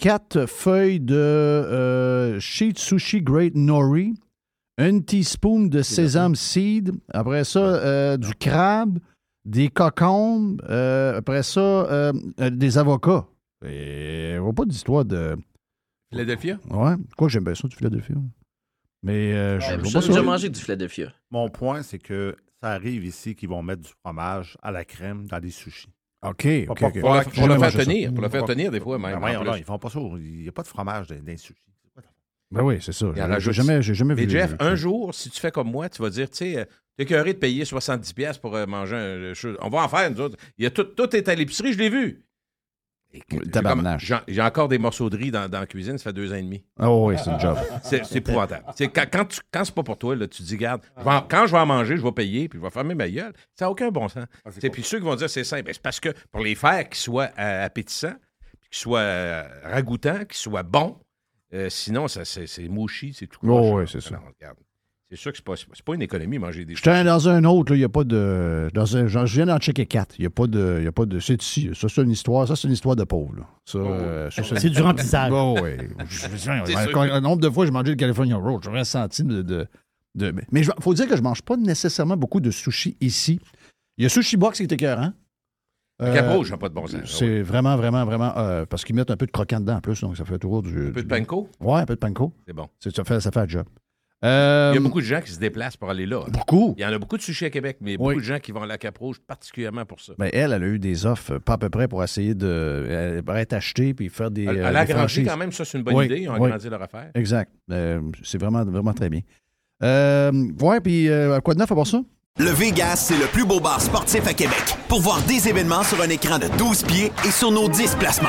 Quatre 0.00 0.46
feuilles 0.46 1.00
de 1.00 1.14
euh, 1.16 2.38
sheet 2.40 2.78
sushi 2.78 3.20
great 3.20 3.54
nori. 3.56 4.14
Un 4.80 5.00
teaspoon 5.00 5.66
de 5.66 5.82
sésame 5.82 6.36
seed. 6.36 6.92
Après 7.12 7.42
ça, 7.44 7.58
euh, 7.60 8.16
du 8.16 8.32
crabe. 8.34 8.98
Des 9.44 9.68
cocombes. 9.68 10.60
après 10.68 11.42
ça, 11.42 12.12
des 12.38 12.76
avocats. 12.78 13.26
Et 13.66 14.36
on 14.38 14.44
voit 14.44 14.52
pas 14.52 14.64
d'histoire 14.66 15.04
de. 15.04 15.36
Philadelphia? 16.12 16.58
Ouais. 16.70 16.94
Quoi 17.16 17.26
que 17.26 17.32
j'aime 17.32 17.44
bien 17.44 17.54
ça, 17.54 17.66
du 17.66 17.74
Philadelphia. 17.74 18.14
Mais 19.02 19.32
euh, 19.32 19.60
je 19.60 19.66
Ouais, 19.66 19.76
je 19.84 19.90
vois 19.90 20.00
J'ai 20.00 20.08
déjà 20.08 20.22
mangé 20.22 20.48
du 20.48 20.60
Philadelphia. 20.60 21.12
Mon 21.30 21.48
point, 21.48 21.82
c'est 21.82 21.98
que 21.98 22.36
ça 22.60 22.70
arrive 22.70 23.04
ici 23.04 23.34
qu'ils 23.34 23.48
vont 23.48 23.62
mettre 23.62 23.82
du 23.82 23.90
fromage 24.04 24.56
à 24.62 24.72
la 24.72 24.84
crème 24.84 25.26
dans 25.26 25.38
des 25.40 25.50
sushis. 25.50 25.88
OK, 26.22 26.46
OK, 26.68 26.80
pas- 26.80 26.86
OK. 26.88 27.00
Pour, 27.34 27.48
le 27.48 27.58
faire 27.58 27.72
tenir. 27.72 28.12
Pour 28.12 28.22
le 28.22 28.28
faire 28.28 28.44
tenir, 28.44 28.72
des 28.72 28.80
fois, 28.80 28.98
même. 28.98 29.20
Ben 29.20 29.44
donc, 29.44 29.56
ils 29.58 29.64
font 29.64 29.78
pas 29.78 29.90
ça. 29.90 30.00
Il 30.00 30.42
n'y 30.42 30.48
a 30.48 30.52
pas 30.52 30.62
de 30.62 30.68
fromage 30.68 31.06
dans, 31.06 31.14
dans 31.14 31.26
les 31.26 31.36
sushis. 31.36 31.62
Ben 32.50 32.62
oui, 32.62 32.78
c'est 32.80 32.92
ça. 32.92 33.06
J'ai 33.38 33.52
jamais, 33.52 33.82
jamais 33.82 34.14
vu. 34.14 34.24
Mais 34.24 34.30
Jeff, 34.30 34.54
un 34.58 34.74
jour, 34.74 35.14
si 35.14 35.30
tu 35.30 35.38
fais 35.38 35.50
comme 35.50 35.70
moi, 35.70 35.88
tu 35.88 36.00
vas 36.02 36.10
dire, 36.10 36.30
tu 36.30 36.38
sais, 36.38 36.58
euh, 36.58 36.64
t'es 36.96 37.02
écœuré 37.02 37.34
de 37.34 37.38
payer 37.38 37.64
70$ 37.64 38.14
piastres 38.14 38.40
pour 38.40 38.56
euh, 38.56 38.66
manger 38.66 38.96
un. 38.96 39.34
chose. 39.34 39.56
On 39.60 39.68
va 39.68 39.82
en 39.84 39.88
faire, 39.88 40.10
nous 40.10 40.20
autres. 40.20 40.36
Il 40.56 40.64
y 40.64 40.66
a 40.66 40.70
tout, 40.70 40.84
tout 40.84 41.14
est 41.14 41.28
à 41.28 41.34
l'épicerie, 41.34 41.74
je 41.74 41.78
l'ai 41.78 41.90
vu. 41.90 42.24
J'ai 44.26 44.42
encore 44.42 44.68
des 44.68 44.78
morceaux 44.78 45.08
de 45.10 45.16
riz 45.16 45.30
dans, 45.30 45.48
dans 45.48 45.60
la 45.60 45.66
cuisine, 45.66 45.96
ça 45.98 46.04
fait 46.04 46.12
deux 46.12 46.32
ans 46.32 46.36
et 46.36 46.42
demi. 46.42 46.62
Oh 46.78 47.06
oui, 47.08 47.16
c'est 47.22 47.30
une 47.30 47.40
job. 47.40 47.56
C'est 47.82 48.16
épouvantable. 48.16 48.64
C'est 48.76 48.88
quand, 48.88 49.04
quand, 49.10 49.24
tu- 49.24 49.40
quand 49.50 49.64
c'est 49.64 49.74
pas 49.74 49.82
pour 49.82 49.96
toi, 49.98 50.14
là, 50.14 50.26
tu 50.28 50.42
te 50.42 50.46
dis, 50.46 50.56
garde, 50.56 50.82
quand 51.28 51.46
je 51.46 51.52
vais 51.52 51.58
en 51.58 51.66
manger, 51.66 51.96
je 51.96 52.02
vais 52.02 52.12
payer, 52.12 52.48
puis 52.48 52.58
je 52.58 52.64
vais 52.64 52.70
fermer 52.70 52.94
ma 52.94 53.08
gueule. 53.08 53.32
Ça 53.54 53.64
n'a 53.64 53.70
aucun 53.70 53.90
bon 53.90 54.08
sens. 54.08 54.24
C'est 54.60 54.70
puis 54.70 54.82
ceux 54.82 54.98
qui 54.98 55.04
vont 55.04 55.14
dire 55.16 55.30
c'est 55.30 55.44
simple, 55.44 55.62
ben, 55.64 55.72
c'est 55.72 55.82
parce 55.82 56.00
que 56.00 56.10
pour 56.30 56.42
les 56.42 56.54
faire 56.54 56.86
qu'ils 56.88 56.98
soient 56.98 57.30
euh, 57.38 57.64
appétissants, 57.64 58.14
puis 58.60 58.68
qu'ils 58.70 58.78
soient 58.78 59.00
euh, 59.00 59.44
ragoûtants, 59.64 60.24
qu'ils 60.26 60.34
soient 60.36 60.62
bons, 60.62 60.98
euh, 61.54 61.70
sinon, 61.70 62.08
ça, 62.08 62.24
c'est 62.26 62.68
mouchi, 62.68 63.14
c'est 63.18 63.26
tout. 63.26 63.40
Oh, 63.42 63.76
ouais, 63.76 63.86
c'est 63.86 64.02
ça. 64.02 64.16
Non, 64.16 64.20
regarde. 64.38 64.58
C'est 65.10 65.16
sûr 65.16 65.32
que 65.32 65.38
c'est 65.38 65.44
pas, 65.44 65.54
c'est 65.56 65.82
pas 65.82 65.94
une 65.94 66.02
économie, 66.02 66.38
manger 66.38 66.66
des 66.66 66.74
J'étais 66.74 67.02
dans 67.02 67.28
un 67.30 67.42
autre, 67.44 67.74
il 67.74 67.78
n'y 67.78 67.84
a 67.84 67.88
pas 67.88 68.04
de. 68.04 68.68
Dans 68.74 68.94
un, 68.96 69.06
je 69.06 69.24
viens 69.24 69.46
d'en 69.46 69.58
checker 69.58 69.86
quatre. 69.86 70.14
Il 70.18 70.22
n'y 70.22 70.26
a 70.26 70.30
pas 70.30 70.46
de. 70.46 70.76
il 70.80 70.84
y 70.84 70.86
a 70.86 70.92
pas 70.92 71.06
de 71.06 71.18
c'est 71.18 71.42
ici. 71.42 71.70
Ça, 71.74 71.88
c'est 71.88 72.02
une 72.02 72.10
histoire. 72.10 72.46
Ça, 72.46 72.56
c'est 72.56 72.68
une 72.68 72.74
histoire 72.74 72.94
de 72.94 73.04
pauvre. 73.04 73.32
euh, 73.74 74.28
C'est 74.30 74.68
du 74.68 74.82
remplissage. 74.82 75.30
Bon, 75.30 75.56
oui. 75.62 75.70
Un 77.10 77.20
nombre 77.22 77.40
de 77.40 77.48
fois, 77.48 77.64
j'ai 77.64 77.72
mangé 77.72 77.90
le 77.90 77.96
California 77.96 78.36
Roll. 78.36 78.60
J'aurais 78.62 78.84
senti 78.84 79.24
de. 79.24 79.40
de, 79.40 79.66
de- 80.14 80.34
mais 80.52 80.60
il 80.60 80.68
faut 80.80 80.92
dire 80.94 81.06
que 81.06 81.14
je 81.16 81.20
ne 81.20 81.24
mange 81.24 81.40
pas 81.42 81.56
nécessairement 81.56 82.16
beaucoup 82.16 82.40
de 82.40 82.50
sushi 82.50 82.96
ici. 83.00 83.40
Il 83.96 84.02
y 84.02 84.06
a 84.06 84.08
Sushi 84.10 84.36
Box 84.36 84.58
qui 84.58 84.64
est 84.64 84.72
écœurant. 84.72 85.12
Le 86.00 86.06
Euh, 86.06 86.14
capro, 86.14 86.44
j'ai 86.44 86.56
pas 86.56 86.68
de 86.68 86.74
bon 86.74 86.86
sens. 86.86 87.00
C'est 87.06 87.40
vraiment, 87.42 87.76
vraiment, 87.76 88.04
vraiment. 88.04 88.36
euh, 88.36 88.66
parce 88.66 88.84
qu'ils 88.84 88.94
mettent 88.94 89.10
un 89.10 89.16
peu 89.16 89.26
de 89.26 89.32
croquant 89.32 89.58
dedans 89.58 89.76
en 89.76 89.80
plus, 89.80 90.00
donc 90.02 90.16
ça 90.16 90.24
fait 90.24 90.38
toujours 90.38 90.62
du. 90.62 90.88
Un 90.88 90.92
peu 90.92 91.02
de 91.02 91.08
panko, 91.08 91.48
Ouais, 91.60 91.80
un 91.80 91.86
peu 91.86 91.94
de 91.94 91.98
panko. 91.98 92.32
c'est 92.46 92.52
bon. 92.52 92.68
Ça 92.78 93.04
fait, 93.04 93.20
ça 93.20 93.30
fait 93.32 93.42
le 93.42 93.48
job. 93.48 93.66
Euh, 94.24 94.70
Il 94.72 94.76
y 94.76 94.78
a 94.78 94.80
beaucoup 94.80 95.00
de 95.00 95.06
gens 95.06 95.20
qui 95.20 95.30
se 95.30 95.38
déplacent 95.38 95.76
pour 95.76 95.90
aller 95.90 96.04
là. 96.04 96.24
Beaucoup. 96.28 96.74
Il 96.76 96.82
y 96.82 96.84
en 96.86 96.92
a 96.92 96.98
beaucoup 96.98 97.16
de 97.16 97.22
sushis 97.22 97.44
à 97.44 97.50
Québec, 97.50 97.76
mais 97.80 97.96
beaucoup 97.96 98.14
de 98.14 98.20
gens 98.20 98.38
qui 98.40 98.50
vont 98.50 98.62
à 98.62 98.66
la 98.66 98.76
Cap-Rouge 98.76 99.18
particulièrement 99.24 99.84
pour 99.84 100.00
ça. 100.00 100.14
Ben, 100.18 100.28
elle, 100.32 100.52
elle 100.52 100.62
a 100.62 100.66
eu 100.66 100.78
des 100.80 101.06
offres 101.06 101.34
euh, 101.34 101.38
pas 101.38 101.52
à 101.52 101.58
peu 101.58 101.70
près 101.70 101.86
pour 101.86 102.02
essayer 102.02 102.34
de 102.34 102.86
elle 102.90 103.22
pourrait 103.22 103.42
être 103.42 103.52
achetée 103.52 103.94
puis 103.94 104.08
faire 104.08 104.30
des. 104.32 104.44
Elle, 104.44 104.58
euh, 104.58 104.68
elle 104.68 104.76
a 104.76 104.80
agrandi 104.80 105.24
quand 105.24 105.36
même, 105.36 105.52
ça, 105.52 105.64
c'est 105.64 105.78
une 105.78 105.84
bonne 105.84 105.94
Oui, 105.94 106.06
idée. 106.06 106.18
Ils 106.22 106.28
ont 106.28 106.34
oui. 106.34 106.46
agrandi 106.46 106.68
leur 106.68 106.82
affaire. 106.82 107.10
Exact. 107.14 107.52
Euh, 107.70 108.00
c'est 108.24 108.38
vraiment, 108.38 108.64
vraiment 108.64 108.92
très 108.92 109.08
bien. 109.08 109.20
Euh, 109.84 110.32
ouais, 110.60 110.80
puis 110.80 111.08
euh, 111.08 111.38
quoi 111.40 111.54
de 111.54 111.60
neuf 111.60 111.70
à 111.70 111.74
part 111.76 111.86
ça? 111.86 112.02
Le 112.40 112.50
Vegas, 112.50 112.96
c'est 112.96 113.18
le 113.18 113.26
plus 113.26 113.44
beau 113.44 113.60
bar 113.60 113.80
sportif 113.80 114.26
à 114.26 114.34
Québec. 114.34 114.62
Pour 114.88 115.00
voir 115.00 115.20
des 115.22 115.48
événements 115.48 115.82
sur 115.84 116.00
un 116.00 116.08
écran 116.08 116.38
de 116.38 116.46
12 116.58 116.82
pieds 116.84 117.12
et 117.24 117.30
sur 117.30 117.50
nos 117.52 117.68
10 117.68 117.94
placements. 117.96 118.28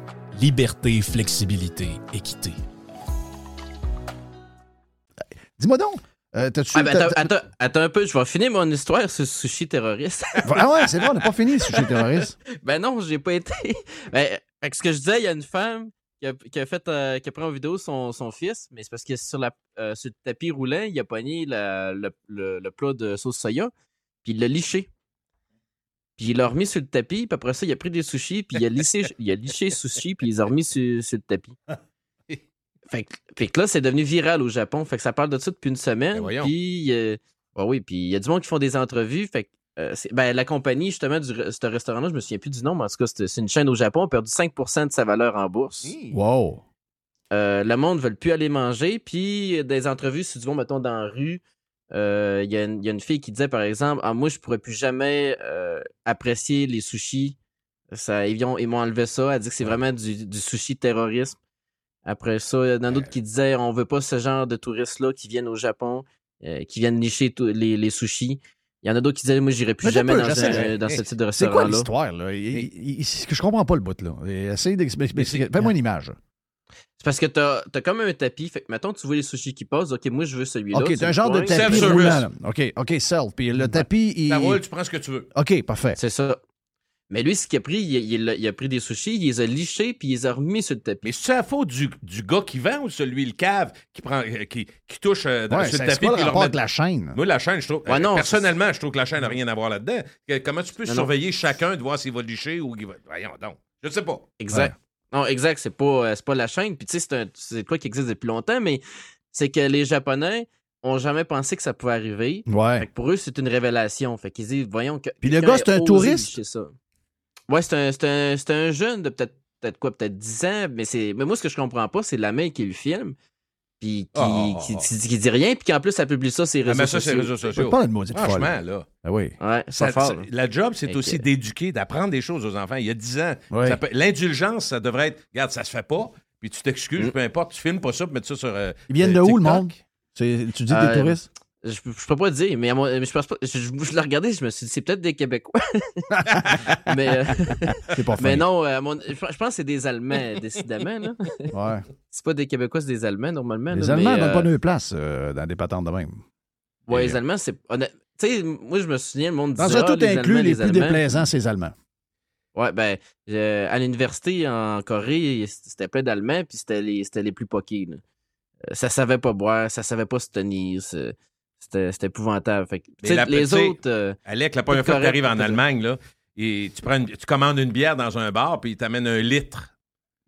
liberté, 0.41 1.01
flexibilité, 1.01 1.87
équité. 2.13 2.51
Dis-moi 5.59 5.77
donc, 5.77 5.95
euh, 6.35 6.49
t'as-tu... 6.49 6.71
Ah, 6.73 6.81
ben, 6.83 6.93
t'as- 6.93 7.05
attends, 7.15 7.35
attends, 7.35 7.47
attends 7.59 7.79
un 7.81 7.89
peu, 7.89 8.05
je 8.07 8.17
vais 8.17 8.25
finir 8.25 8.49
mon 8.51 8.69
histoire 8.71 9.01
sur 9.01 9.09
ce 9.11 9.25
sushi 9.25 9.67
terroriste. 9.67 10.23
Ah 10.55 10.71
ouais, 10.71 10.87
c'est 10.87 10.97
vrai, 10.97 11.09
on 11.09 11.13
n'a 11.13 11.21
pas 11.21 11.31
fini, 11.31 11.59
ce 11.59 11.67
sujet 11.67 11.85
terroriste. 11.85 12.39
ben 12.63 12.81
non, 12.81 12.99
j'ai 13.01 13.19
pas 13.19 13.33
été. 13.33 13.53
Ben, 14.11 14.39
ce 14.73 14.81
que 14.81 14.91
je 14.91 14.97
disais, 14.97 15.19
il 15.19 15.23
y 15.23 15.27
a 15.27 15.31
une 15.31 15.43
femme 15.43 15.91
qui 16.19 16.27
a, 16.27 16.33
qui 16.33 16.59
a 16.59 16.65
fait, 16.65 16.87
euh, 16.87 17.19
qui 17.19 17.29
a 17.29 17.31
pris 17.31 17.43
en 17.43 17.51
vidéo 17.51 17.77
son, 17.77 18.11
son 18.11 18.31
fils, 18.31 18.67
mais 18.71 18.81
c'est 18.83 18.89
parce 18.89 19.03
que 19.03 19.15
sur, 19.15 19.37
la, 19.37 19.51
euh, 19.77 19.93
sur 19.93 20.09
le 20.09 20.15
tapis 20.23 20.49
roulant, 20.49 20.81
il 20.81 20.99
a 20.99 21.03
pogné 21.03 21.45
la- 21.45 21.93
le, 21.93 22.09
le- 22.27 22.59
le 22.59 22.71
plat 22.71 22.93
de 22.93 23.15
sauce 23.15 23.37
soya, 23.37 23.69
puis 24.23 24.33
il 24.33 24.39
l'a 24.39 24.47
liché. 24.47 24.89
Puis 26.21 26.31
il 26.31 26.37
l'a 26.37 26.47
remis 26.49 26.67
sur 26.67 26.79
le 26.81 26.85
tapis, 26.87 27.25
puis 27.25 27.33
après 27.33 27.53
ça, 27.53 27.65
il 27.65 27.71
a 27.71 27.75
pris 27.75 27.89
des 27.89 28.03
sushis, 28.03 28.43
puis 28.43 28.57
il 28.59 28.65
a 28.65 28.69
lissé, 28.69 29.03
il 29.17 29.31
a 29.31 29.35
liché 29.35 29.65
les 29.65 29.71
sushis, 29.71 30.13
puis 30.13 30.27
il 30.27 30.29
les 30.33 30.39
a 30.39 30.45
remis 30.45 30.63
sur, 30.63 31.03
sur 31.03 31.17
le 31.17 31.23
tapis. 31.23 31.51
Fait 32.91 33.03
que, 33.05 33.15
fait 33.37 33.47
que 33.47 33.59
là, 33.61 33.67
c'est 33.67 33.79
devenu 33.79 34.03
viral 34.03 34.41
au 34.41 34.49
Japon. 34.49 34.83
Fait 34.83 34.97
que 34.97 35.01
ça 35.01 35.13
parle 35.13 35.29
de 35.29 35.37
ça 35.37 35.49
depuis 35.49 35.69
une 35.69 35.75
Ben 35.75 35.79
semaine. 35.81 36.19
voyons. 36.19 36.43
Puis, 36.43 36.91
euh, 36.91 37.15
ouais, 37.55 37.63
oui, 37.63 37.79
puis 37.79 37.95
il 37.95 38.09
y 38.09 38.15
a 38.17 38.19
du 38.19 38.27
monde 38.27 38.41
qui 38.41 38.49
font 38.49 38.59
des 38.59 38.75
entrevues. 38.75 39.27
Fait 39.27 39.45
que, 39.45 39.49
euh, 39.79 39.93
ben, 40.11 40.35
la 40.35 40.43
compagnie, 40.43 40.87
justement, 40.87 41.19
du 41.21 41.31
re- 41.31 41.51
ce 41.51 41.67
restaurant-là, 41.67 42.09
je 42.09 42.13
me 42.13 42.19
souviens 42.19 42.37
plus 42.37 42.49
du 42.49 42.61
nom, 42.63 42.75
mais 42.75 42.83
en 42.83 42.87
tout 42.87 42.97
cas, 42.97 43.05
c'est 43.07 43.37
une 43.39 43.47
chaîne 43.47 43.69
au 43.69 43.75
Japon, 43.75 44.01
a 44.03 44.09
perdu 44.09 44.29
5 44.29 44.53
de 44.87 44.91
sa 44.91 45.05
valeur 45.05 45.37
en 45.37 45.47
bourse. 45.47 45.87
Wow. 46.11 46.63
Euh, 47.31 47.63
le 47.63 47.77
monde 47.77 47.99
ne 47.99 48.01
veut 48.03 48.13
plus 48.15 48.31
aller 48.33 48.49
manger. 48.49 48.99
Puis, 48.99 49.63
des 49.63 49.87
entrevues, 49.87 50.25
si 50.25 50.39
tu 50.41 50.45
vas, 50.45 50.53
mettons, 50.53 50.81
dans 50.81 51.03
la 51.03 51.07
rue, 51.07 51.41
euh, 51.93 52.41
il 52.45 52.51
y, 52.51 52.57
a 52.57 52.63
une- 52.63 52.79
il 52.81 52.85
y 52.85 52.89
a 52.89 52.91
une 52.91 52.99
fille 53.01 53.19
qui 53.19 53.31
disait, 53.31 53.47
par 53.47 53.61
exemple, 53.61 54.01
ah, 54.03 54.13
moi, 54.13 54.29
je 54.29 54.39
pourrais 54.39 54.57
plus 54.59 54.73
jamais 54.73 55.35
euh, 55.41 55.81
apprécier 56.05 56.67
les 56.67 56.81
sushis. 56.81 57.37
Ça, 57.91 58.27
ils 58.27 58.43
ont- 58.45 58.57
ils 58.57 58.67
m'ont 58.67 58.77
enlevé 58.79 59.05
ça. 59.05 59.35
Elle 59.35 59.41
dit 59.41 59.49
que 59.49 59.55
c'est 59.55 59.65
vraiment 59.65 59.91
du, 59.91 60.25
du 60.25 60.39
sushi 60.39 60.77
terrorisme. 60.77 61.37
Après 62.03 62.39
ça, 62.39 62.65
il 62.65 62.71
y 62.71 62.75
en 62.75 62.83
a 62.83 62.91
d'autres 62.91 63.09
qui 63.09 63.21
disaient, 63.21 63.55
on 63.55 63.71
veut 63.73 63.85
pas 63.85 64.01
ce 64.01 64.17
genre 64.17 64.47
de 64.47 64.55
touristes-là 64.55 65.13
qui 65.13 65.27
viennent 65.27 65.47
au 65.49 65.55
Japon, 65.55 66.03
euh, 66.45 66.63
qui 66.63 66.79
viennent 66.79 66.99
licher 66.99 67.33
les, 67.39 67.77
les 67.77 67.89
sushis. 67.89 68.39
Il 68.83 68.87
y 68.89 68.91
en 68.91 68.95
a 68.95 69.01
d'autres 69.01 69.19
qui 69.19 69.27
disaient, 69.27 69.39
moi, 69.39 69.51
j'irai 69.51 69.75
plus 69.75 69.87
Mais 69.87 69.91
jamais 69.91 70.13
dans, 70.15 70.23
ce 70.89 71.01
type 71.03 71.17
de 71.17 71.29
C'est 71.31 71.45
quoi 71.49 71.65
restaurant-là. 71.65 71.67
l'histoire, 71.67 72.11
là? 72.13 72.33
Il- 72.33 72.57
il- 72.57 72.99
il- 73.01 73.05
c'est 73.05 73.27
que 73.27 73.35
je 73.35 73.41
comprends 73.43 73.65
pas 73.65 73.75
le 73.75 73.81
bout, 73.81 74.01
là. 74.01 74.15
Essaye 74.25 74.75
d'expliquer. 74.77 75.23
Fais-moi 75.53 75.71
une 75.71 75.77
image. 75.77 76.11
C'est 76.97 77.03
parce 77.05 77.19
que 77.19 77.25
t'as 77.25 77.61
as 77.73 77.81
comme 77.81 78.01
un 78.01 78.13
tapis. 78.13 78.49
Fait 78.49 78.61
que, 78.61 78.65
mettons, 78.69 78.93
tu 78.93 79.07
vois 79.07 79.15
les 79.15 79.23
sushis 79.23 79.53
qui 79.53 79.65
passent. 79.65 79.91
OK, 79.91 80.05
moi, 80.11 80.25
je 80.25 80.37
veux 80.37 80.45
celui-là. 80.45 80.79
OK, 80.79 80.93
t'as 80.97 81.07
un 81.07 81.11
genre 81.11 81.31
de 81.31 81.39
tapis 81.41 81.53
Self-service. 81.53 81.83
roulant. 81.91 82.19
là. 82.19 82.31
OK, 82.43 82.73
OK, 82.75 82.93
self. 82.99 83.33
Puis 83.35 83.51
le 83.51 83.67
tapis, 83.67 84.13
il... 84.15 84.29
Ça 84.29 84.37
roule, 84.37 84.61
tu 84.61 84.69
prends 84.69 84.83
ce 84.83 84.89
que 84.89 84.97
tu 84.97 85.11
veux. 85.11 85.27
OK, 85.35 85.63
parfait. 85.63 85.93
C'est 85.97 86.09
ça. 86.09 86.37
Mais 87.13 87.23
lui, 87.23 87.35
ce 87.35 87.45
qu'il 87.45 87.57
a 87.57 87.61
pris, 87.61 87.81
il, 87.81 87.95
il 88.13 88.29
a- 88.29 88.35
il 88.35 88.47
a 88.47 88.53
pris 88.53 88.69
des 88.69 88.79
sushis, 88.79 89.15
il 89.17 89.25
les 89.27 89.41
a 89.41 89.45
lichés, 89.45 89.93
puis 89.93 90.07
il 90.07 90.11
les 90.11 90.25
a 90.27 90.31
remis 90.33 90.63
sur 90.63 90.75
le 90.75 90.79
tapis. 90.81 90.99
Mais 91.03 91.11
c'est 91.11 91.33
la 91.33 91.43
faute 91.43 91.67
du, 91.67 91.89
du 92.01 92.23
gars 92.23 92.41
qui 92.47 92.57
vend 92.57 92.83
ou 92.83 92.89
celui, 92.89 93.25
le 93.25 93.33
cave, 93.33 93.73
qui, 93.93 94.01
prend, 94.01 94.21
euh, 94.21 94.45
qui, 94.45 94.65
qui 94.87 94.99
touche 95.01 95.25
euh, 95.25 95.49
dans, 95.49 95.57
Ouais, 95.57 95.65
sur 95.65 95.73
le 95.73 95.89
c'est 95.89 95.95
tapis 95.95 96.05
pas 96.05 96.11
le 96.13 96.17
le 96.19 96.23
rapport 96.23 96.35
remet 96.43 96.45
avec 96.45 96.55
la 96.55 96.67
chaîne. 96.67 97.11
Moi, 97.17 97.25
la 97.25 97.37
chaîne, 97.39 97.59
je 97.61 97.67
trouve. 97.67 97.83
Ouais, 97.85 97.95
euh, 97.95 97.99
non, 97.99 98.15
personnellement, 98.15 98.71
je 98.71 98.79
trouve 98.79 98.91
que 98.91 98.97
la 98.97 99.03
chaîne 99.03 99.21
n'a 99.21 99.27
rien 99.27 99.45
à 99.49 99.53
voir 99.55 99.69
là-dedans. 99.69 100.01
Comment 100.45 100.63
tu 100.63 100.73
peux 100.73 100.83
Non, 100.83 100.89
non. 100.91 100.95
surveiller 100.95 101.33
chacun 101.33 101.75
de 101.75 101.81
voir 101.81 101.99
s'il 101.99 102.13
va 102.13 102.21
licher 102.21 102.61
ou 102.61 102.71
qu'il 102.75 102.87
va. 102.87 102.93
Voyons 103.05 103.31
donc. 103.41 103.57
Je 103.83 103.89
ne 103.89 103.93
sais 103.93 104.03
pas. 104.03 104.21
Exact. 104.39 104.77
Non, 105.13 105.25
exact, 105.25 105.59
c'est 105.59 105.69
pas, 105.75 105.85
euh, 106.11 106.15
c'est 106.15 106.23
pas 106.25 106.35
la 106.35 106.47
chaîne. 106.47 106.77
Puis 106.77 106.85
tu 106.85 106.99
sais, 106.99 107.27
c'est 107.33 107.63
quoi 107.67 107.77
qui 107.77 107.87
existe 107.87 108.07
depuis 108.07 108.27
longtemps, 108.27 108.61
mais 108.61 108.81
c'est 109.31 109.49
que 109.49 109.59
les 109.59 109.85
Japonais 109.85 110.47
ont 110.83 110.97
jamais 110.97 111.23
pensé 111.25 111.55
que 111.55 111.61
ça 111.61 111.73
pouvait 111.73 111.93
arriver. 111.93 112.43
Fait 112.47 112.53
Ouais. 112.53 112.87
que 112.87 112.93
pour 112.93 113.11
eux, 113.11 113.17
c'est 113.17 113.37
une 113.37 113.47
révélation. 113.47 114.15
Fait 114.17 114.31
qu'ils 114.31 114.47
disent, 114.47 114.67
voyons 114.69 114.99
que. 114.99 115.09
Puis 115.19 115.29
le 115.29 115.41
gars, 115.41 115.57
c'est 115.57 115.69
un 115.69 115.81
touriste? 115.81 116.41
ça. 116.43 116.67
Ouais, 117.49 117.61
c'est 117.61 117.75
un, 117.75 117.91
c'est 117.91 118.03
un, 118.05 118.37
c'est 118.37 118.51
un 118.51 118.71
jeune 118.71 119.01
de 119.01 119.09
peut-être 119.09 119.35
peut-être 119.59 119.77
quoi, 119.77 119.95
peut-être 119.95 120.17
10 120.17 120.45
ans, 120.45 120.67
mais 120.71 120.85
c'est. 120.85 121.13
Mais 121.15 121.25
moi, 121.25 121.35
ce 121.35 121.43
que 121.43 121.49
je 121.49 121.55
comprends 121.55 121.87
pas, 121.87 122.01
c'est 122.01 122.17
la 122.17 122.31
main 122.31 122.49
qui 122.49 122.65
le 122.65 122.73
filme. 122.73 123.13
Puis 123.81 124.07
qui, 124.13 124.21
Oh. 124.21 124.57
qui, 124.65 124.77
qui- 124.77 125.07
qui 125.09 125.17
dit 125.17 125.29
rien, 125.31 125.55
puis 125.55 125.65
qu'en 125.73 125.79
plus, 125.81 125.91
ça 125.91 126.05
publie 126.05 126.29
ça 126.29 126.45
sur 126.45 126.59
les 126.59 126.63
Ah, 126.63 126.67
réseaux 126.67 126.77
mais 126.83 126.85
ça, 126.87 126.99
c'est 126.99 127.05
sociaux. 127.09 127.13
les 127.15 127.21
réseaux 127.21 127.35
C'est 127.37 127.47
sociaux. 127.47 127.69
pas 127.71 127.83
une 127.83 127.91
maudite 127.91 128.15
folle. 128.17 128.29
Franchement, 128.29 128.61
là. 128.63 128.85
Ah 129.03 129.11
oui. 129.11 129.31
Ouais, 129.41 129.63
c'est 129.67 129.73
ça- 129.73 129.91
fort. 129.91 130.05
ça- 130.07 130.13
là. 130.13 130.21
la 130.29 130.49
job, 130.49 130.73
c'est 130.75 130.95
aussi 130.95 131.17
que- 131.17 131.23
d'éduquer, 131.23 131.71
d'apprendre 131.71 132.11
des 132.11 132.21
choses 132.21 132.45
aux 132.45 132.55
enfants. 132.55 132.75
Il 132.75 132.85
y 132.85 132.89
a 132.91 132.93
10 132.93 133.19
ans. 133.19 133.33
L'indulgence, 133.91 134.67
ça 134.67 134.79
devrait 134.79 135.07
être 135.07 135.23
regarde, 135.33 135.51
ça 135.51 135.63
se 135.63 135.71
fait 135.71 135.83
pas, 135.85 136.11
puis 136.39 136.49
tu 136.49 136.61
t'excuses, 136.61 137.07
Mm. 137.07 137.11
peu 137.11 137.19
importe, 137.19 137.53
tu 137.53 137.61
filmes 137.61 137.79
pas 137.79 137.91
ça, 137.93 138.05
puis 138.05 138.13
mets 138.13 138.21
ça 138.23 138.35
sur. 138.35 138.49
euh, 138.49 138.71
Ils 138.89 138.95
viennent 138.95 139.13
de 139.13 139.19
euh, 139.19 139.23
où, 139.23 139.37
le 139.37 139.43
monde? 139.43 139.73
C'est- 140.13 140.47
Tu 140.53 140.63
dis 140.63 140.73
des 140.73 140.79
Euh, 140.79 140.93
touristes? 141.01 141.31
Je, 141.63 141.73
je 141.73 142.07
peux 142.07 142.15
pas 142.15 142.31
dire, 142.31 142.57
mais, 142.57 142.69
à 142.71 142.75
mon- 142.75 142.85
mais 142.85 143.05
je 143.05 143.11
pense 143.11 143.27
pas. 143.27 143.35
Je, 143.43 143.93
l'ai 143.93 144.01
regardé, 144.01 144.33
je 144.33 144.43
me 144.43 144.49
suis 144.49 144.65
dit, 144.65 144.71
c'est 144.71 144.81
peut-être 144.81 145.01
des 145.01 145.13
Québécois. 145.13 145.61
mais, 146.95 147.19
euh, 147.19 148.03
pas 148.05 148.15
mais 148.21 148.35
non, 148.35 148.63
euh, 148.65 148.77
à 148.77 148.81
mon- 148.81 148.99
je, 148.99 149.13
pense- 149.13 149.31
je 149.31 149.37
pense 149.37 149.47
que 149.49 149.53
c'est 149.55 149.63
des 149.63 149.85
Allemands, 149.85 150.39
décidément. 150.41 150.97
Là. 150.99 151.13
Ouais. 151.53 151.81
C'est 152.09 152.25
pas 152.25 152.33
des 152.33 152.45
Québécois, 152.45 152.81
c'est 152.81 152.87
des 152.87 153.05
Allemands, 153.05 153.31
normalement. 153.31 153.73
Les 153.73 153.87
là, 153.87 153.93
Allemands 153.93 154.17
donnent 154.17 154.23
euh, 154.29 154.33
pas 154.33 154.41
de 154.41 154.57
place 154.57 154.91
euh, 154.93 155.31
dans 155.31 155.45
des 155.47 155.55
patentes 155.55 155.85
de 155.85 155.91
même. 155.91 156.11
Ouais, 156.87 157.05
Et- 157.05 157.07
les 157.07 157.15
Allemands, 157.15 157.37
c'est. 157.37 157.53
Tu 157.53 157.77
sais, 158.17 158.43
moi, 158.43 158.79
je 158.79 158.87
me 158.87 158.97
souviens, 158.97 159.29
le 159.29 159.35
monde 159.37 159.53
Dans 159.53 159.67
disait. 159.67 159.79
un 159.79 159.83
ah, 159.83 159.95
tout 159.95 159.95
les 159.99 160.17
inclus, 160.17 160.37
Allemands, 160.37 160.43
les 160.49 160.55
plus 160.55 160.61
Allemands. 160.61 160.73
déplaisants, 160.87 161.25
c'est 161.25 161.37
les 161.37 161.47
Allemands. 161.47 161.73
Ouais, 162.53 162.71
ben, 162.73 162.97
à 163.69 163.79
l'université 163.79 164.45
en 164.47 164.81
Corée, 164.81 165.45
c'était 165.47 165.87
plein 165.87 166.03
d'Allemands, 166.03 166.43
puis 166.43 166.57
c'était 166.57 166.81
les, 166.81 167.03
les 167.15 167.31
plus 167.31 167.45
poqués. 167.45 167.85
là. 167.89 167.95
Ça 168.73 168.89
savait 168.89 169.17
pas 169.17 169.31
boire, 169.31 169.71
ça 169.71 169.83
savait 169.83 170.05
pas 170.05 170.19
se 170.19 170.29
tenir. 170.29 170.81
C'était 171.63 171.91
c'était 171.91 172.07
épouvantable. 172.07 172.65
Fait 172.67 172.79
que, 172.79 173.13
la 173.13 173.25
les 173.25 173.41
petite- 173.43 173.53
autres. 173.53 173.87
euh, 173.89 174.13
Alec, 174.25 174.55
la 174.55 174.63
première 174.63 174.83
fois 174.83 174.95
que 174.95 175.01
tu 175.01 175.07
arrives 175.07 175.25
en. 175.25 175.39
Allemagne, 175.39 175.81
là, 175.81 175.97
et 176.35 176.71
tu, 176.75 176.81
prends 176.81 176.95
une- 176.97 177.05
tu 177.05 177.25
commandes 177.25 177.59
une 177.59 177.71
bière 177.71 177.95
dans 177.95 178.17
un 178.17 178.31
bar, 178.31 178.59
puis 178.59 178.71
ils 178.71 178.77
t'amènent 178.77 179.07
un 179.07 179.19
litre. 179.21 179.67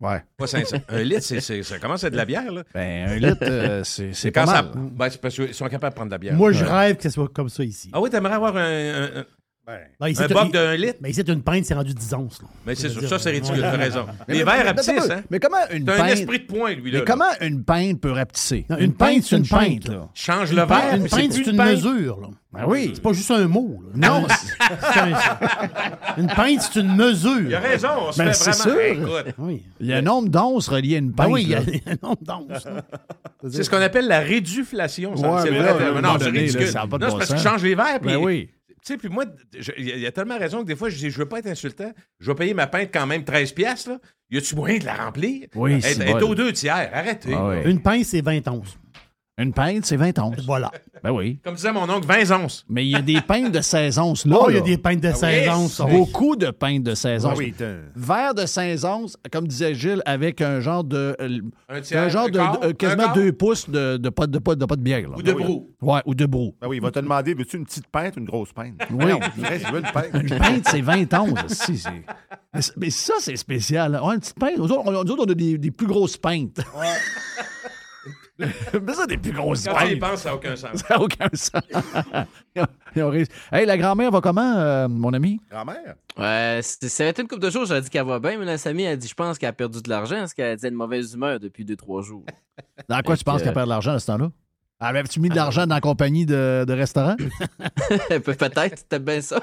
Ouais. 0.00 0.22
Pas 0.36 0.46
500. 0.46 0.76
un 0.88 1.02
litre, 1.02 1.22
c'est, 1.22 1.40
c'est- 1.40 1.62
ça 1.62 1.78
commence 1.78 2.04
à 2.04 2.08
être 2.08 2.12
de 2.12 2.18
la 2.18 2.24
bière, 2.24 2.52
là. 2.52 2.62
Ben, 2.74 3.08
un 3.10 3.16
litre, 3.16 3.38
euh, 3.42 3.82
c'est 3.84 4.30
pas 4.30 4.46
ça. 4.46 4.62
mal. 4.62 4.70
Ben, 4.92 5.08
c'est 5.10 5.20
parce 5.20 5.34
qu'ils 5.34 5.54
sont 5.54 5.68
capables 5.68 5.92
de 5.92 5.96
prendre 5.96 6.10
de 6.10 6.14
la 6.14 6.18
bière. 6.18 6.34
Moi, 6.34 6.52
je 6.52 6.64
Ouais. 6.64 6.70
rêve 6.70 6.96
que 6.96 7.02
ce 7.04 7.10
soit 7.10 7.28
comme 7.28 7.48
ça 7.48 7.64
ici. 7.64 7.90
Ah 7.92 8.00
oui, 8.00 8.10
t'aimerais 8.10 8.34
avoir 8.34 8.56
un. 8.56 8.60
un- 8.62 9.20
un- 9.20 9.24
Ben, 9.66 10.08
ici, 10.08 10.22
Un 10.22 10.46
d'un 10.50 10.76
litre. 10.76 10.98
Mais 11.00 11.10
ici, 11.10 11.22
une 11.26 11.42
pinte, 11.42 11.64
c'est 11.64 11.72
rendu 11.74 11.94
10 11.94 12.12
onces. 12.14 12.42
là. 12.42 12.48
Mais 12.66 12.74
c'est 12.74 12.90
sûr, 12.90 13.08
ça, 13.08 13.18
c'est 13.18 13.30
ridicule, 13.30 13.62
ouais. 13.62 13.70
t'as 13.70 13.76
raison. 13.78 14.04
Mais- 14.28 14.34
Les 14.34 14.44
verres 14.44 14.56
mais- 14.58 14.62
rapetissent, 14.64 15.10
hein? 15.10 15.22
Mais 15.30 15.38
comment 15.40 15.56
une 15.72 15.84
T'as 15.86 15.94
un 15.94 15.96
pinte... 15.96 16.10
esprit 16.10 16.38
de 16.40 16.44
poing, 16.44 16.72
lui, 16.74 16.90
là. 16.90 16.98
Mais 16.98 17.04
comment 17.06 17.24
une 17.40 17.64
pinte 17.64 17.98
peut 18.00 18.10
rapetisser? 18.12 18.66
Non, 18.68 18.76
une 18.76 18.92
pinte, 18.92 19.22
c'est 19.24 19.36
une 19.38 19.48
pinte, 19.48 19.88
là. 19.88 20.08
Change 20.12 20.50
Une 20.50 20.56
le 20.56 20.62
verre, 20.66 20.68
pinte, 20.90 20.96
une 21.00 21.08
pinte, 21.08 21.32
c'est 21.32 21.42
une 21.44 21.50
une 21.52 21.56
pinte. 21.56 21.70
mesure. 21.70 22.20
Là. 22.20 22.28
Ben 22.52 22.64
oui. 22.68 22.90
C'est 22.94 23.02
pas 23.02 23.12
juste 23.14 23.30
un 23.30 23.48
mot. 23.48 23.82
là. 23.94 24.08
Non, 24.08 24.26
C'est 24.28 25.00
un- 25.00 26.18
une 26.18 26.26
pinte, 26.28 26.60
c'est 26.60 26.80
une 26.80 26.94
mesure. 26.94 27.40
Il 27.48 27.54
a 27.54 27.60
raison, 27.60 27.88
on 28.08 28.12
se 28.12 28.18
Ben, 28.18 28.26
fait 28.26 28.34
c'est 28.34 28.68
vraiment... 28.68 29.06
sûr. 29.08 29.24
Oui. 29.38 29.62
Il 29.80 29.86
y 29.86 29.92
a 29.94 29.96
un 29.96 30.02
nombre 30.02 30.28
d'onces 30.28 30.68
relié 30.68 30.96
à 30.96 30.98
une 30.98 31.12
pinte. 31.14 31.26
Ben 31.28 31.32
oui, 31.32 31.42
il 31.44 31.48
y 31.48 31.54
a 31.54 31.60
un 31.60 31.96
nombre 32.06 32.22
d'onces. 32.22 32.66
c'est 33.50 33.62
ce 33.62 33.70
qu'on 33.70 33.80
appelle 33.80 34.06
la 34.08 34.20
réduflation. 34.20 35.14
Ouais, 35.14 35.40
c'est 35.42 35.50
vrai, 35.50 35.62
là, 35.62 36.00
non, 36.02 36.16
c'est 36.18 36.30
là, 36.30 36.40
ridicule. 36.40 36.68
ça 36.68 36.82
a 36.82 36.86
pas 36.86 36.98
de 36.98 37.04
Non, 37.06 37.10
bon 37.12 37.18
c'est 37.20 37.28
parce 37.28 37.42
qu'ils 37.42 37.50
changent 37.50 37.62
les 37.64 37.74
verres, 37.74 37.98
puis... 38.00 38.10
Ben 38.12 38.16
oui. 38.18 38.50
Tu 38.84 38.92
sais, 38.92 38.98
puis 38.98 39.08
moi, 39.08 39.24
il 39.54 39.62
y, 39.86 39.90
a- 39.92 39.94
il 39.96 40.00
y 40.00 40.06
a 40.06 40.12
tellement 40.12 40.38
raison 40.38 40.60
que 40.60 40.66
des 40.66 40.76
fois, 40.76 40.90
je 40.90 40.96
dis, 40.98 41.10
je 41.10 41.16
veux 41.18 41.26
pas 41.28 41.38
être 41.38 41.46
insultant, 41.46 41.90
je 42.20 42.30
vais 42.30 42.34
payer 42.34 42.52
ma 42.54 42.66
pinte 42.66 42.90
quand 42.92 43.06
même 43.06 43.24
13 43.24 43.52
piastres, 43.52 43.90
là. 43.90 43.98
Y 44.30 44.38
a-tu 44.38 44.54
moyen 44.56 44.78
de 44.78 44.84
la 44.84 44.94
remplir? 44.94 45.46
Oui, 45.54 45.72
Elle 45.74 45.82
c'est 45.82 46.02
elle 46.02 46.08
est 46.08 46.12
bon. 46.20 46.30
aux 46.30 46.34
deux 46.34 46.52
tiers, 46.52 46.90
arrêtez. 46.92 47.32
Ah 47.34 47.48
oui. 47.48 47.56
Une 47.70 47.80
pinte, 47.80 48.04
c'est 48.04 48.20
20 48.20 48.46
onces. 48.48 48.76
Une 49.36 49.52
pinte, 49.52 49.84
c'est 49.84 49.96
20 49.96 50.16
onces. 50.20 50.44
Voilà. 50.46 50.70
Ben 51.02 51.10
oui. 51.10 51.40
Comme 51.44 51.56
disait 51.56 51.72
mon 51.72 51.90
oncle, 51.90 52.06
20 52.06 52.30
onces. 52.44 52.64
Mais 52.68 52.86
il 52.86 52.90
y 52.90 52.94
a 52.94 53.02
des 53.02 53.20
pintes 53.20 53.50
de 53.50 53.60
16 53.60 53.98
onces 53.98 54.26
là. 54.26 54.36
Oh, 54.40 54.46
il 54.48 54.54
y 54.54 54.58
a 54.58 54.60
des 54.60 54.78
pintes 54.78 55.00
de 55.00 55.10
16 55.12 55.48
oui. 55.48 55.52
onces. 55.52 55.80
Beaucoup 55.80 56.36
de 56.36 56.50
pintes 56.52 56.84
de 56.84 56.94
16 56.94 57.26
Ah 57.26 57.30
onces. 57.30 57.38
oui, 57.38 57.52
t'as- 57.56 57.74
Verre 57.96 58.34
de 58.34 58.46
16 58.46 58.84
onces, 58.84 59.16
comme 59.32 59.48
disait 59.48 59.74
Gilles, 59.74 60.02
avec 60.06 60.40
un 60.40 60.60
genre 60.60 60.84
de. 60.84 61.16
euh, 61.20 61.40
Un 61.68 61.76
un 61.78 61.80
tiers, 61.80 62.08
genre 62.10 62.26
un 62.26 62.28
de. 62.28 62.36
quart, 62.38 62.60
de- 62.60 62.66
euh, 62.66 62.70
un 62.70 62.72
quasiment 62.74 63.02
quart? 63.04 63.14
2 63.14 63.32
pouces 63.32 63.68
de, 63.68 63.96
de, 63.96 64.08
pas, 64.08 64.28
de, 64.28 64.38
pas, 64.38 64.54
de 64.54 64.64
pas 64.66 64.76
de 64.76 64.82
bière. 64.82 65.10
là. 65.10 65.16
Ou 65.18 65.22
de 65.22 65.32
brou. 65.32 65.68
Ouais, 65.82 66.00
ou 66.06 66.14
de 66.14 66.26
brou. 66.26 66.54
Ben 66.60 66.68
oui, 66.68 66.76
il 66.76 66.82
va 66.82 66.92
te 66.92 67.00
demander, 67.00 67.34
veux-tu 67.34 67.56
une 67.56 67.64
petite 67.64 67.88
pinte 67.88 68.16
ou 68.16 68.20
une 68.20 68.26
grosse 68.26 68.52
pinte? 68.52 68.74
Oui. 68.92 69.04
Non, 69.04 69.18
je 69.36 69.72
veux 69.72 69.80
une 69.80 69.92
pinte. 69.92 70.06
Une 70.14 70.38
pinte, 70.38 70.68
c'est 70.70 70.80
20 70.80 71.12
onces. 71.14 71.34
Si, 71.48 71.82
mais, 72.76 72.90
ça, 72.90 73.14
c'est 73.18 73.34
spécial. 73.36 74.00
Ouais, 74.00 74.14
une 74.14 74.20
petite 74.20 74.38
pinte. 74.38 74.56
Nous 74.58 74.70
autres, 74.70 74.82
on, 74.86 74.92
nous 74.92 74.98
autres, 74.98 75.24
on 75.26 75.30
a 75.30 75.34
des, 75.34 75.58
des 75.58 75.70
plus 75.72 75.88
grosses 75.88 76.16
pintes. 76.16 76.60
Mais 78.38 78.92
ça, 78.94 79.06
des 79.06 79.16
plus 79.16 79.32
grosses 79.32 79.64
Quand 79.64 79.76
tu 79.86 79.92
y 79.92 79.96
penses, 79.96 80.22
ça 80.22 80.30
n'a 80.30 80.34
aucun 80.36 80.56
sens. 80.56 80.70
Ça 80.80 80.86
n'a 80.96 81.00
aucun 81.00 81.28
sens. 81.34 81.62
Ils 82.96 83.02
ont 83.02 83.10
réussi. 83.10 83.30
Hey, 83.52 83.66
la 83.66 83.76
grand-mère 83.78 84.10
va 84.10 84.20
comment, 84.20 84.56
euh, 84.56 84.88
mon 84.88 85.12
ami? 85.12 85.40
Grand-mère? 85.50 85.94
Ouais, 86.18 86.60
ça 86.62 87.04
a 87.04 87.08
été 87.08 87.22
une 87.22 87.28
couple 87.28 87.42
de 87.42 87.50
jours, 87.50 87.64
j'avais 87.66 87.80
dit 87.80 87.90
qu'elle 87.90 88.06
va 88.06 88.18
bien, 88.18 88.38
mais 88.38 88.44
la 88.44 88.58
Samy 88.58 88.86
a 88.86 88.96
dit, 88.96 89.08
je 89.08 89.14
pense 89.14 89.38
qu'elle 89.38 89.48
a 89.48 89.52
perdu 89.52 89.80
de 89.82 89.88
l'argent 89.90 90.16
parce 90.18 90.34
qu'elle 90.34 90.54
était 90.56 90.70
de 90.70 90.76
mauvaise 90.76 91.14
humeur 91.14 91.38
depuis 91.40 91.64
2-3 91.64 92.02
jours. 92.02 92.24
Dans 92.88 93.00
quoi 93.02 93.14
Fait 93.14 93.18
tu 93.18 93.24
penses 93.24 93.40
que- 93.40 93.44
qu'elle 93.44 93.54
perd 93.54 93.66
de 93.66 93.70
l'argent 93.70 93.92
à 93.92 93.98
ce 93.98 94.06
temps-là? 94.06 94.30
Avais-tu 94.80 95.20
mis 95.20 95.28
de 95.28 95.36
l'argent 95.36 95.66
dans 95.66 95.74
la 95.76 95.80
compagnie 95.80 96.26
de, 96.26 96.64
de 96.66 96.72
restaurant? 96.72 97.14
Pe- 97.16 98.18
Peut-être, 98.20 98.78
c'était 98.78 98.98
bien 98.98 99.20
ça. 99.20 99.40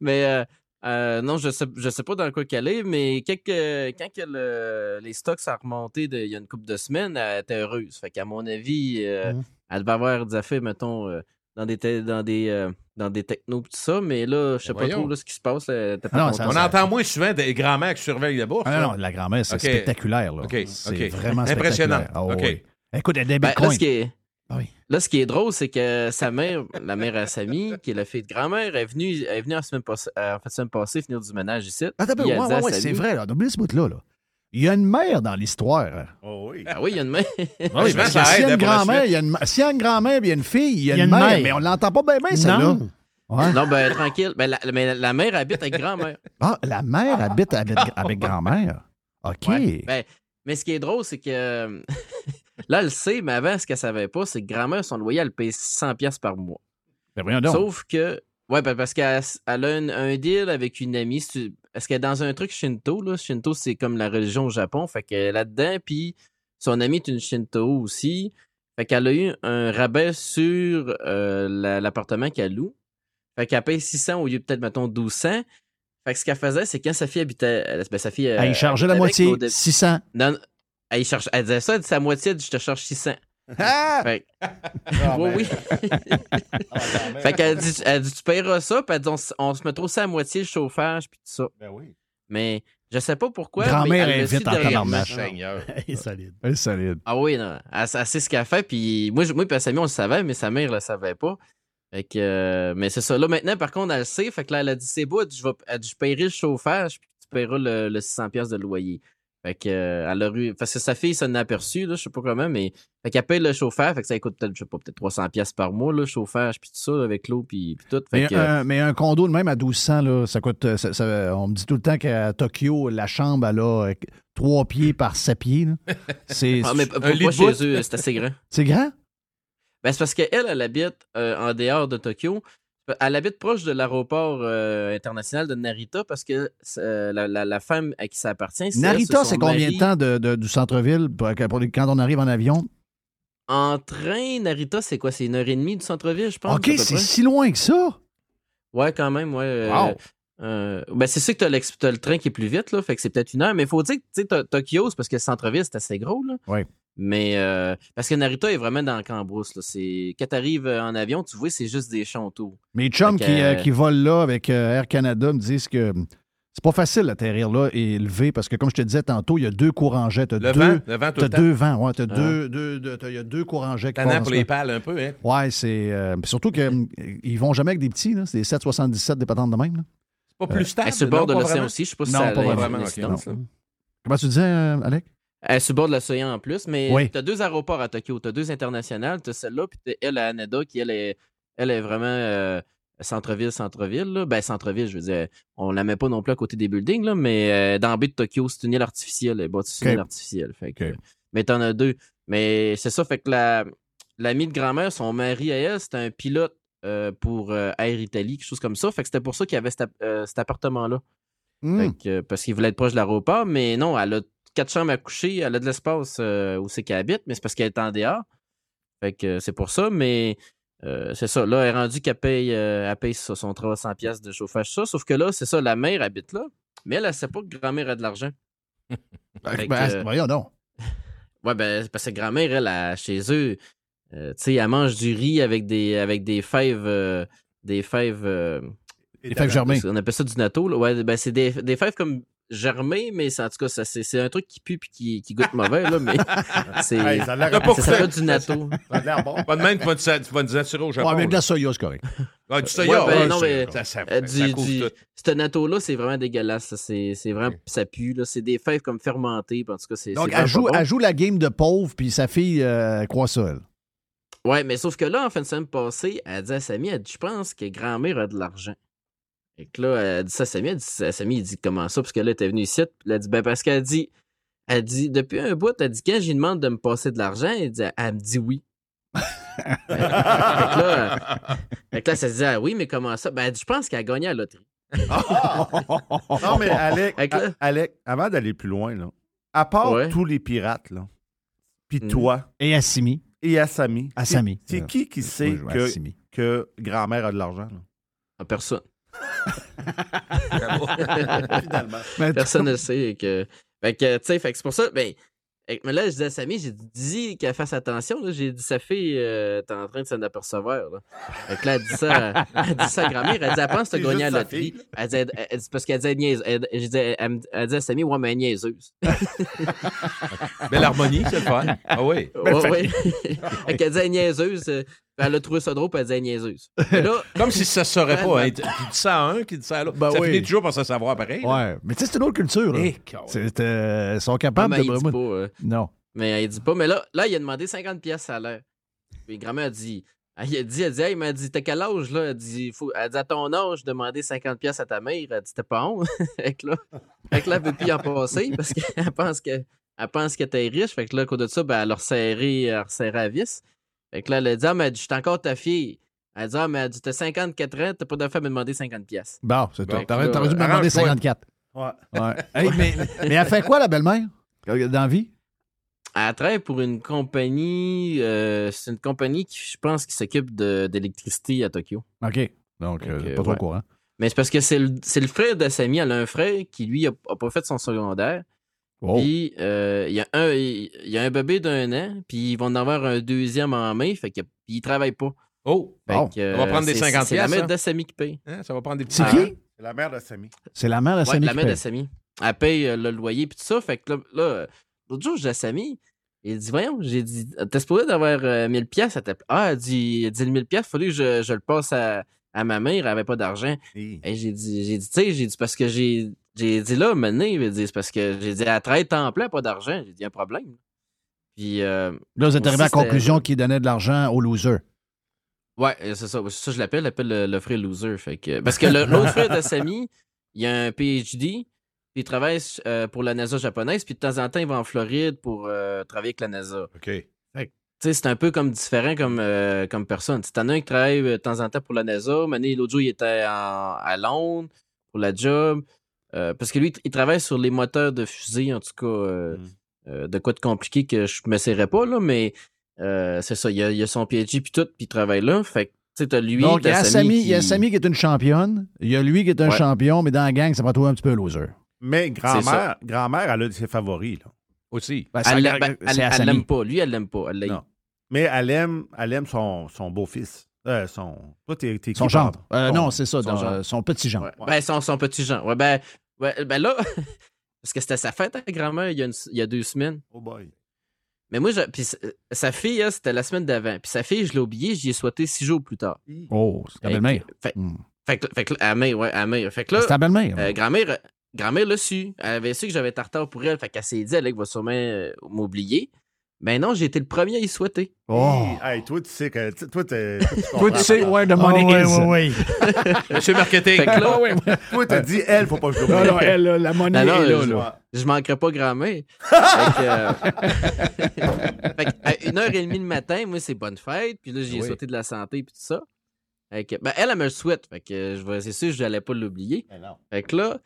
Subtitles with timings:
[0.00, 0.44] mais euh,
[0.84, 4.22] euh, non, je sais, je sais pas dans quoi qu'elle est, mais quelques, quand que
[4.26, 7.56] le- les stocks sont remontés de- il y a une couple de semaines, elle était
[7.60, 7.96] heureuse.
[8.00, 9.42] Fait qu'à mon avis, euh, Mhm.
[9.70, 11.20] elle devait avoir des affaires, mettons, euh,
[11.54, 14.74] dans des, dans des, euh, dans des technos et tout ça, mais là, je sais
[14.74, 15.66] pas trop là, ce qui se passe.
[15.68, 16.52] là, elle était pas Non, contente.
[16.52, 18.62] ça- On entend moins souvent des grands-mères qui surveillent la bourse.
[18.66, 20.34] Ah non, non, la grand-mère, c'est spectaculaire.
[20.34, 20.44] Là.
[20.66, 21.96] C'est vraiment Impressionnant.
[22.00, 22.10] spectaculaire.
[22.14, 22.62] Ah, oui.
[22.94, 23.72] Écoute, elle a des Ben, là, bitcoins.
[23.72, 24.10] ce qui est,
[24.52, 24.68] Ah oui.
[24.88, 27.94] là, ce qui est drôle, c'est que sa mère, la mère à Samy, qui est
[27.94, 30.68] la fille de grand-mère, est venue, est venue en, semaine passée, euh, en fait, semaine
[30.68, 31.86] passée finir du ménage ici.
[31.96, 33.14] Attends, ouais, ouais, ouais, c'est vrai.
[33.14, 33.24] Là.
[33.28, 33.88] Oublie ce bout-là.
[33.88, 33.96] Là.
[34.52, 35.88] Il y a une mère dans l'histoire.
[36.22, 36.64] Oh oui.
[36.66, 37.24] Ah oui, il y a une mère.
[37.38, 39.36] Ah oui, Souvent, parce ça que s'il y a une grand-mère, il y a une...
[39.44, 41.10] s'il y a une grand-mère et il y a une fille, il y a une,
[41.10, 42.58] mère, mais on l'entend pas bien, bien, celle-là.
[42.58, 42.90] Non.
[43.30, 43.50] Ouais.
[43.54, 44.34] Non, ben tranquille.
[44.36, 46.18] Ben, la, mais la mère habite avec grand-mère.
[46.38, 48.82] Ah, la mère habite avec, avec grand-mère.
[49.24, 49.48] OK.
[49.48, 49.82] Ouais.
[49.86, 50.04] Ben,
[50.44, 51.82] mais ce qui est drôle, c'est que
[52.68, 55.20] là, elle le sait, mais avant, ce qu'elle savait pas, c'est que grand-mère, son loyer,
[55.20, 56.60] elle paye 600$ piastres par mois.
[57.16, 57.54] Ben, donc.
[57.54, 61.24] Sauf que, ouais, ben, parce qu'elle elle a un, un deal avec une amie.
[61.74, 63.02] Est-ce qu'elle est dans un truc Shinto?
[63.02, 63.16] Là?
[63.16, 64.86] Shinto, c'est comme la religion au Japon.
[64.86, 66.16] Fait qu'elle est là-dedans, puis
[66.58, 68.32] son amie est une Shinto aussi.
[68.78, 72.74] Fait qu'elle a eu un rabais sur euh, la- l'appartement qu'elle loue.
[73.38, 75.42] Fait qu'elle paye 600 au lieu peut-être, mettons, 1200.
[76.04, 77.64] Fait que ce qu'elle faisait, c'est quand sa fille habitait.
[77.66, 78.26] elle- Ben, sa fille.
[78.26, 79.98] Elle euh, chargeait la avec, moitié, dé- 600.
[80.14, 80.38] Non, non,
[80.90, 83.12] elle, cherche, elle disait ça, elle dit sa moitié, elle dit je te charge 600.
[83.58, 84.00] Ah!
[84.04, 84.26] Fait que-
[85.04, 85.36] Ah, oui, ben.
[85.36, 85.46] oui.
[87.20, 90.00] fait qu'elle dit, elle dit, tu payeras ça, puis elle dit, on, se mettra aussi
[90.00, 91.44] à moitié le chauffage, puis tout ça.
[91.58, 91.94] Ben oui.
[92.28, 93.66] Mais je sais pas pourquoi.
[93.66, 95.04] Grand-mère elle est vite en.
[95.04, 95.62] Seigneur.
[95.76, 96.32] Elle est solide.
[96.42, 96.98] Elle est solide.
[97.04, 97.58] Ah oui, non.
[97.72, 100.32] Elle, elle sait ce qu'elle fait, puis moi, moi puis Samy, on le savait, mais
[100.34, 101.36] sa mère le savait pas.
[101.92, 103.18] Fait que, euh, mais c'est ça.
[103.18, 104.30] Là, maintenant, par contre, elle le sait.
[104.30, 106.28] Fait que là, elle a dit, c'est beau, je, vais, elle dit, je paierai le
[106.30, 109.00] chauffage, puis tu paieras le, le 600$ piastres de loyer.
[109.44, 112.02] Fait que, euh, elle a eu, parce que sa fille s'en a aperçu, là, je
[112.04, 112.72] sais pas comment, mais,
[113.04, 115.28] fait qu'elle paye le chauffage, fait que ça coûte peut-être, je sais pas, peut-être 300$
[115.30, 118.02] piastres par mois, le chauffage, puis tout ça, là, avec l'eau, puis, puis tout.
[118.08, 120.64] Fait Mais, que, un, mais un condo de même à 1200, là, ça coûte.
[120.64, 123.86] euh, ça- ça- on me dit tout le temps qu'à Tokyo, la chambre, elle a
[123.88, 123.94] euh,
[124.36, 125.64] trois pieds par sept pieds.
[125.66, 125.74] là.
[126.28, 128.30] C'est ah, mais pour lit de moi, chez eux, c'est assez grand.
[128.48, 128.92] c'est grand?
[129.84, 132.42] Ben, c'est parce qu'elle, elle habite euh, en dehors de Tokyo.
[133.00, 137.60] Elle habite proche de l'aéroport euh, international de Narita parce que euh, la, la- la
[137.60, 139.74] femme à qui ça appartient, c'est Narita, c'est combien mari.
[139.74, 142.64] de temps de, de- du centre-ville pour- pour les- quand on arrive en avion?
[143.48, 145.10] En train, Narita, c'est quoi?
[145.12, 146.56] C'est une heure et demie du centre-ville, je pense.
[146.56, 147.98] OK, c'est si loin que ça.
[148.72, 149.68] Ouais, quand même, ouais.
[149.70, 149.94] Wow.
[150.42, 152.82] euh, ben, c'est sûr que t'as, l'ex- t'as le train qui est plus vite, là,
[152.82, 153.54] fait que c'est peut-être une heure.
[153.54, 156.22] Mais il faut dire que tu Tokyo, c'est parce que le centre-ville, c'est assez gros.
[156.24, 156.36] Là.
[156.46, 156.66] Ouais.
[156.96, 159.54] Mais euh, parce que Narita est vraiment dans le cambrousse.
[159.56, 159.62] Là.
[159.64, 162.58] C'est, quand t'arrives euh, en avion, tu vois, c'est juste des champs autour.
[162.74, 165.92] Mes chums qui, que- euh, qui volent là avec euh, Air Canada me disent que
[166.52, 169.44] c'est pas facile d'atterrir là et élever parce que, comme je te disais tantôt, il
[169.44, 170.26] y a deux courants jets.
[170.26, 171.38] T'as Le deux, vent, le vent tout t'as le temps?
[171.38, 171.76] deux vents.
[171.76, 172.14] Ouais, t'as Ah.
[172.14, 174.80] deux, deux, deux- t'as- il y a deux courants jets qui pour les pales un
[174.80, 175.12] peu, hein?
[175.24, 175.90] Ouais, c'est.
[175.92, 178.26] euh, puis surtout qu'ils vont jamais avec des petits, là.
[178.26, 179.76] C'est des 777 des patentes de même.
[179.76, 179.82] là.
[180.28, 180.92] C'est pas plus stable.
[180.92, 181.66] Sur le bord non, de l'océan vraiment?
[181.66, 181.84] aussi?
[181.86, 182.78] Je sais pas si Non, ça pas vraiment.
[184.04, 185.06] Comment tu disais, euh, Alec?
[185.50, 187.10] Euh, sur le bord de l'océan en plus, mais oui.
[187.10, 189.96] tu as deux aéroports à Tokyo, tu as deux internationales, tu as celle-là, puis tu
[190.00, 191.18] elle à Haneda qui, elle, est,
[191.56, 192.60] elle est vraiment euh,
[193.00, 194.24] centre-ville, centre-ville.
[194.28, 195.26] Ben, centre-ville, je veux dire,
[195.56, 197.96] on la met pas non plus à côté des buildings, là, mais euh, dans la
[197.96, 200.52] baie de Tokyo, c'est une île artificielle, elle une île artificielle.
[200.54, 200.94] Fait que.
[201.32, 201.96] Mais tu en as deux.
[202.28, 203.64] Mais c'est ça, fait que la
[204.18, 208.46] l'ami de grand-mère, son mari à elle, c'était un pilote euh, pour Air Italie, quelque
[208.46, 208.92] chose comme ça.
[208.92, 211.02] Fait que c'était pour ça qu'il y avait cet, appartement-là.
[211.62, 211.80] Hmm.
[211.80, 214.20] Fait que, parce qu'il voulait être proche de l'aéroport, mais non, elle a
[214.54, 217.42] quatre chambres à coucher, elle a de l'espace euh, où c'est qu'elle habite, mais c'est
[217.42, 218.22] parce qu'elle est en dehors.
[219.00, 220.36] Fait que euh, c'est pour ça, mais
[220.84, 221.44] euh, c'est ça.
[221.46, 224.72] Là, elle est rendue qu'elle paye, euh, elle paye ça, son 300 pièces de chauffage,
[224.72, 224.86] ça.
[224.86, 226.44] Sauf que là, c'est ça, la mère habite là,
[226.84, 228.30] mais elle, elle sait pas que grand-mère a de l'argent.
[228.90, 230.52] Fait Ben, que, voyons donc.
[231.44, 233.56] Ouais, ben, parce que grand-mère, elle, elle, chez eux,
[234.12, 237.26] tu sais, elle mange du riz avec des, avec des fèves,
[237.64, 238.24] des fèves,
[239.24, 239.80] Les fèves germées.
[239.84, 240.76] on appelle ça du natto, là.
[240.76, 242.22] Ouais, ben, c'est des, des fèves comme
[242.52, 245.22] germées, mais c'est- en tout cas, ça, c'est, c'est un truc qui pue puis qui,
[245.22, 246.12] qui goûte mauvais, là, mais
[246.82, 248.68] c'est, Hey, ça a l'air T'as pas ça du natto.
[248.90, 249.42] ça a l'air bon.
[249.42, 251.08] Pas de même, tu vas te- tu vas te naturer au Japon.
[251.08, 252.04] Ouais, avec de la soya, c'est correct.
[252.50, 254.66] Ah, du soya, Ouais, ben, ouais, non, c'est- mais, ça, ça, Euh, ça du, couvre
[254.66, 254.88] du, tout.
[255.26, 256.66] ce natto-là, c'est vraiment dégueulasse.
[256.66, 256.76] ça.
[256.76, 258.24] C'est, c'est vraiment, ça pue, là.
[258.26, 260.74] C'est des fèves comme fermentées, en tout cas, c'est, Donc, c'est elle joue, bon.
[260.74, 263.60] elle joue la game de pauvre, puis sa fille euh, croit ça, elle.
[264.44, 267.00] Ouais, mais sauf que là, en fin de semaine passée, elle dit à Samy, elle
[267.00, 268.74] dit, je pense que grand-mère a de l'argent.
[269.58, 271.88] Et que là, elle dit ça à Samy, elle dit, à Samy, il dit, comment
[271.88, 272.00] ça?
[272.02, 274.10] Parce que là, elle était venue ici, elle dit, ben, parce qu'elle dit,
[274.66, 277.50] elle dit, depuis un bout, elle dit, quand j'y demande de me passer de l'argent,
[277.50, 278.62] elle, dit, elle me dit oui.
[279.14, 279.22] fait
[279.88, 279.92] que
[280.80, 281.18] là,
[281.92, 283.30] fait que là, ça se dit, ah oui, mais comment ça?
[283.30, 284.64] Ben, elle dit, je pense qu'elle a gagné à la loterie.
[286.42, 289.10] Non, mais Alec, là- Alec, avant d'aller plus loin, là,
[289.52, 290.08] à part Ouais.
[290.08, 291.08] tous les pirates, là,
[291.88, 292.08] puis Mhm.
[292.08, 293.22] toi Et Assimi.
[293.42, 294.60] et Assami, Assami.
[294.66, 295.90] c'est Euh, qui qui sait que,
[296.30, 297.68] que grand-mère a de l'argent?
[297.70, 297.80] là?
[298.38, 298.80] Ah, Personne.
[301.62, 301.98] Finalement.
[302.18, 303.46] Mais Personne ne sait que.
[303.82, 304.90] Fait que, tu sais, c'est pour ça.
[304.90, 305.12] Ben,
[305.84, 308.18] mais là, je dis à Samy, j'ai dit qu'elle fasse attention.
[308.30, 310.90] J'ai dit, sa fille, euh, t'es en train de s'en apercevoir.
[310.90, 310.98] Là.
[311.48, 313.38] Fait que là, elle dit ça, elle dit ça à grand-mère.
[313.40, 314.74] Elle dit, elle pense que t'as gagné à la loterie.
[314.96, 316.42] Elle dit, elle- elle dit, parce qu'elle dit, niaise.
[316.44, 318.92] Elle, j'ai dit, elle, elle dit à Samy, ouais, mais elle est niaiseuse.
[320.70, 321.64] Belle harmonie, c'est le fun.
[321.86, 322.30] Ah oui.
[322.34, 322.88] Ouais, ouais.
[323.66, 324.84] fait qu'elle dit, elle est niaiseuse.
[325.18, 326.70] Elle a trouvé ça drôle, puis elle dit, elle est niaiseuse.
[326.92, 328.42] Mais là, Comme si ça se saurait pas.
[328.42, 328.50] hein.
[328.50, 329.98] Qui dit ça à un, qui dit ça à l'autre.
[329.98, 330.28] Ben ça oui.
[330.28, 331.42] finit toujours par se savoir pareil.
[331.42, 331.48] là.
[331.72, 332.72] Ouais, mais tu sais, c'est une autre culture.
[332.72, 332.80] là.
[332.82, 332.96] Eh,
[333.26, 335.10] C'est, euh, ils sont capables de il dit vraiment.
[335.12, 335.18] pas.
[335.18, 335.88] euh, Non.
[336.14, 336.74] Mais elle dit pas.
[336.74, 338.60] Mais là, là il a demandé 50 pièces à l'heure.
[339.26, 340.04] Puis grand-mère a dit.
[340.34, 342.22] Elle a dit, elle dit, hey, mais elle dit, t'as quel âge, là?
[342.30, 345.26] Elle dit, faut, elle dit, à ton âge, demander 50 pièces à ta mère.
[345.30, 346.08] Elle dit, t'es pas honte.
[346.40, 346.76] fait que là,
[347.30, 350.34] fait que là, elle veut plus y en passer parce qu'elle pense que, elle pense
[350.34, 350.94] que t'es riche.
[350.94, 353.62] Fait que là, à cause de ça, ben, elle a resserré, elle a resserré vis.
[354.12, 355.98] Fait que là, elle a dit, ah, mais elle dit, je suis encore ta fille.
[356.34, 358.74] Elle dit, ah, mais elle dit, t'as 54 ans, t'as pas de à me demander
[358.74, 359.38] 50 pièces.
[359.42, 360.04] Bon, c'est Bon.
[360.04, 361.02] T'aurais, dû me demander arrange-toi.
[361.02, 361.46] 54.
[361.74, 361.90] Ouais.
[362.12, 362.34] Ouais.
[362.54, 362.94] Hey, mais,
[363.28, 364.22] mais elle fait quoi, la belle-mère?
[364.66, 365.30] Dans la vie?
[366.14, 370.86] Elle travaille pour une compagnie, euh, c'est une compagnie qui, je pense, qui s'occupe de-
[370.86, 372.04] d'électricité à Tokyo.
[372.22, 372.36] OK.
[372.80, 373.56] Donc, Donc, euh, pas trop ouais.
[373.56, 373.80] courant.
[374.18, 375.98] Mais c'est parce que c'est le, c'est le frère de Samy.
[375.98, 378.42] Elle a un frère qui, lui, a, a pas fait son secondaire.
[379.16, 382.52] Puis, euh, il y, a un- il il y a un bébé d'un an, puis
[382.52, 385.34] ils vont en avoir un deuxième en mai, fait que, puis il travaille pas.
[385.64, 386.28] Oh, Fait Bon.
[386.28, 387.66] que, On va prendre des c'est- 50 C'est la mère hein?
[387.66, 388.38] de Samy qui paye.
[388.46, 389.16] hein, ça va prendre des petits.
[389.16, 389.54] C'est qui?
[389.76, 390.48] C'est la mère de Samy.
[390.72, 391.74] C'est la mère de Ouais, la mère de.
[391.74, 392.08] Samy.
[392.42, 393.80] Elle paye euh, le loyer, puis tout ça.
[393.80, 394.66] Fait que là, là, euh,
[395.08, 395.98] l'autre jour, à Samy,
[396.44, 399.76] il dit, voyons, j'ai dit, t'es supposé d'avoir euh, 1000 pièces à ta Ah, elle
[399.78, 402.80] dit, elle dit, le 1000 pièces, fallait que je, je le passe à, à ma
[402.80, 403.76] mère, elle avait pas d'argent.
[403.94, 407.14] Et j'ai dit, j'ai dit, tu sais, j'ai dit, parce que j'ai, j'ai dit là,
[407.14, 410.02] maintenant, il dit, c'est parce que j'ai dit, elle travaille temps plein, pas d'argent.
[410.06, 410.76] J'ai dit, un problème.
[411.56, 414.80] Puis, euh, Là, vous êtes arrivé à la conclusion qu'il donnait de l'argent aux losers.
[415.76, 416.40] ouais, c'est ça.
[416.44, 418.16] C'est ça, je l'appelle, l'appelle le, le frère loser.
[418.18, 420.08] Fait que, parce que l'autre frère de Samy,
[420.54, 421.66] il a un PhD,
[422.14, 424.78] puis il travaille euh, pour la NASA japonaise, puis de temps en temps, il va
[424.78, 426.84] en Floride pour euh, travailler avec la NASA.
[426.94, 427.10] OK.
[428.04, 430.40] Tu sais, c'est un peu comme différent comme, euh, comme personne.
[430.42, 432.48] Tu en as un qui travaille euh, de temps en temps pour la NASA.
[432.48, 434.68] Mané, l'autre jour, il était en- à Londres
[435.12, 435.84] pour la job.
[436.34, 439.56] Euh, parce que lui, il travaille sur les moteurs de fusée, en tout cas, euh,
[439.56, 439.60] Mm.
[440.08, 442.54] euh, de quoi de compliqué que je me serrais pas, là, mais
[443.00, 443.70] euh, c'est ça.
[443.70, 445.62] Il a, il a son PhD puis tout, puis il travaille là.
[445.62, 447.90] Fait que, tu sais, lui, Donc, il y, a Samy qui- il y a Sammy
[447.90, 448.86] qui est une championne.
[449.00, 449.76] Il y a lui qui est un Ouais.
[449.76, 451.66] champion, mais dans la gang, ça va trouver un petit peu un loser.
[452.00, 454.38] Mais grand-mère, grand-mère, elle a ses favoris.
[454.40, 454.50] Là.
[454.90, 455.28] Aussi.
[455.32, 456.84] Ben, Elle, ben, elle- l'aime pas.
[456.84, 457.46] Lui, elle l'aime pas.
[457.50, 457.82] Elle Non.
[458.30, 460.68] Mais elle aime, elle aime son, son beau-fils.
[460.88, 461.36] Euh, son...
[461.66, 462.58] Toi, t'es, Son gendre.
[462.72, 463.82] Euh, non, c'est ça, son dans- gendre.
[463.84, 464.42] son petit genre.
[464.42, 464.50] Ouais.
[464.66, 465.64] Ben, son, son petit Jean.
[465.64, 466.00] Ouais, ben,
[466.40, 466.96] ouais, ben là,
[467.82, 469.82] parce que c'était sa fête à grand-mère il, y a une- il y a deux
[469.82, 470.20] semaines.
[470.32, 470.70] Oh boy.
[471.50, 472.18] Mais moi, je- puis s-
[472.50, 473.98] sa fille, hein, c'était la semaine d'avant.
[474.00, 476.18] Puis sa fille, je l'ai oublié, j'y ai souhaité six jours plus tard.
[476.50, 477.44] Oh, c'est ta belle-mère.
[477.62, 477.96] Fait, Hmm.
[478.26, 479.70] fait que, fait que là, à mère, ouais, à mère.
[479.72, 480.54] Fait que là, C'est ta belle-mère.
[480.58, 481.18] euh, grand-mère,
[481.54, 482.32] grand-mère l'a su.
[482.38, 483.78] Elle avait su que j'avais tartare pour elle.
[483.78, 486.10] Fait qu'elle s'est dit, elle va sûrement euh, m'oublier.
[486.62, 488.14] Ben non, j'ai été le premier à y souhaiter.
[488.28, 488.68] oh.
[488.84, 489.70] Hey, toi, tu sais que.
[489.86, 490.38] Toi, t'es-
[490.78, 492.06] Toi, tu sais, where the money ouais, is.
[492.18, 492.52] ouais, ouais.
[493.34, 493.96] Monsieur Marketing.
[493.96, 494.38] Fait que là,
[494.68, 494.76] Ah.
[494.92, 497.34] Toi, t'as dit, elle, faut pas que je Non, non, elle, là, la monnaie Non,
[497.38, 498.00] non, est là, je- là.
[498.12, 499.22] je manquerai pas grand-mère.
[499.40, 500.32] fait que, euh,
[501.98, 504.38] fait que à une heure et demie le matin, moi, c'est bonne fête.
[504.40, 504.86] Puis là, j'ai Oui.
[504.86, 506.00] sauté de la santé puis tout ça.
[506.72, 507.86] Fait que, ben, elle, elle me le souhaite.
[507.90, 509.84] Fait que je vais, c'est sûr, je n'allais pas l'oublier.
[509.90, 510.16] Ben non.
[510.30, 510.78] Fait que là,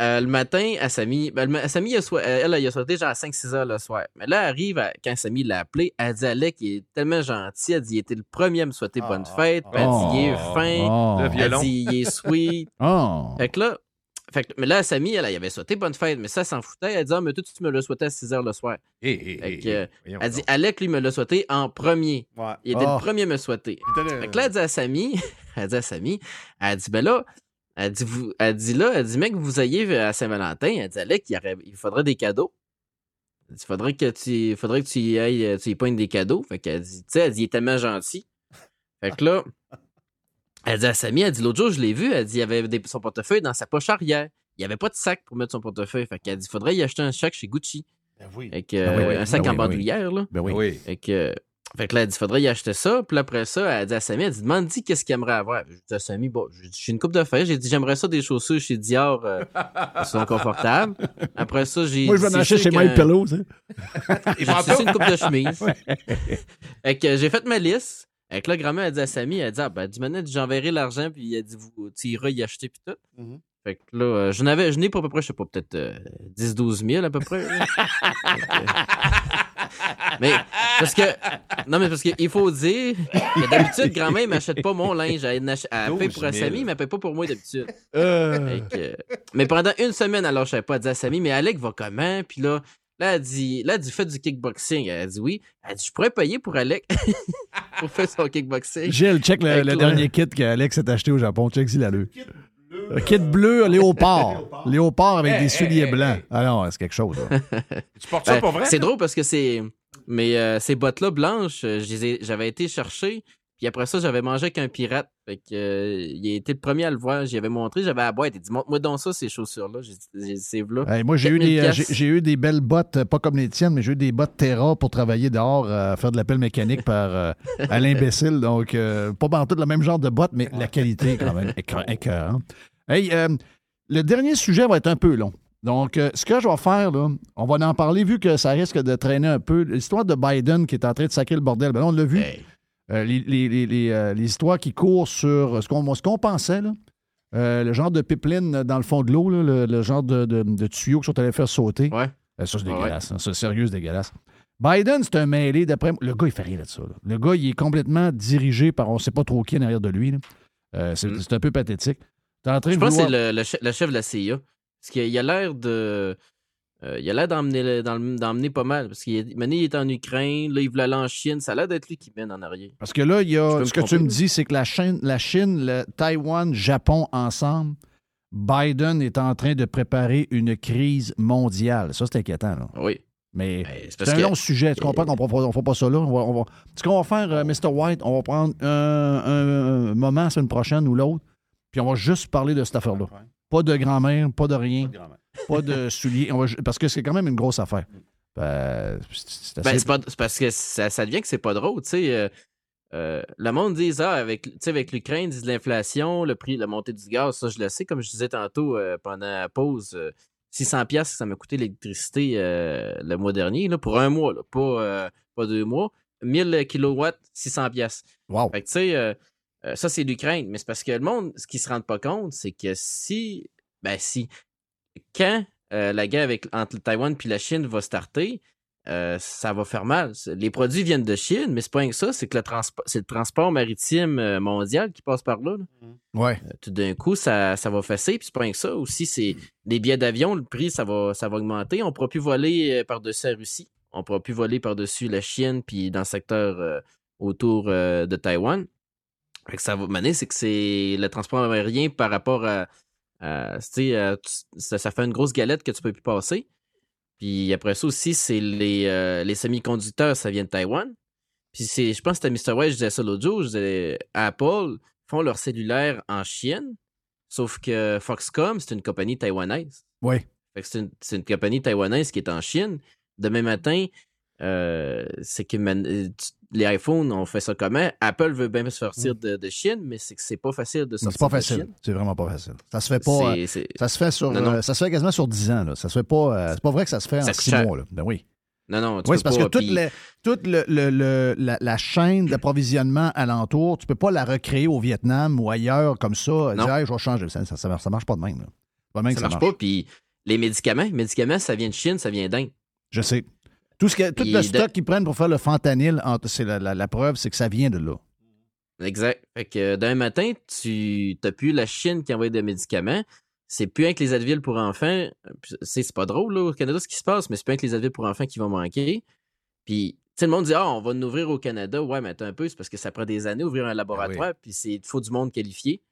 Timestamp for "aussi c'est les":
238.76-239.80, 257.86-258.86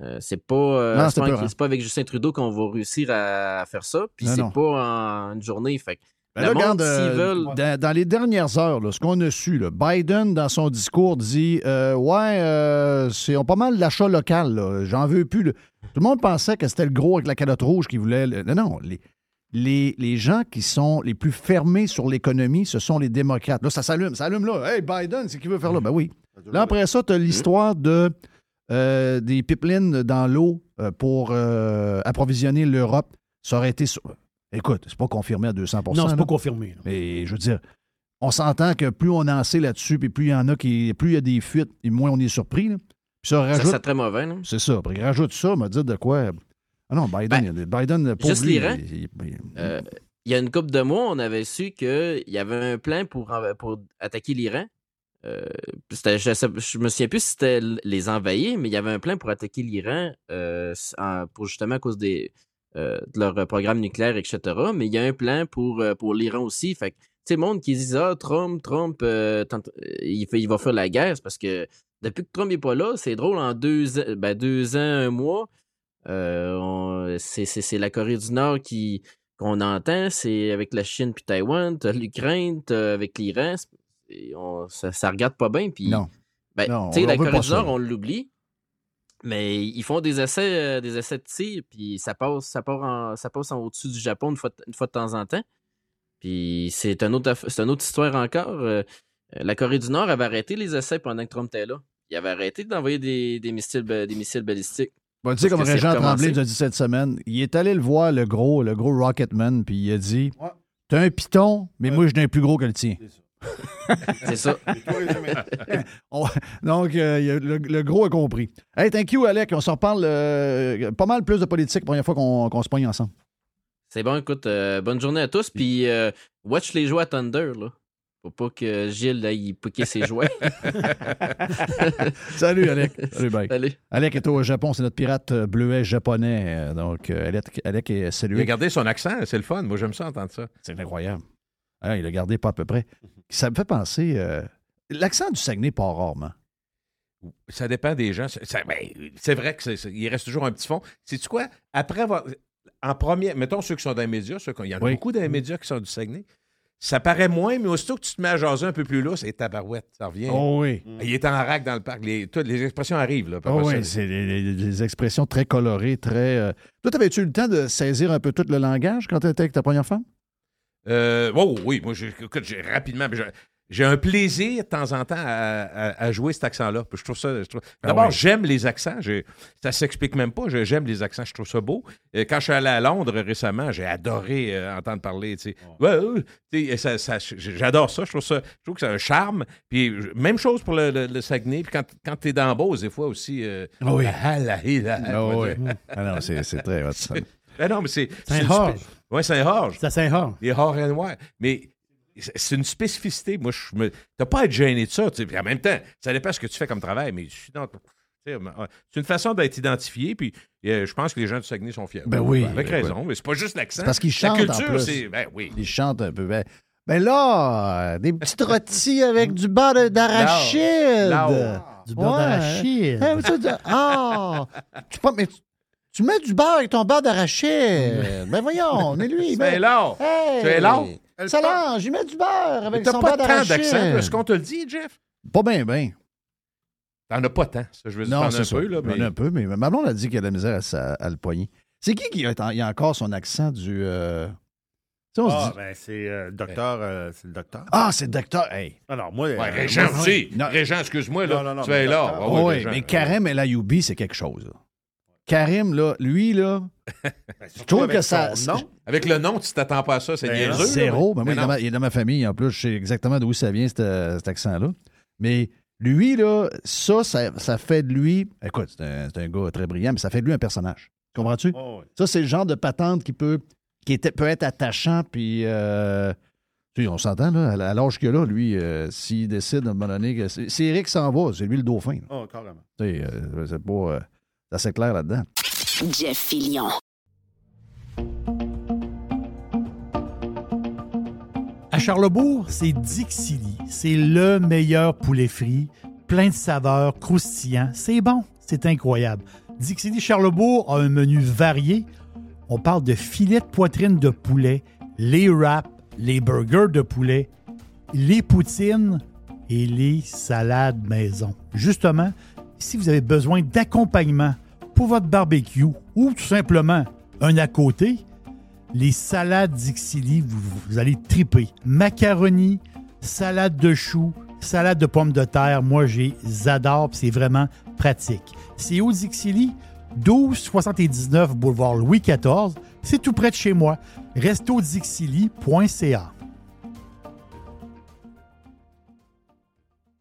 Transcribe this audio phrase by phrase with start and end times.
[0.00, 3.64] Euh, c'est pas, euh, Non, c'est pas, pas avec Justin Trudeau qu'on va réussir à
[3.66, 4.06] faire ça.
[4.16, 5.76] Puis c'est pas en une journée.
[5.78, 6.00] Fait que
[6.36, 9.70] Ben là, regarde, euh, dans, dans les dernières heures, là, ce qu'on a su, là,
[9.70, 14.82] Biden, dans son discours, dit euh, Ouais, euh, c'est pas mal l'achat local.
[14.84, 15.44] J'en veux plus.
[15.44, 15.52] là.
[15.52, 18.26] Tout le monde pensait que c'était le gros avec la calotte rouge qui voulait.
[18.26, 18.78] le- Non, non.
[18.82, 19.00] Les,
[19.52, 23.62] les, les gens qui sont les plus fermés sur l'économie, ce sont les démocrates.
[23.62, 24.16] Là, ça s'allume.
[24.16, 24.74] Ça allume là.
[24.74, 25.78] Hey, Biden, c'est qui veut faire là?
[25.80, 26.10] Ben oui.
[26.52, 28.10] Là, après ça, tu as l'histoire de,
[28.72, 30.60] euh, des pipelines dans l'eau
[30.98, 31.32] pour
[32.04, 33.14] approvisionner l'Europe.
[33.42, 33.84] Ça aurait été.
[34.54, 36.74] Écoute, c'est pas confirmé à 200% Non, c'est pas confirmé.
[36.84, 37.58] Mais je veux dire,
[38.20, 40.94] on s'entend que plus on en sait là-dessus, puis plus il y en a qui.
[40.94, 42.68] plus il y a des fuites, et moins on est surpris.
[42.68, 42.76] là.
[42.78, 43.66] Puis ça Ça rajoute.
[43.66, 44.26] serait très mauvais.
[44.26, 44.36] là.
[44.44, 44.80] C'est ça.
[44.82, 46.30] Puis rajoute ça, m'a dit de quoi?
[46.90, 48.76] Ah non, Biden, il- Biden, pour Ben, juste lui, l'Iran.
[48.78, 49.80] il- il- il- Euh,
[50.26, 53.04] il y a une couple de mois, on avait su qu'il y avait un plan
[53.06, 54.66] pour, pour attaquer l'Iran.
[55.24, 55.46] Euh,
[55.90, 58.98] c'était- je, je me souviens plus si c'était les envahir, mais il y avait un
[58.98, 62.30] plan pour attaquer l'Iran euh, en- pour justement à cause des,
[62.76, 64.38] euh, de leur programme nucléaire, etc.
[64.74, 66.74] Mais il y a un plan pour, euh, pour l'Iran aussi.
[66.74, 69.58] Fait que, tu sais, le monde qui dit Ah, Trump, Trump, euh, euh,
[70.02, 71.66] il, fait, il va faire la guerre, c'est parce que
[72.02, 75.10] depuis que Trump n'est pas là, c'est drôle, en deux, ans- ben, deux ans, un
[75.10, 75.48] mois,
[76.08, 79.02] euh, c'est- la Corée du Nord qui
[79.36, 83.56] qu'on entend, c'est avec la Chine puis Taïwan, l'Ukraine, avec l'Iran,
[84.68, 85.70] ça, ça regarde pas bien.
[85.70, 86.06] Puis, Non.
[86.54, 88.30] ben, tu sais, la Corée du Nord, on l'oublie,
[89.24, 92.82] mais ils font des essais, euh, des essais de tir, puis ça passe, ça part
[92.82, 95.26] en, ça passe en au-dessus du Japon une fois, de- une fois de temps en
[95.26, 95.42] temps.
[96.20, 98.48] Puis c'est un autre, c'est une autre histoire encore.
[98.60, 98.82] euh,
[99.32, 101.80] la Corée du Nord avait arrêté les essais pendant que Trump était là.
[102.10, 104.92] Il avait arrêté d'envoyer des, des missiles, des missiles balistiques.
[105.24, 105.88] Bon, tu sais, comme Régent.
[105.94, 108.94] Tremblay nous a dit cette semaine, il est allé le voir, le gros, le gros
[108.96, 110.30] Rocketman, puis il a dit
[110.88, 112.96] T'as un piton, mais moi, je n'ai un plus gros que le tien.
[113.00, 113.20] C'est ça.
[116.10, 116.26] On-
[116.62, 118.50] Donc, euh, le, le gros a compris.
[118.76, 119.50] Hey, thank you, Alec.
[119.52, 122.86] On s'en reparle euh, pas mal plus de politique la première fois qu'on se pogne
[122.86, 123.10] ensemble.
[123.90, 125.50] C'est bon, écoute, euh, bonne journée à tous.
[125.50, 126.10] Puis, euh,
[126.44, 127.68] watch les jouets à Thunder, là.
[128.22, 130.30] Faut pas que Gilles, là, il pique ses jouets.
[132.36, 132.92] Salut, Alec.
[133.12, 133.48] Salut, bye.
[133.48, 133.72] Salut.
[133.90, 136.72] Alec est au Japon, c'est notre pirate bleuet japonais.
[136.74, 138.44] Donc, Alec, Alec est salué.
[138.46, 139.62] gardé son accent, c'est le fun.
[139.62, 140.46] Moi, j'aime ça entendre ça.
[140.62, 141.22] C'est incroyable.
[141.86, 142.86] Ah, il a gardé pas à peu près.
[143.28, 144.14] Ça me fait penser.
[144.16, 144.42] euh,
[144.90, 146.30] L'accent du Saguenay part rarement.
[147.48, 148.26] Ça dépend des gens.
[148.66, 150.82] Ben, c'est vrai qu'il reste toujours un petit fond.
[151.04, 151.48] Sais-tu quoi?
[151.72, 152.24] Après avoir.
[152.82, 154.84] En premier, mettons ceux qui sont dans les médias, ceux qui- il y en a
[154.84, 154.92] Oui.
[154.92, 156.24] beaucoup dans les médias qui sont du Saguenay.
[156.80, 159.16] Ça paraît moins, mais aussitôt que tu te mets à jaser un peu plus là,
[159.16, 159.86] c'est tabarouette.
[159.96, 160.28] Ça revient.
[160.30, 160.82] Oh oui.
[161.02, 162.04] Il est en rack dans le parc.
[162.04, 163.30] Les, toutes les expressions arrivent.
[163.30, 166.36] Là, Oh oui, c'est des, expressions très colorées, très.
[166.36, 169.28] euh, Toi, avais-tu eu le temps de saisir un peu tout le langage quand tu
[169.28, 170.04] étais avec ta première femme?
[170.88, 173.06] Euh, oh oui, moi, j'ai- écoute, j'ai rapidement.
[173.70, 176.84] j'ai- un plaisir de temps en temps à, à- à jouer cet accent-là.
[176.92, 177.30] Je trouve ça.
[177.32, 178.98] Ah D'abord, j'aime les accents.
[179.62, 180.42] Ça s'explique même pas.
[180.48, 181.24] J'aime les accents.
[181.24, 181.82] Je trouve ça beau.
[182.14, 185.34] Euh, Quand je suis allé à Londres récemment, j'ai adoré euh, entendre parler.
[185.80, 185.96] Ouais,
[186.52, 188.04] ouais, ça- ça- J'adore ça.
[188.04, 188.42] Je trouve ça.
[188.58, 189.44] Je trouve que c'est un charme.
[189.70, 191.62] Puis même chose pour le, le- le Saguenay.
[191.62, 193.42] Puis quand, quand tu es dans Beauce, des fois aussi.
[193.44, 194.04] euh, Ah oui.
[194.06, 195.54] ah, là, là, là, on va oui.
[195.88, 197.14] Ah non, c'est c'est très hot, ça.
[197.58, 198.08] Ben non, mais c'est.
[198.26, 198.80] Saint-Horge.
[199.10, 199.76] Ouais, Saint-Horge.
[199.80, 200.34] C'est Saint-Horge.
[200.40, 201.16] Les horts et noirs.
[201.40, 201.70] Mais
[202.16, 203.38] c'est- une spécificité.
[203.38, 203.90] Moi, je me.
[204.16, 205.10] T'as pas à être gêné de ça.
[205.10, 207.52] Puis en même temps, ça dépend ce que tu fais comme travail, mais je suis
[207.52, 207.78] dans- tu
[208.26, 208.38] sais, euh,
[208.92, 210.32] C'est une façon d'être identifié, puis
[210.66, 212.02] euh, je pense que les gens du Saguenay sont fiers.
[212.06, 212.44] Ben oui.
[212.44, 213.84] Avec Ben raison, mais c'est pas juste l'accent.
[213.84, 215.08] Parce qu'ils chantent La culture, c'est.
[215.08, 215.50] Ben oui.
[215.56, 216.26] Ils chantent un peu.
[216.26, 216.42] Ben,
[216.86, 221.12] ben là, des petites rôtis avec du beurre de- d'arachide.
[221.86, 222.18] Du beurre Ouais.
[222.18, 223.00] d'arachide.
[223.02, 224.46] Eh, Ah!
[224.90, 225.28] Tu, pas- mais
[225.94, 228.26] tu, mets du beurre avec ton beurre d'arachide.
[228.28, 229.30] Ben voyons, mais lui.
[229.30, 229.94] C'est ben, là.
[230.00, 230.82] hey, Tu es là?
[231.26, 233.72] Solange, j'y mets du beurre avec T'as son pas beurre tant d'accent.
[233.76, 233.96] d'arachide.
[233.98, 235.00] Est-ce qu'on te le dit, Jeff?
[235.32, 235.90] Pas bien, bien.
[237.08, 237.64] T'en as pas tant.
[237.70, 238.80] Ça, je veux dire, Non, t'en as c'est un peu, là.
[238.84, 239.04] J'en ai Mais...
[239.04, 241.10] un peu, mais ma blonde a dit qu'il a de la misère à, sa- à
[241.10, 241.48] le poigner.
[241.80, 243.82] C'est qui qui a, il a encore son accent du...
[243.84, 244.26] euh,
[245.14, 245.56] Tu sais, on se Ah, dit...
[245.56, 246.78] ben, c'est euh, le docteur.
[246.80, 247.64] euh, c'est le docteur.
[247.72, 248.50] Ah, c'est le docteur.
[248.52, 248.76] Hey.
[248.88, 249.28] Alors, moi.
[249.28, 250.30] Ouais, euh, Régent aussi.
[250.34, 250.48] Non.
[250.48, 251.36] Régent, excuse-moi, là.
[251.36, 252.14] Non, non, non, tu es mais là.
[252.18, 252.70] Ah oui, Régent.
[252.70, 254.44] mais Karem El Ayoubi, c'est quelque chose.
[254.46, 254.52] là.
[255.26, 256.60] Karim, là, lui, là,
[257.56, 258.32] je trouve que ça.
[258.46, 258.60] Non.
[258.86, 261.14] Avec le nom, tu t'attends pas à ça, c'est Ben, là, Zéro.
[261.14, 261.48] mais- Ben, moi, il, mais est dans non.
[261.48, 262.50] ma, il est dans ma famille, en plus.
[262.50, 264.70] Je sais exactement d'où ça vient, cet, euh, cet accent-là.
[265.20, 265.48] Mais
[265.80, 268.28] lui, là, ça, ça, ça fait de lui.
[268.44, 270.90] Écoute, c'est un, gars très brillant, mais ça fait de lui un personnage.
[271.16, 271.52] Comprends-tu?
[271.56, 271.82] Oh.
[271.96, 273.38] Ça, c'est le genre de patente qui peut,
[273.86, 275.42] qui était, peut être attachant, puis.
[275.46, 276.12] euh,
[276.74, 279.70] tu sais, on s'entend, là, à l'âge qu'il a, là, lui, euh, s'il décide à
[279.70, 280.26] un moment donné que.
[280.28, 281.94] C'est c'est Eric s'en va, c'est lui le dauphin.
[281.94, 282.06] là.
[282.10, 282.60] Oh, carrément.
[282.78, 284.00] Tu sais, euh, c'est pas.
[284.50, 285.22] C'est assez clair là-dedans.
[285.92, 286.68] Jeff Fillion.
[291.72, 293.58] À Charlebourg, c'est Dixili.
[293.68, 295.68] C'est le meilleur poulet frit,
[296.06, 297.70] plein de saveurs, croustillant.
[297.74, 299.24] C'est bon, c'est incroyable.
[299.58, 301.84] Dixili Charlebourg a un menu varié.
[302.48, 304.62] On parle de filets de poitrine de poulet,
[304.98, 305.68] les wraps,
[305.98, 307.28] les burgers de poulet,
[307.92, 309.00] les poutines
[309.50, 311.34] et les salades maison.
[311.54, 312.12] Justement,
[312.58, 314.34] si vous avez besoin d'accompagnement
[314.74, 316.84] pour votre barbecue ou tout simplement
[317.20, 318.04] un à côté,
[318.74, 321.48] les salades Dixili, vous, allez triper.
[321.64, 322.58] Macaroni,
[323.00, 327.46] salade de choux, salade de pommes de terre, moi j'adore, c'est vraiment
[327.76, 328.34] pratique.
[328.56, 329.52] C'est au Dixili,
[329.96, 333.78] 1279 boulevard Louis XIV, c'est tout près de chez moi.
[334.16, 336.13] Restodixili.ca.